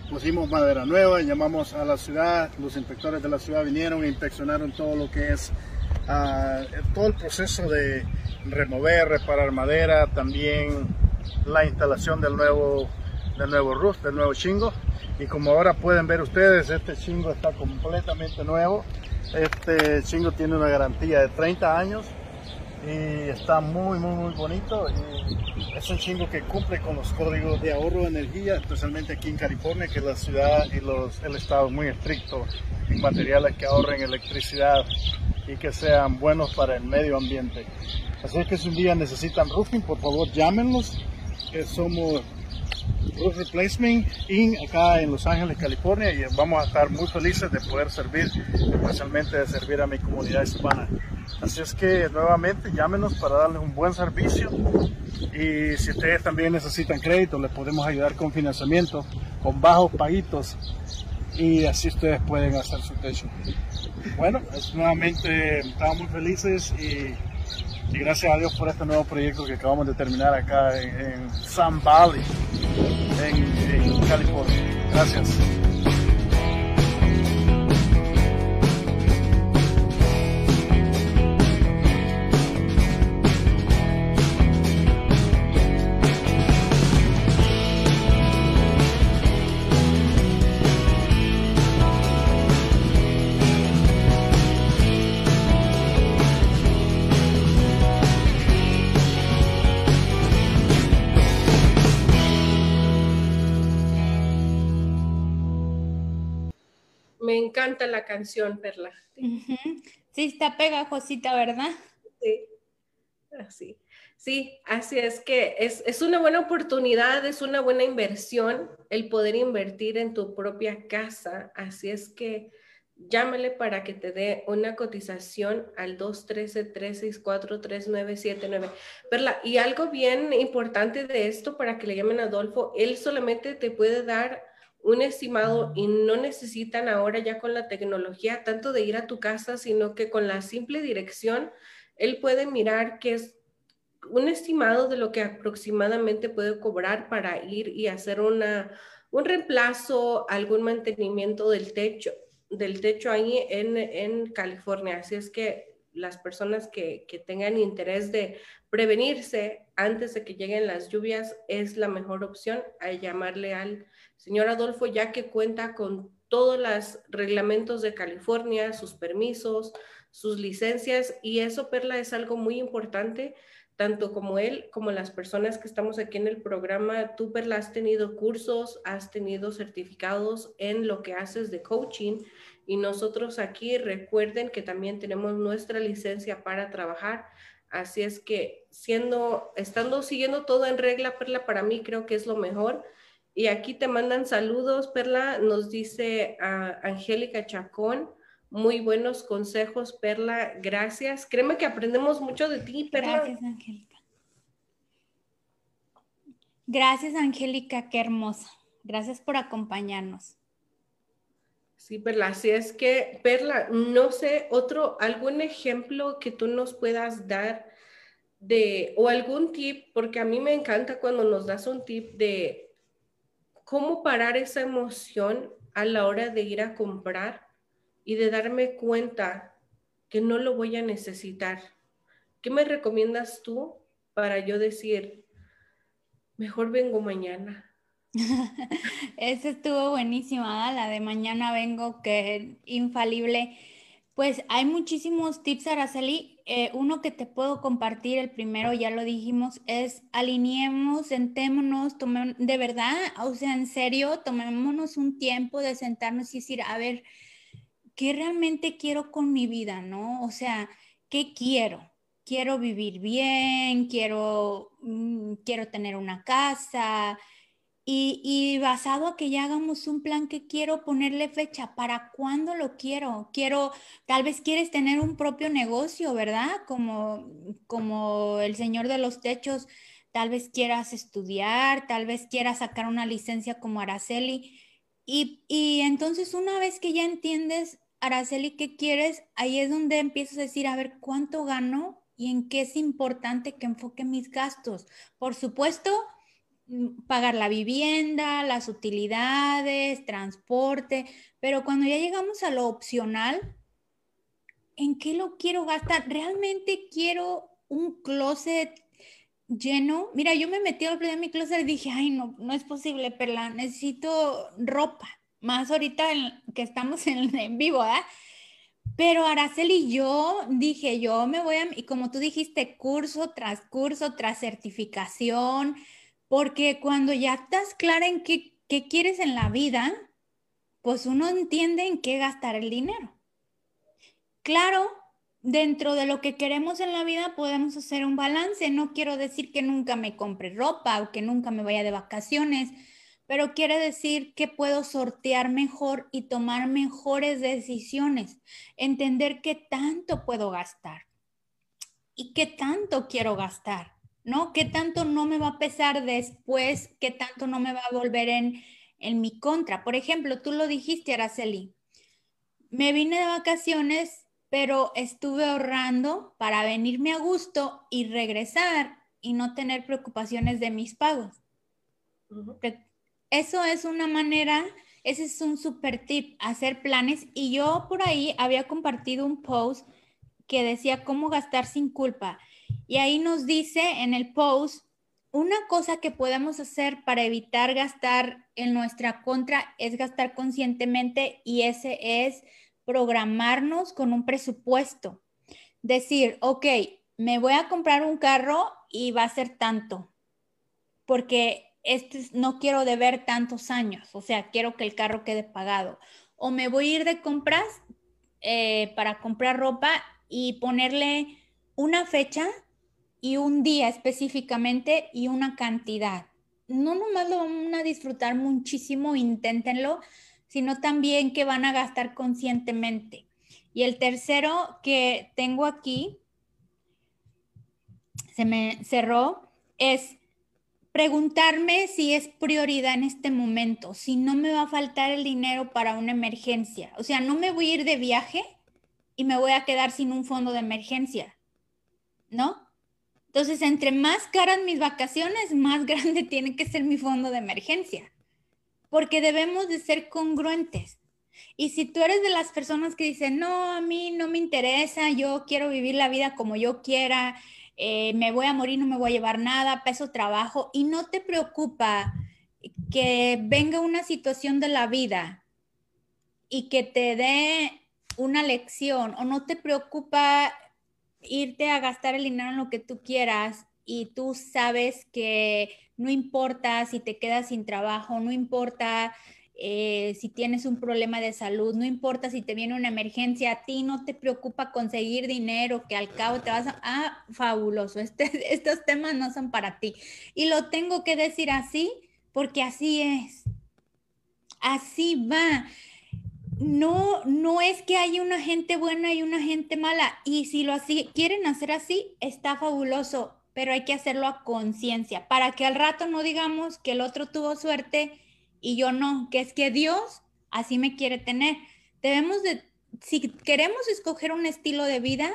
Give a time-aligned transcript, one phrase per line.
[0.10, 4.72] pusimos madera nueva, llamamos a la ciudad, los inspectores de la ciudad vinieron e inspeccionaron
[4.72, 5.52] todo lo que es
[6.94, 8.06] todo el proceso de
[8.46, 10.88] remover, reparar madera, también
[11.46, 12.90] la instalación del nuevo,
[13.38, 14.74] del nuevo roof, del nuevo chingo.
[15.20, 18.84] Y como ahora pueden ver ustedes, este chingo está completamente nuevo.
[19.34, 22.06] Este chingo tiene una garantía de 30 años
[22.86, 24.88] y está muy, muy, muy bonito.
[24.90, 29.30] Y es un chingo que cumple con los códigos de ahorro de energía, especialmente aquí
[29.30, 32.46] en California, que la ciudad y los, el estado es muy estricto
[32.90, 34.84] en materiales que ahorren electricidad
[35.52, 37.66] y que sean buenos para el medio ambiente.
[38.24, 40.98] Así que si un día necesitan roofing, por favor llámenos,
[41.52, 42.22] que somos
[43.18, 44.58] Roof Replacement Inc.
[44.68, 49.38] acá en Los Ángeles, California y vamos a estar muy felices de poder servir, especialmente
[49.38, 50.88] de servir a mi comunidad hispana.
[51.42, 54.50] Así es que nuevamente llámenos para darles un buen servicio
[55.34, 59.06] y si ustedes también necesitan crédito, les podemos ayudar con financiamiento,
[59.44, 60.56] con bajos paguitos
[61.36, 63.28] y así ustedes pueden hacer su techo.
[64.18, 64.42] Bueno,
[64.74, 67.16] nuevamente estamos muy felices y
[67.98, 71.82] gracias a Dios por este nuevo proyecto que acabamos de terminar acá en, en Sun
[71.84, 72.22] Valley,
[73.24, 74.56] en California.
[74.94, 75.38] Gracias.
[107.82, 108.92] Encanta la canción, Perla.
[109.16, 111.72] Sí, está pegajosita, ¿verdad?
[112.22, 112.46] Sí,
[113.40, 113.78] así.
[114.18, 119.36] Sí, así es que es, es una buena oportunidad, es una buena inversión el poder
[119.36, 121.52] invertir en tu propia casa.
[121.56, 122.52] Así es que
[123.10, 128.70] llámale para que te dé una cotización al 213-364-3979.
[129.10, 133.56] Perla, y algo bien importante de esto para que le llamen a Adolfo, él solamente
[133.56, 134.51] te puede dar
[134.84, 139.20] un estimado y no necesitan ahora ya con la tecnología tanto de ir a tu
[139.20, 141.52] casa, sino que con la simple dirección,
[141.96, 143.38] él puede mirar que es
[144.10, 148.72] un estimado de lo que aproximadamente puede cobrar para ir y hacer una,
[149.12, 152.12] un reemplazo, algún mantenimiento del techo,
[152.50, 154.98] del techo ahí en, en California.
[154.98, 158.40] Así es que las personas que, que tengan interés de
[158.72, 164.48] prevenirse antes de que lleguen las lluvias es la mejor opción a llamarle al señor
[164.48, 169.74] Adolfo, ya que cuenta con todos los reglamentos de California, sus permisos,
[170.10, 173.36] sus licencias, y eso, Perla, es algo muy importante,
[173.76, 177.16] tanto como él como las personas que estamos aquí en el programa.
[177.18, 182.20] Tú, Perla, has tenido cursos, has tenido certificados en lo que haces de coaching,
[182.66, 187.26] y nosotros aquí recuerden que también tenemos nuestra licencia para trabajar.
[187.72, 192.28] Así es que siendo, estando siguiendo todo en regla, Perla, para mí creo que es
[192.28, 192.84] lo mejor.
[193.34, 198.10] Y aquí te mandan saludos, Perla, nos dice a Angélica Chacón,
[198.50, 201.26] muy buenos consejos, Perla, gracias.
[201.26, 203.20] Créeme que aprendemos mucho de ti, Perla.
[203.20, 203.98] Gracias, Angélica.
[206.68, 208.52] Gracias, Angélica, qué hermosa.
[208.84, 210.41] Gracias por acompañarnos.
[211.82, 217.28] Sí, Perla, así es que, Perla, no sé, otro, algún ejemplo que tú nos puedas
[217.28, 217.72] dar
[218.40, 222.72] de, o algún tip, porque a mí me encanta cuando nos das un tip de
[223.64, 227.48] cómo parar esa emoción a la hora de ir a comprar
[228.04, 229.58] y de darme cuenta
[230.08, 231.64] que no lo voy a necesitar.
[232.44, 233.76] ¿Qué me recomiendas tú
[234.14, 235.26] para yo decir,
[236.38, 237.71] mejor vengo mañana?
[239.18, 243.58] Esa estuvo buenísima, la de mañana vengo, que infalible.
[244.16, 246.40] Pues hay muchísimos tips, Araceli.
[246.46, 251.96] Eh, uno que te puedo compartir, el primero ya lo dijimos, es alineemos, sentémonos,
[252.38, 252.94] de verdad,
[253.24, 257.04] o sea, en serio, tomémonos un tiempo de sentarnos y decir, a ver,
[257.96, 260.24] ¿qué realmente quiero con mi vida, no?
[260.24, 260.70] O sea,
[261.10, 261.92] ¿qué quiero?
[262.26, 267.18] Quiero vivir bien, quiero, mm, quiero tener una casa,
[267.84, 272.56] y, y, basado a que ya hagamos un plan que quiero ponerle fecha, ¿para cuándo
[272.56, 273.32] lo quiero?
[273.34, 273.72] Quiero,
[274.06, 276.52] tal vez quieres tener un propio negocio, ¿verdad?
[276.68, 277.28] Como,
[277.66, 279.68] como el señor de los techos,
[280.12, 284.60] tal vez quieras estudiar, tal vez quieras sacar una licencia como Araceli.
[285.06, 290.38] Y, y entonces una vez que ya entiendes, Araceli, qué quieres, ahí es donde empiezas
[290.38, 292.04] a decir, a ver, ¿cuánto gano?
[292.16, 294.86] Y en qué es importante que enfoque mis gastos.
[295.18, 295.92] Por supuesto,
[297.08, 301.06] pagar la vivienda, las utilidades, transporte,
[301.40, 303.56] pero cuando ya llegamos a lo opcional,
[304.78, 306.08] ¿en qué lo quiero gastar?
[306.08, 308.72] ¿Realmente quiero un closet
[309.48, 310.10] lleno?
[310.14, 313.12] Mira, yo me metí al de mi closet y dije, ay, no, no es posible,
[313.12, 315.10] Perla, necesito ropa,
[315.42, 316.06] más ahorita
[316.56, 318.02] que estamos en, en vivo, ¿eh?
[318.98, 324.14] Pero Araceli, yo dije, yo me voy a, y como tú dijiste, curso tras curso,
[324.16, 325.76] tras certificación,
[326.32, 329.92] porque cuando ya estás clara en qué, qué, quieres en la vida,
[330.82, 333.20] pues uno entiende en qué gastar el dinero.
[334.42, 334.88] Claro,
[335.42, 338.70] dentro de lo que queremos en la vida podemos hacer un balance.
[338.70, 342.70] No quiero decir que nunca me compre ropa o que nunca me vaya de vacaciones,
[343.26, 348.38] pero quiere decir que puedo sortear mejor y tomar mejores decisiones,
[348.78, 351.08] entender qué tanto puedo gastar
[352.16, 354.01] y qué tanto quiero gastar.
[354.24, 354.54] ¿No?
[354.54, 356.90] ¿Qué tanto no me va a pesar después?
[357.00, 358.64] ¿Qué tanto no me va a volver en,
[359.00, 359.84] en mi contra?
[359.84, 361.74] Por ejemplo, tú lo dijiste, Araceli.
[362.70, 369.56] Me vine de vacaciones pero estuve ahorrando para venirme a gusto y regresar y no
[369.56, 371.42] tener preocupaciones de mis pagos.
[373.30, 374.66] Eso es una manera,
[375.06, 377.28] ese es un super tip, hacer planes.
[377.34, 379.88] Y yo por ahí había compartido un post
[380.48, 382.38] que decía cómo gastar sin culpa.
[382.88, 384.86] Y ahí nos dice en el post,
[385.32, 391.62] una cosa que podemos hacer para evitar gastar en nuestra contra es gastar conscientemente y
[391.62, 392.44] ese es
[392.84, 395.22] programarnos con un presupuesto.
[395.82, 396.66] Decir, ok,
[397.18, 400.14] me voy a comprar un carro y va a ser tanto,
[401.06, 401.68] porque
[402.34, 405.98] no quiero deber tantos años, o sea, quiero que el carro quede pagado.
[406.36, 407.66] O me voy a ir de compras
[408.42, 409.90] eh, para comprar ropa
[410.28, 411.41] y ponerle
[411.82, 412.46] una fecha
[413.22, 416.28] y un día específicamente y una cantidad.
[416.68, 420.00] No nomás lo van a disfrutar muchísimo, inténtenlo,
[420.48, 423.26] sino también que van a gastar conscientemente.
[423.74, 426.20] Y el tercero que tengo aquí,
[428.36, 430.18] se me cerró, es
[430.92, 435.72] preguntarme si es prioridad en este momento, si no me va a faltar el dinero
[435.72, 436.94] para una emergencia.
[437.00, 438.44] O sea, no me voy a ir de viaje
[439.16, 441.36] y me voy a quedar sin un fondo de emergencia,
[442.32, 442.68] ¿no?
[443.28, 448.12] Entonces, entre más caras mis vacaciones, más grande tiene que ser mi fondo de emergencia,
[448.90, 450.98] porque debemos de ser congruentes.
[451.56, 455.10] Y si tú eres de las personas que dicen, no, a mí no me interesa,
[455.12, 457.40] yo quiero vivir la vida como yo quiera,
[457.78, 461.06] eh, me voy a morir, no me voy a llevar nada, peso trabajo, y no
[461.06, 462.14] te preocupa
[462.92, 465.46] que venga una situación de la vida
[466.50, 467.82] y que te dé
[468.18, 470.54] una lección, o no te preocupa
[471.24, 476.10] irte a gastar el dinero en lo que tú quieras y tú sabes que no
[476.10, 479.14] importa si te quedas sin trabajo, no importa
[479.64, 483.66] eh, si tienes un problema de salud, no importa si te viene una emergencia, a
[483.66, 486.80] ti no te preocupa conseguir dinero, que al cabo te vas a...
[486.82, 489.94] Ah, fabuloso, este, estos temas no son para ti.
[490.34, 491.92] Y lo tengo que decir así
[492.32, 493.44] porque así es.
[494.60, 495.68] Así va
[496.62, 500.20] no, no es que haya una gente buena y una gente mala.
[500.26, 505.28] Y si lo así, quieren hacer así, está fabuloso, pero hay que hacerlo a conciencia
[505.28, 508.20] para que al rato no digamos que el otro tuvo suerte
[508.62, 511.58] y yo no, que es que Dios así me quiere tener.
[512.04, 512.64] Debemos de,
[513.02, 515.32] si queremos escoger un estilo de vida,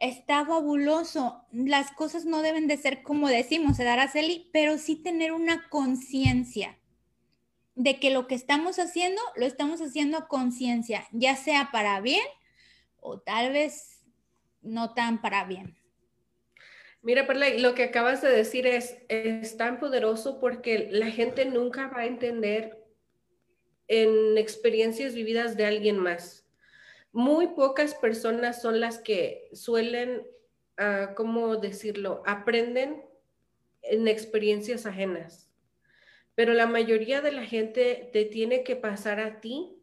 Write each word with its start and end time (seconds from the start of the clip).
está 0.00 0.44
fabuloso. 0.44 1.44
Las 1.52 1.92
cosas 1.92 2.24
no 2.24 2.42
deben 2.42 2.66
de 2.66 2.76
ser 2.76 3.04
como 3.04 3.28
decimos, 3.28 3.76
se 3.76 3.84
dará 3.84 4.08
Celi, 4.08 4.50
pero 4.52 4.78
sí 4.78 4.96
tener 4.96 5.30
una 5.32 5.68
conciencia 5.68 6.76
de 7.76 8.00
que 8.00 8.10
lo 8.10 8.26
que 8.26 8.34
estamos 8.34 8.78
haciendo 8.78 9.20
lo 9.36 9.46
estamos 9.46 9.80
haciendo 9.80 10.26
conciencia, 10.28 11.06
ya 11.12 11.36
sea 11.36 11.68
para 11.70 12.00
bien 12.00 12.26
o 12.98 13.20
tal 13.20 13.52
vez 13.52 14.02
no 14.62 14.94
tan 14.94 15.20
para 15.20 15.44
bien. 15.44 15.76
Mira, 17.02 17.26
Perla, 17.26 17.50
lo 17.50 17.74
que 17.74 17.84
acabas 17.84 18.22
de 18.22 18.30
decir 18.30 18.66
es, 18.66 18.96
es 19.08 19.56
tan 19.56 19.78
poderoso 19.78 20.40
porque 20.40 20.88
la 20.90 21.10
gente 21.10 21.44
nunca 21.44 21.86
va 21.86 22.00
a 22.00 22.06
entender 22.06 22.82
en 23.86 24.36
experiencias 24.38 25.14
vividas 25.14 25.56
de 25.56 25.66
alguien 25.66 25.98
más. 25.98 26.48
Muy 27.12 27.48
pocas 27.48 27.94
personas 27.94 28.60
son 28.60 28.80
las 28.80 28.98
que 28.98 29.48
suelen, 29.52 30.26
uh, 30.78 31.14
¿cómo 31.14 31.56
decirlo?, 31.56 32.22
aprenden 32.26 33.04
en 33.82 34.08
experiencias 34.08 34.86
ajenas 34.86 35.45
pero 36.36 36.52
la 36.52 36.66
mayoría 36.66 37.22
de 37.22 37.32
la 37.32 37.44
gente 37.44 38.10
te 38.12 38.26
tiene 38.26 38.62
que 38.62 38.76
pasar 38.76 39.20
a 39.20 39.40
ti, 39.40 39.82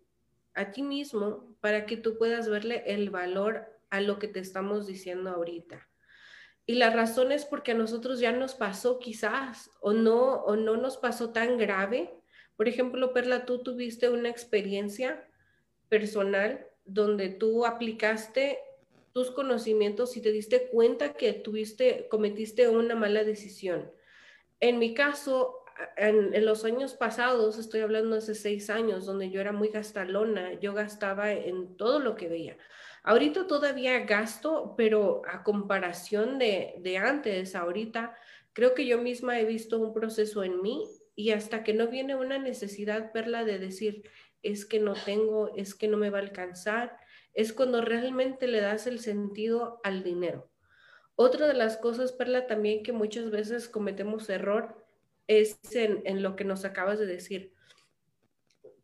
a 0.54 0.72
ti 0.72 0.84
mismo, 0.84 1.58
para 1.60 1.88
que 1.88 1.98
tú 1.98 2.18
puedas 2.18 2.48
verle 2.48 2.84
el 2.86 3.10
valor 3.10 3.66
a 3.90 4.02
lo 4.02 4.20
que 4.20 4.28
te 4.28 4.40
estamos 4.40 4.86
diciendo 4.86 5.32
ahorita. 5.32 5.90
Y 6.68 6.76
la 6.76 6.92
razón 6.92 7.32
es 7.32 7.44
porque 7.44 7.72
a 7.72 7.76
nosotros 7.76 8.20
ya 8.20 8.32
nos 8.32 8.54
pasó 8.54 9.00
quizás 9.00 9.72
o 9.82 9.94
no 9.94 10.44
o 10.44 10.56
no 10.56 10.78
nos 10.78 10.98
pasó 10.98 11.34
tan 11.34 11.58
grave. 11.58 12.14
Por 12.56 12.68
ejemplo, 12.68 13.14
Perla, 13.14 13.46
tú 13.46 13.64
tuviste 13.64 14.10
una 14.10 14.30
experiencia 14.30 15.28
personal 15.90 16.68
donde 16.86 17.30
tú 17.30 17.66
aplicaste 17.66 18.60
tus 19.12 19.32
conocimientos 19.32 20.16
y 20.18 20.22
te 20.22 20.32
diste 20.32 20.70
cuenta 20.70 21.14
que 21.14 21.34
tuviste 21.34 22.08
cometiste 22.10 22.70
una 22.70 22.96
mala 22.96 23.24
decisión. 23.24 23.92
En 24.60 24.78
mi 24.78 24.94
caso, 24.94 25.63
en, 25.98 26.46
los 26.46 26.66
años 26.66 26.94
pasados, 26.94 27.58
estoy 27.58 27.82
hablando 27.82 28.18
hace 28.18 28.36
seis 28.36 28.70
años, 28.70 29.06
donde 29.06 29.30
yo 29.30 29.42
era 29.42 29.52
muy 29.52 29.70
gastalona, 29.70 30.54
yo 30.60 30.74
gastaba 30.74 31.32
en 31.32 31.78
todo 31.78 32.00
lo 32.00 32.16
que 32.16 32.28
veía. 32.28 32.58
Ahorita 33.04 33.48
todavía 33.48 34.00
gasto, 34.06 34.76
pero 34.78 35.22
a 35.28 35.44
comparación 35.44 36.40
de, 36.40 36.76
de 36.80 36.98
antes, 36.98 37.56
ahorita, 37.56 38.16
creo 38.54 38.74
que 38.74 38.86
yo 38.86 38.98
misma 38.98 39.40
he 39.40 39.46
visto 39.46 39.80
un 39.80 39.94
proceso 39.94 40.44
en 40.44 40.62
mí 40.62 40.88
y 41.16 41.32
hasta 41.32 41.64
que 41.64 41.74
no 41.74 41.88
viene 41.88 42.16
una 42.16 42.38
necesidad, 42.38 43.12
Perla, 43.12 43.44
de 43.44 43.60
decir, 43.60 44.04
es 44.42 44.66
que 44.66 44.80
no 44.80 44.94
tengo, 44.94 45.54
es 45.56 45.76
que 45.76 45.88
no 45.88 45.98
me 45.98 46.10
va 46.10 46.20
a 46.20 46.22
alcanzar, 46.22 46.98
es 47.34 47.54
cuando 47.54 47.82
realmente 47.82 48.48
le 48.48 48.62
das 48.62 48.88
el 48.88 49.00
sentido 49.00 49.80
al 49.84 50.04
dinero. 50.04 50.50
Otra 51.16 51.48
de 51.48 51.54
las 51.54 51.78
cosas, 51.78 52.12
Perla, 52.12 52.48
también 52.48 52.84
que 52.84 52.92
muchas 52.92 53.30
veces 53.30 53.68
cometemos 53.68 54.30
error 54.30 54.83
es 55.28 55.60
en, 55.74 56.22
lo 56.22 56.36
que 56.36 56.44
nos 56.44 56.66
acabas 56.66 57.00
de 57.00 57.06
decir. 57.06 57.54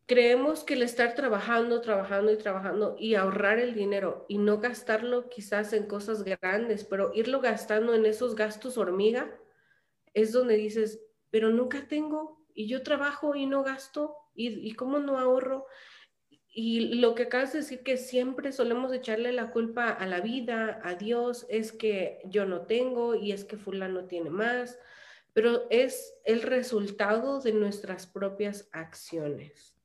Creemos 0.05 0.63
que 0.63 0.73
el 0.73 0.81
estar 0.81 1.13
trabajando, 1.13 1.81
trabajando 1.81 2.31
y 2.31 2.37
trabajando 2.37 2.95
y 2.97 3.15
ahorrar 3.15 3.59
el 3.59 3.75
dinero 3.75 4.25
y 4.27 4.39
no 4.39 4.59
gastarlo 4.59 5.29
quizás 5.29 5.71
en 5.73 5.85
cosas 5.85 6.23
grandes, 6.23 6.83
pero 6.83 7.11
irlo 7.13 7.41
gastando 7.41 7.93
en 7.93 8.05
esos 8.05 8.35
gastos 8.35 8.77
hormiga, 8.77 9.37
es 10.15 10.31
donde 10.31 10.55
dices, 10.55 10.99
pero 11.29 11.49
nunca 11.49 11.87
tengo 11.87 12.43
y 12.55 12.67
yo 12.67 12.81
trabajo 12.81 13.35
y 13.35 13.45
no 13.45 13.63
gasto 13.63 14.15
y, 14.33 14.67
y 14.67 14.73
cómo 14.73 14.97
no 14.97 15.19
ahorro. 15.19 15.67
Y 16.51 16.95
lo 16.95 17.13
que 17.13 17.23
acabas 17.23 17.53
de 17.53 17.59
decir 17.59 17.83
que 17.83 17.95
siempre 17.97 18.51
solemos 18.51 18.91
echarle 18.91 19.31
la 19.31 19.51
culpa 19.51 19.89
a 19.89 20.07
la 20.07 20.21
vida, 20.21 20.81
a 20.83 20.95
Dios, 20.95 21.45
es 21.49 21.71
que 21.71 22.19
yo 22.25 22.45
no 22.45 22.65
tengo 22.65 23.13
y 23.13 23.31
es 23.31 23.45
que 23.45 23.57
fulano 23.57 24.05
tiene 24.05 24.31
más 24.31 24.79
pero 25.33 25.67
es 25.69 26.15
el 26.25 26.41
resultado 26.41 27.39
de 27.39 27.53
nuestras 27.53 28.07
propias 28.07 28.69
acciones. 28.71 29.75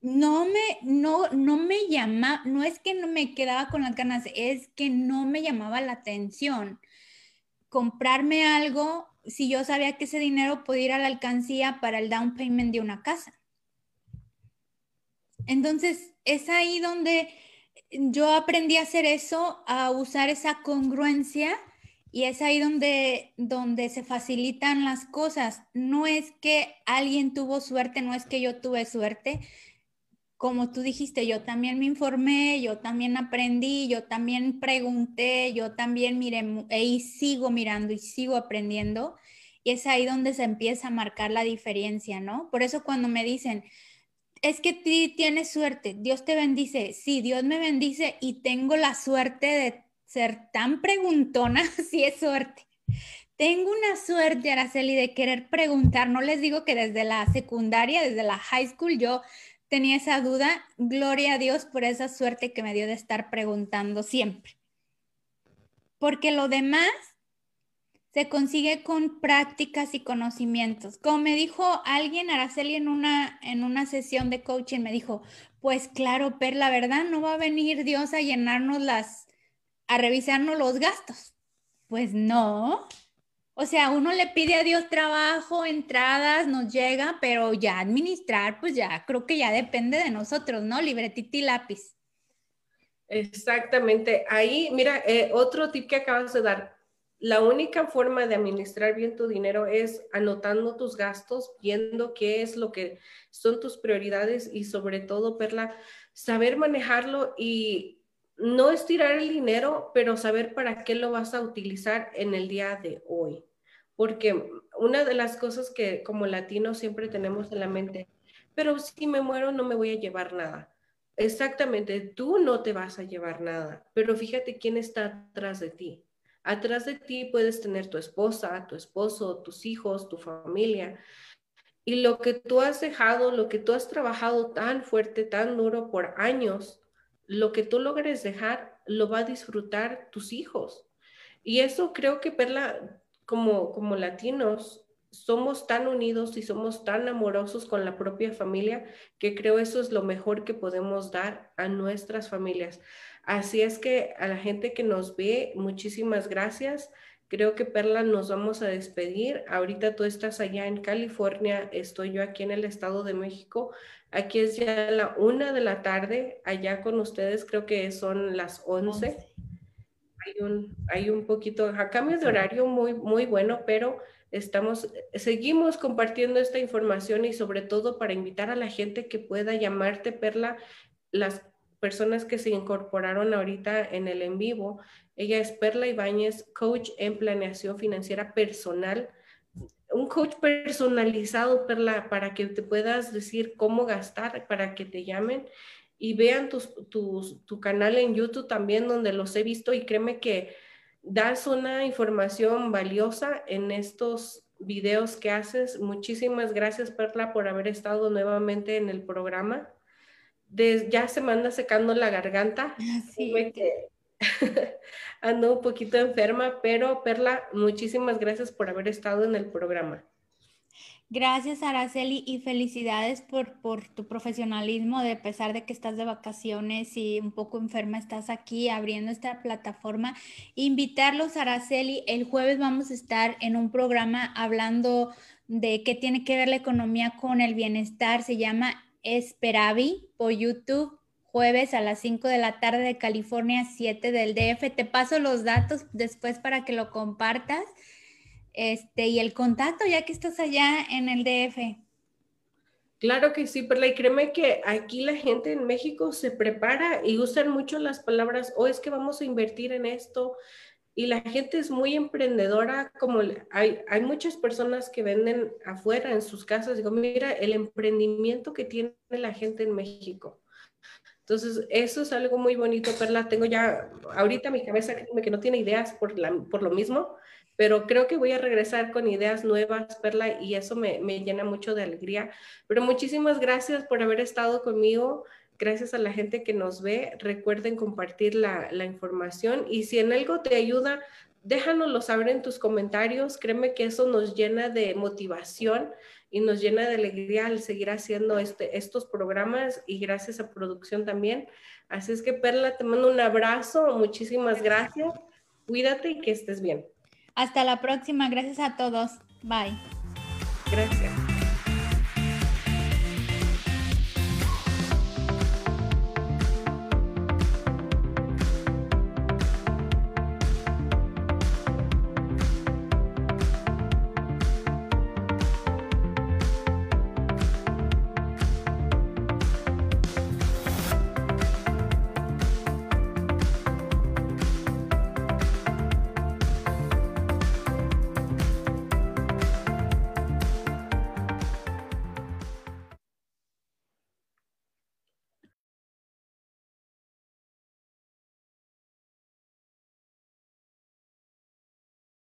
No 0.00 0.44
me, 0.46 0.78
no, 0.82 1.28
no 1.30 1.56
me 1.56 1.88
llama, 1.88 2.42
no 2.44 2.62
es 2.62 2.78
que 2.78 2.94
no 2.94 3.06
me 3.06 3.34
quedaba 3.34 3.68
con 3.68 3.82
las 3.82 3.94
ganas, 3.94 4.24
es 4.34 4.68
que 4.76 4.90
no 4.90 5.24
me 5.24 5.42
llamaba 5.42 5.80
la 5.80 5.92
atención 5.92 6.80
comprarme 7.74 8.46
algo 8.46 9.08
si 9.24 9.48
yo 9.48 9.64
sabía 9.64 9.98
que 9.98 10.04
ese 10.04 10.20
dinero 10.20 10.62
podía 10.62 10.84
ir 10.84 10.92
a 10.92 10.98
la 10.98 11.08
alcancía 11.08 11.80
para 11.80 11.98
el 11.98 12.08
down 12.08 12.36
payment 12.36 12.72
de 12.72 12.78
una 12.80 13.02
casa. 13.02 13.32
Entonces, 15.46 16.14
es 16.24 16.48
ahí 16.48 16.80
donde 16.80 17.28
yo 17.90 18.32
aprendí 18.34 18.76
a 18.76 18.82
hacer 18.82 19.04
eso, 19.04 19.62
a 19.66 19.90
usar 19.90 20.30
esa 20.30 20.60
congruencia 20.62 21.56
y 22.10 22.24
es 22.24 22.42
ahí 22.42 22.60
donde, 22.60 23.32
donde 23.36 23.88
se 23.88 24.04
facilitan 24.04 24.84
las 24.84 25.04
cosas. 25.06 25.62
No 25.74 26.06
es 26.06 26.32
que 26.40 26.74
alguien 26.86 27.34
tuvo 27.34 27.60
suerte, 27.60 28.02
no 28.02 28.14
es 28.14 28.24
que 28.24 28.40
yo 28.40 28.60
tuve 28.60 28.84
suerte. 28.84 29.40
Como 30.36 30.70
tú 30.70 30.82
dijiste, 30.82 31.26
yo 31.26 31.42
también 31.42 31.78
me 31.78 31.86
informé, 31.86 32.60
yo 32.60 32.78
también 32.78 33.16
aprendí, 33.16 33.88
yo 33.88 34.04
también 34.04 34.60
pregunté, 34.60 35.52
yo 35.54 35.74
también 35.74 36.18
miré 36.18 36.44
y 36.70 37.00
sigo 37.00 37.50
mirando 37.50 37.92
y 37.92 37.98
sigo 37.98 38.36
aprendiendo. 38.36 39.16
Y 39.64 39.72
es 39.72 39.86
ahí 39.86 40.06
donde 40.06 40.34
se 40.34 40.44
empieza 40.44 40.88
a 40.88 40.92
marcar 40.92 41.30
la 41.30 41.42
diferencia, 41.42 42.20
¿no? 42.20 42.48
Por 42.50 42.62
eso 42.62 42.84
cuando 42.84 43.08
me 43.08 43.24
dicen, 43.24 43.64
es 44.44 44.60
que 44.60 44.74
ti 44.74 45.14
tienes 45.16 45.50
suerte, 45.50 45.96
Dios 45.98 46.26
te 46.26 46.36
bendice. 46.36 46.92
Sí, 46.92 47.22
Dios 47.22 47.44
me 47.44 47.58
bendice 47.58 48.16
y 48.20 48.42
tengo 48.42 48.76
la 48.76 48.94
suerte 48.94 49.46
de 49.46 49.84
ser 50.04 50.50
tan 50.52 50.82
preguntona, 50.82 51.64
si 51.90 52.04
es 52.04 52.16
suerte. 52.16 52.66
Tengo 53.36 53.70
una 53.70 53.96
suerte, 53.96 54.52
Araceli, 54.52 54.94
de 54.96 55.14
querer 55.14 55.48
preguntar. 55.48 56.10
No 56.10 56.20
les 56.20 56.42
digo 56.42 56.66
que 56.66 56.74
desde 56.74 57.04
la 57.04 57.24
secundaria, 57.32 58.02
desde 58.02 58.22
la 58.22 58.36
high 58.36 58.68
school, 58.68 58.98
yo 58.98 59.22
tenía 59.68 59.96
esa 59.96 60.20
duda. 60.20 60.62
Gloria 60.76 61.34
a 61.34 61.38
Dios 61.38 61.64
por 61.64 61.82
esa 61.82 62.10
suerte 62.10 62.52
que 62.52 62.62
me 62.62 62.74
dio 62.74 62.86
de 62.86 62.92
estar 62.92 63.30
preguntando 63.30 64.02
siempre. 64.02 64.58
Porque 65.98 66.32
lo 66.32 66.48
demás 66.48 66.90
se 68.14 68.28
consigue 68.28 68.84
con 68.84 69.20
prácticas 69.20 69.92
y 69.92 70.00
conocimientos. 70.00 70.98
Como 70.98 71.18
me 71.18 71.34
dijo 71.34 71.82
alguien, 71.84 72.30
Araceli, 72.30 72.76
en 72.76 72.86
una, 72.86 73.40
en 73.42 73.64
una 73.64 73.86
sesión 73.86 74.30
de 74.30 74.44
coaching, 74.44 74.80
me 74.80 74.92
dijo, 74.92 75.22
pues 75.60 75.88
claro, 75.88 76.38
Per, 76.38 76.54
la 76.54 76.70
verdad 76.70 77.04
no 77.10 77.20
va 77.20 77.34
a 77.34 77.38
venir 77.38 77.82
Dios 77.82 78.14
a 78.14 78.20
llenarnos 78.20 78.80
las, 78.80 79.26
a 79.88 79.98
revisarnos 79.98 80.56
los 80.56 80.78
gastos. 80.78 81.34
Pues 81.88 82.14
no. 82.14 82.86
O 83.54 83.66
sea, 83.66 83.90
uno 83.90 84.12
le 84.12 84.28
pide 84.28 84.54
a 84.54 84.62
Dios 84.62 84.88
trabajo, 84.88 85.64
entradas, 85.66 86.46
nos 86.46 86.72
llega, 86.72 87.18
pero 87.20 87.52
ya 87.52 87.80
administrar, 87.80 88.60
pues 88.60 88.76
ya 88.76 89.04
creo 89.06 89.26
que 89.26 89.38
ya 89.38 89.50
depende 89.50 89.98
de 89.98 90.10
nosotros, 90.10 90.62
¿no? 90.62 90.80
Libretita 90.80 91.36
y 91.36 91.42
lápiz. 91.42 91.96
Exactamente. 93.08 94.24
Ahí, 94.28 94.70
mira, 94.72 95.02
eh, 95.04 95.30
otro 95.32 95.72
tip 95.72 95.88
que 95.88 95.96
acabas 95.96 96.32
de 96.32 96.42
dar, 96.42 96.73
la 97.24 97.40
única 97.40 97.86
forma 97.86 98.26
de 98.26 98.34
administrar 98.34 98.94
bien 98.94 99.16
tu 99.16 99.26
dinero 99.26 99.64
es 99.64 100.04
anotando 100.12 100.76
tus 100.76 100.94
gastos, 100.94 101.52
viendo 101.62 102.12
qué 102.12 102.42
es 102.42 102.54
lo 102.54 102.70
que 102.70 102.98
son 103.30 103.60
tus 103.60 103.78
prioridades 103.78 104.50
y 104.52 104.64
sobre 104.64 105.00
todo, 105.00 105.38
Perla, 105.38 105.74
saber 106.12 106.58
manejarlo 106.58 107.34
y 107.38 108.02
no 108.36 108.70
estirar 108.70 109.12
el 109.12 109.30
dinero, 109.30 109.90
pero 109.94 110.18
saber 110.18 110.52
para 110.52 110.84
qué 110.84 110.96
lo 110.96 111.12
vas 111.12 111.32
a 111.32 111.40
utilizar 111.40 112.10
en 112.14 112.34
el 112.34 112.46
día 112.46 112.78
de 112.82 113.02
hoy. 113.08 113.42
Porque 113.96 114.50
una 114.78 115.06
de 115.06 115.14
las 115.14 115.38
cosas 115.38 115.72
que 115.74 116.02
como 116.02 116.26
latinos 116.26 116.76
siempre 116.76 117.08
tenemos 117.08 117.50
en 117.52 117.60
la 117.60 117.68
mente, 117.68 118.06
pero 118.54 118.78
si 118.78 119.06
me 119.06 119.22
muero 119.22 119.50
no 119.50 119.64
me 119.64 119.76
voy 119.76 119.92
a 119.92 119.98
llevar 119.98 120.34
nada. 120.34 120.76
Exactamente, 121.16 122.00
tú 122.00 122.36
no 122.38 122.62
te 122.62 122.74
vas 122.74 122.98
a 122.98 123.04
llevar 123.04 123.40
nada, 123.40 123.86
pero 123.94 124.14
fíjate 124.14 124.58
quién 124.58 124.76
está 124.76 125.26
atrás 125.30 125.60
de 125.60 125.70
ti. 125.70 126.03
Atrás 126.44 126.84
de 126.84 126.94
ti 126.94 127.24
puedes 127.24 127.60
tener 127.60 127.88
tu 127.88 127.98
esposa, 127.98 128.66
tu 128.68 128.76
esposo, 128.76 129.38
tus 129.38 129.64
hijos, 129.66 130.08
tu 130.08 130.18
familia. 130.18 131.00
Y 131.84 132.02
lo 132.02 132.18
que 132.18 132.34
tú 132.34 132.60
has 132.60 132.80
dejado, 132.80 133.30
lo 133.30 133.48
que 133.48 133.58
tú 133.58 133.72
has 133.72 133.88
trabajado 133.88 134.52
tan 134.52 134.84
fuerte, 134.84 135.24
tan 135.24 135.56
duro 135.56 135.90
por 135.90 136.14
años, 136.18 136.80
lo 137.26 137.52
que 137.52 137.62
tú 137.62 137.78
logres 137.78 138.22
dejar, 138.22 138.78
lo 138.86 139.08
va 139.08 139.20
a 139.20 139.24
disfrutar 139.24 140.08
tus 140.12 140.32
hijos. 140.32 140.86
Y 141.42 141.60
eso 141.60 141.92
creo 141.92 142.20
que 142.20 142.30
Perla, 142.30 143.00
como, 143.24 143.72
como 143.72 143.96
latinos, 143.96 144.84
somos 145.14 145.66
tan 145.66 145.86
unidos 145.86 146.36
y 146.36 146.42
somos 146.42 146.84
tan 146.84 147.08
amorosos 147.08 147.66
con 147.66 147.84
la 147.84 147.96
propia 147.96 148.32
familia 148.32 148.84
que 149.18 149.34
creo 149.34 149.58
eso 149.58 149.80
es 149.80 149.92
lo 149.92 150.02
mejor 150.02 150.44
que 150.44 150.54
podemos 150.54 151.12
dar 151.12 151.52
a 151.56 151.68
nuestras 151.68 152.28
familias. 152.28 152.80
Así 153.26 153.62
es 153.62 153.78
que 153.78 154.14
a 154.18 154.28
la 154.28 154.36
gente 154.36 154.74
que 154.74 154.82
nos 154.82 155.16
ve, 155.16 155.52
muchísimas 155.54 156.28
gracias. 156.28 156.90
Creo 157.28 157.54
que 157.54 157.64
Perla 157.64 158.02
nos 158.02 158.28
vamos 158.28 158.62
a 158.62 158.66
despedir. 158.66 159.44
Ahorita 159.48 159.96
tú 159.96 160.04
estás 160.04 160.40
allá 160.40 160.66
en 160.66 160.82
California, 160.82 161.68
estoy 161.72 162.12
yo 162.12 162.22
aquí 162.22 162.42
en 162.42 162.50
el 162.50 162.64
Estado 162.64 163.02
de 163.02 163.14
México. 163.14 163.72
Aquí 164.10 164.40
es 164.40 164.56
ya 164.56 164.90
la 164.90 165.14
una 165.16 165.52
de 165.52 165.60
la 165.60 165.82
tarde, 165.82 166.40
allá 166.44 166.82
con 166.82 167.00
ustedes 167.00 167.44
creo 167.44 167.66
que 167.66 167.90
son 167.92 168.36
las 168.36 168.62
once. 168.66 169.16
Hay 170.26 170.42
un, 170.42 170.76
hay 170.88 171.10
un 171.10 171.26
poquito, 171.26 171.66
a 171.66 171.90
cambio 171.90 172.18
de 172.18 172.26
horario 172.26 172.66
muy, 172.66 172.94
muy 172.94 173.26
bueno, 173.26 173.62
pero 173.66 173.98
estamos, 174.30 174.88
seguimos 175.14 175.76
compartiendo 175.78 176.40
esta 176.40 176.58
información 176.58 177.24
y 177.24 177.32
sobre 177.32 177.62
todo 177.62 177.98
para 177.98 178.12
invitar 178.12 178.50
a 178.50 178.56
la 178.56 178.68
gente 178.68 179.08
que 179.08 179.18
pueda 179.18 179.54
llamarte, 179.54 180.12
Perla, 180.12 180.58
las 181.10 181.42
personas 181.84 182.24
que 182.24 182.38
se 182.38 182.48
incorporaron 182.48 183.34
ahorita 183.34 183.84
en 183.84 184.08
el 184.08 184.22
en 184.22 184.38
vivo. 184.38 184.80
Ella 185.16 185.36
es 185.36 185.52
Perla 185.52 185.86
Ibáñez, 185.86 186.46
coach 186.54 186.88
en 186.96 187.18
planeación 187.18 187.78
financiera 187.78 188.32
personal, 188.32 189.10
un 189.90 190.08
coach 190.08 190.36
personalizado, 190.40 191.66
Perla, 191.66 192.08
para 192.08 192.32
que 192.32 192.46
te 192.46 192.62
puedas 192.62 193.12
decir 193.12 193.52
cómo 193.58 193.84
gastar, 193.84 194.46
para 194.46 194.74
que 194.74 194.86
te 194.86 195.04
llamen 195.04 195.46
y 195.98 196.14
vean 196.14 196.48
tus, 196.48 196.74
tu 196.88 197.60
canal 197.60 197.98
en 197.98 198.14
YouTube 198.14 198.48
también, 198.48 198.88
donde 198.88 199.12
los 199.12 199.36
he 199.36 199.42
visto 199.42 199.74
y 199.74 199.84
créeme 199.84 200.20
que 200.20 200.56
das 201.02 201.46
una 201.46 201.84
información 201.84 202.72
valiosa 202.72 203.44
en 203.46 203.70
estos 203.70 204.46
videos 204.58 205.16
que 205.16 205.30
haces. 205.30 205.78
Muchísimas 205.78 206.54
gracias, 206.54 206.90
Perla, 206.90 207.34
por 207.34 207.46
haber 207.46 207.68
estado 207.68 208.08
nuevamente 208.08 208.78
en 208.78 208.88
el 208.88 209.02
programa. 209.02 209.73
Ya 210.90 211.08
se 211.08 211.20
me 211.20 211.32
anda 211.32 211.50
secando 211.50 211.94
la 211.94 212.10
garganta. 212.10 212.74
Sí. 213.14 213.32
Que 213.54 213.88
ando 215.20 215.54
un 215.54 215.62
poquito 215.62 215.96
enferma, 215.98 216.60
pero 216.62 217.02
Perla, 217.02 217.42
muchísimas 217.52 218.18
gracias 218.18 218.52
por 218.52 218.70
haber 218.70 218.88
estado 218.88 219.24
en 219.24 219.34
el 219.34 219.46
programa. 219.46 220.04
Gracias, 221.10 221.62
Araceli, 221.62 222.24
y 222.26 222.40
felicidades 222.40 223.20
por, 223.20 223.60
por 223.60 223.86
tu 223.86 224.08
profesionalismo, 224.08 225.00
de 225.00 225.12
a 225.12 225.22
pesar 225.22 225.52
de 225.52 225.64
que 225.64 225.72
estás 225.72 225.96
de 225.96 226.04
vacaciones 226.04 226.96
y 226.96 227.20
un 227.20 227.30
poco 227.30 227.58
enferma, 227.58 227.98
estás 227.98 228.30
aquí 228.30 228.68
abriendo 228.68 229.12
esta 229.12 229.40
plataforma. 229.42 230.16
Invitarlos, 230.56 231.36
Araceli, 231.36 232.02
el 232.08 232.24
jueves 232.24 232.58
vamos 232.58 232.90
a 232.90 232.94
estar 232.94 233.36
en 233.40 233.54
un 233.54 233.70
programa 233.70 234.32
hablando 234.34 235.14
de 235.46 235.82
qué 235.84 235.94
tiene 235.94 236.24
que 236.24 236.36
ver 236.36 236.48
la 236.48 236.56
economía 236.56 237.12
con 237.20 237.40
el 237.40 237.54
bienestar. 237.54 238.22
Se 238.22 238.36
llama 238.36 238.82
Esperavi 239.04 240.08
por 240.16 240.32
YouTube, 240.32 240.98
jueves 241.22 241.74
a 241.74 241.80
las 241.80 242.00
5 242.00 242.26
de 242.26 242.38
la 242.38 242.58
tarde 242.60 242.82
de 242.82 242.98
California, 242.98 243.64
7 243.64 244.10
del 244.10 244.34
DF. 244.34 244.74
Te 244.74 244.84
paso 244.84 245.18
los 245.18 245.44
datos 245.44 245.86
después 245.92 246.38
para 246.38 246.64
que 246.64 246.72
lo 246.72 246.90
compartas 246.90 247.64
este, 248.52 249.08
y 249.08 249.18
el 249.18 249.34
contacto 249.34 249.84
ya 249.86 250.02
que 250.02 250.12
estás 250.12 250.40
allá 250.40 250.86
en 250.90 251.08
el 251.08 251.24
DF. 251.24 251.78
Claro 253.00 253.32
que 253.32 253.46
sí, 253.46 253.64
Perla, 253.64 253.88
y 253.88 253.94
créeme 253.94 254.32
que 254.32 254.62
aquí 254.64 255.02
la 255.02 255.14
gente 255.14 255.52
en 255.52 255.66
México 255.66 256.12
se 256.12 256.30
prepara 256.30 257.02
y 257.04 257.18
usan 257.18 257.50
mucho 257.50 257.78
las 257.78 258.00
palabras, 258.00 258.54
o 258.56 258.62
oh, 258.62 258.66
es 258.66 258.80
que 258.80 258.88
vamos 258.88 259.20
a 259.20 259.24
invertir 259.24 259.72
en 259.72 259.84
esto, 259.84 260.36
y 260.94 261.06
la 261.06 261.20
gente 261.20 261.58
es 261.58 261.70
muy 261.70 261.94
emprendedora, 261.94 262.92
como 262.98 263.20
hay, 263.50 263.80
hay 263.88 264.00
muchas 264.02 264.36
personas 264.36 264.90
que 264.90 265.02
venden 265.02 265.52
afuera 265.64 266.12
en 266.12 266.22
sus 266.22 266.44
casas, 266.44 266.76
digo, 266.76 266.90
mira 266.90 267.32
el 267.32 267.52
emprendimiento 267.52 268.52
que 268.52 268.64
tiene 268.64 268.94
la 269.10 269.32
gente 269.32 269.64
en 269.64 269.74
México. 269.74 270.40
Entonces, 271.20 271.66
eso 271.70 272.02
es 272.02 272.12
algo 272.12 272.36
muy 272.36 272.54
bonito, 272.54 272.90
Perla. 272.98 273.28
Tengo 273.28 273.46
ya, 273.46 273.90
ahorita 274.12 274.50
mi 274.50 274.64
cabeza 274.64 274.94
que 274.94 275.30
no 275.30 275.40
tiene 275.40 275.56
ideas 275.56 275.94
por, 275.94 276.14
por 276.50 276.62
lo 276.62 276.70
mismo, 276.70 277.16
pero 277.56 277.86
creo 277.86 278.06
que 278.06 278.16
voy 278.16 278.32
a 278.32 278.38
regresar 278.38 278.90
con 278.90 279.06
ideas 279.06 279.44
nuevas, 279.44 279.96
Perla, 279.96 280.40
y 280.40 280.54
eso 280.54 280.76
me, 280.76 281.00
llena 281.24 281.44
mucho 281.44 281.74
de 281.74 281.82
alegría. 281.82 282.30
Pero 282.66 282.82
muchísimas 282.82 283.40
gracias 283.40 283.84
por 283.84 284.02
haber 284.02 284.20
estado 284.20 284.62
conmigo. 284.62 285.24
Gracias 285.58 285.94
a 285.94 285.98
la 285.98 286.12
gente 286.12 286.42
que 286.42 286.52
nos 286.52 286.82
ve. 286.82 287.16
Recuerden 287.18 287.76
compartir 287.76 288.34
la, 288.34 288.68
la 288.72 288.84
información 288.84 289.66
y 289.68 289.84
si 289.84 289.98
en 289.98 290.12
algo 290.12 290.40
te 290.40 290.56
ayuda, 290.56 291.00
déjanoslo 291.44 292.00
saber 292.00 292.28
en 292.28 292.42
tus 292.42 292.58
comentarios. 292.58 293.38
Créeme 293.38 293.74
que 293.74 293.84
eso 293.84 294.08
nos 294.08 294.34
llena 294.34 294.68
de 294.68 294.94
motivación 294.94 295.90
y 296.30 296.40
nos 296.40 296.60
llena 296.60 296.88
de 296.88 296.96
alegría 296.96 297.46
al 297.46 297.60
seguir 297.60 297.90
haciendo 297.90 298.38
este, 298.40 298.76
estos 298.76 299.04
programas 299.06 299.84
y 299.86 300.00
gracias 300.00 300.40
a 300.40 300.50
producción 300.50 301.04
también. 301.04 301.46
Así 301.88 302.10
es 302.10 302.22
que 302.22 302.32
Perla, 302.32 302.76
te 302.76 302.82
mando 302.82 303.08
un 303.08 303.20
abrazo. 303.20 303.96
Muchísimas 303.96 304.60
gracias. 304.60 305.14
Cuídate 305.68 306.10
y 306.10 306.20
que 306.20 306.32
estés 306.32 306.60
bien. 306.60 306.84
Hasta 307.36 307.62
la 307.62 307.80
próxima. 307.80 308.28
Gracias 308.30 308.58
a 308.58 308.76
todos. 308.76 309.12
Bye. 309.42 309.78
Gracias. 310.72 311.23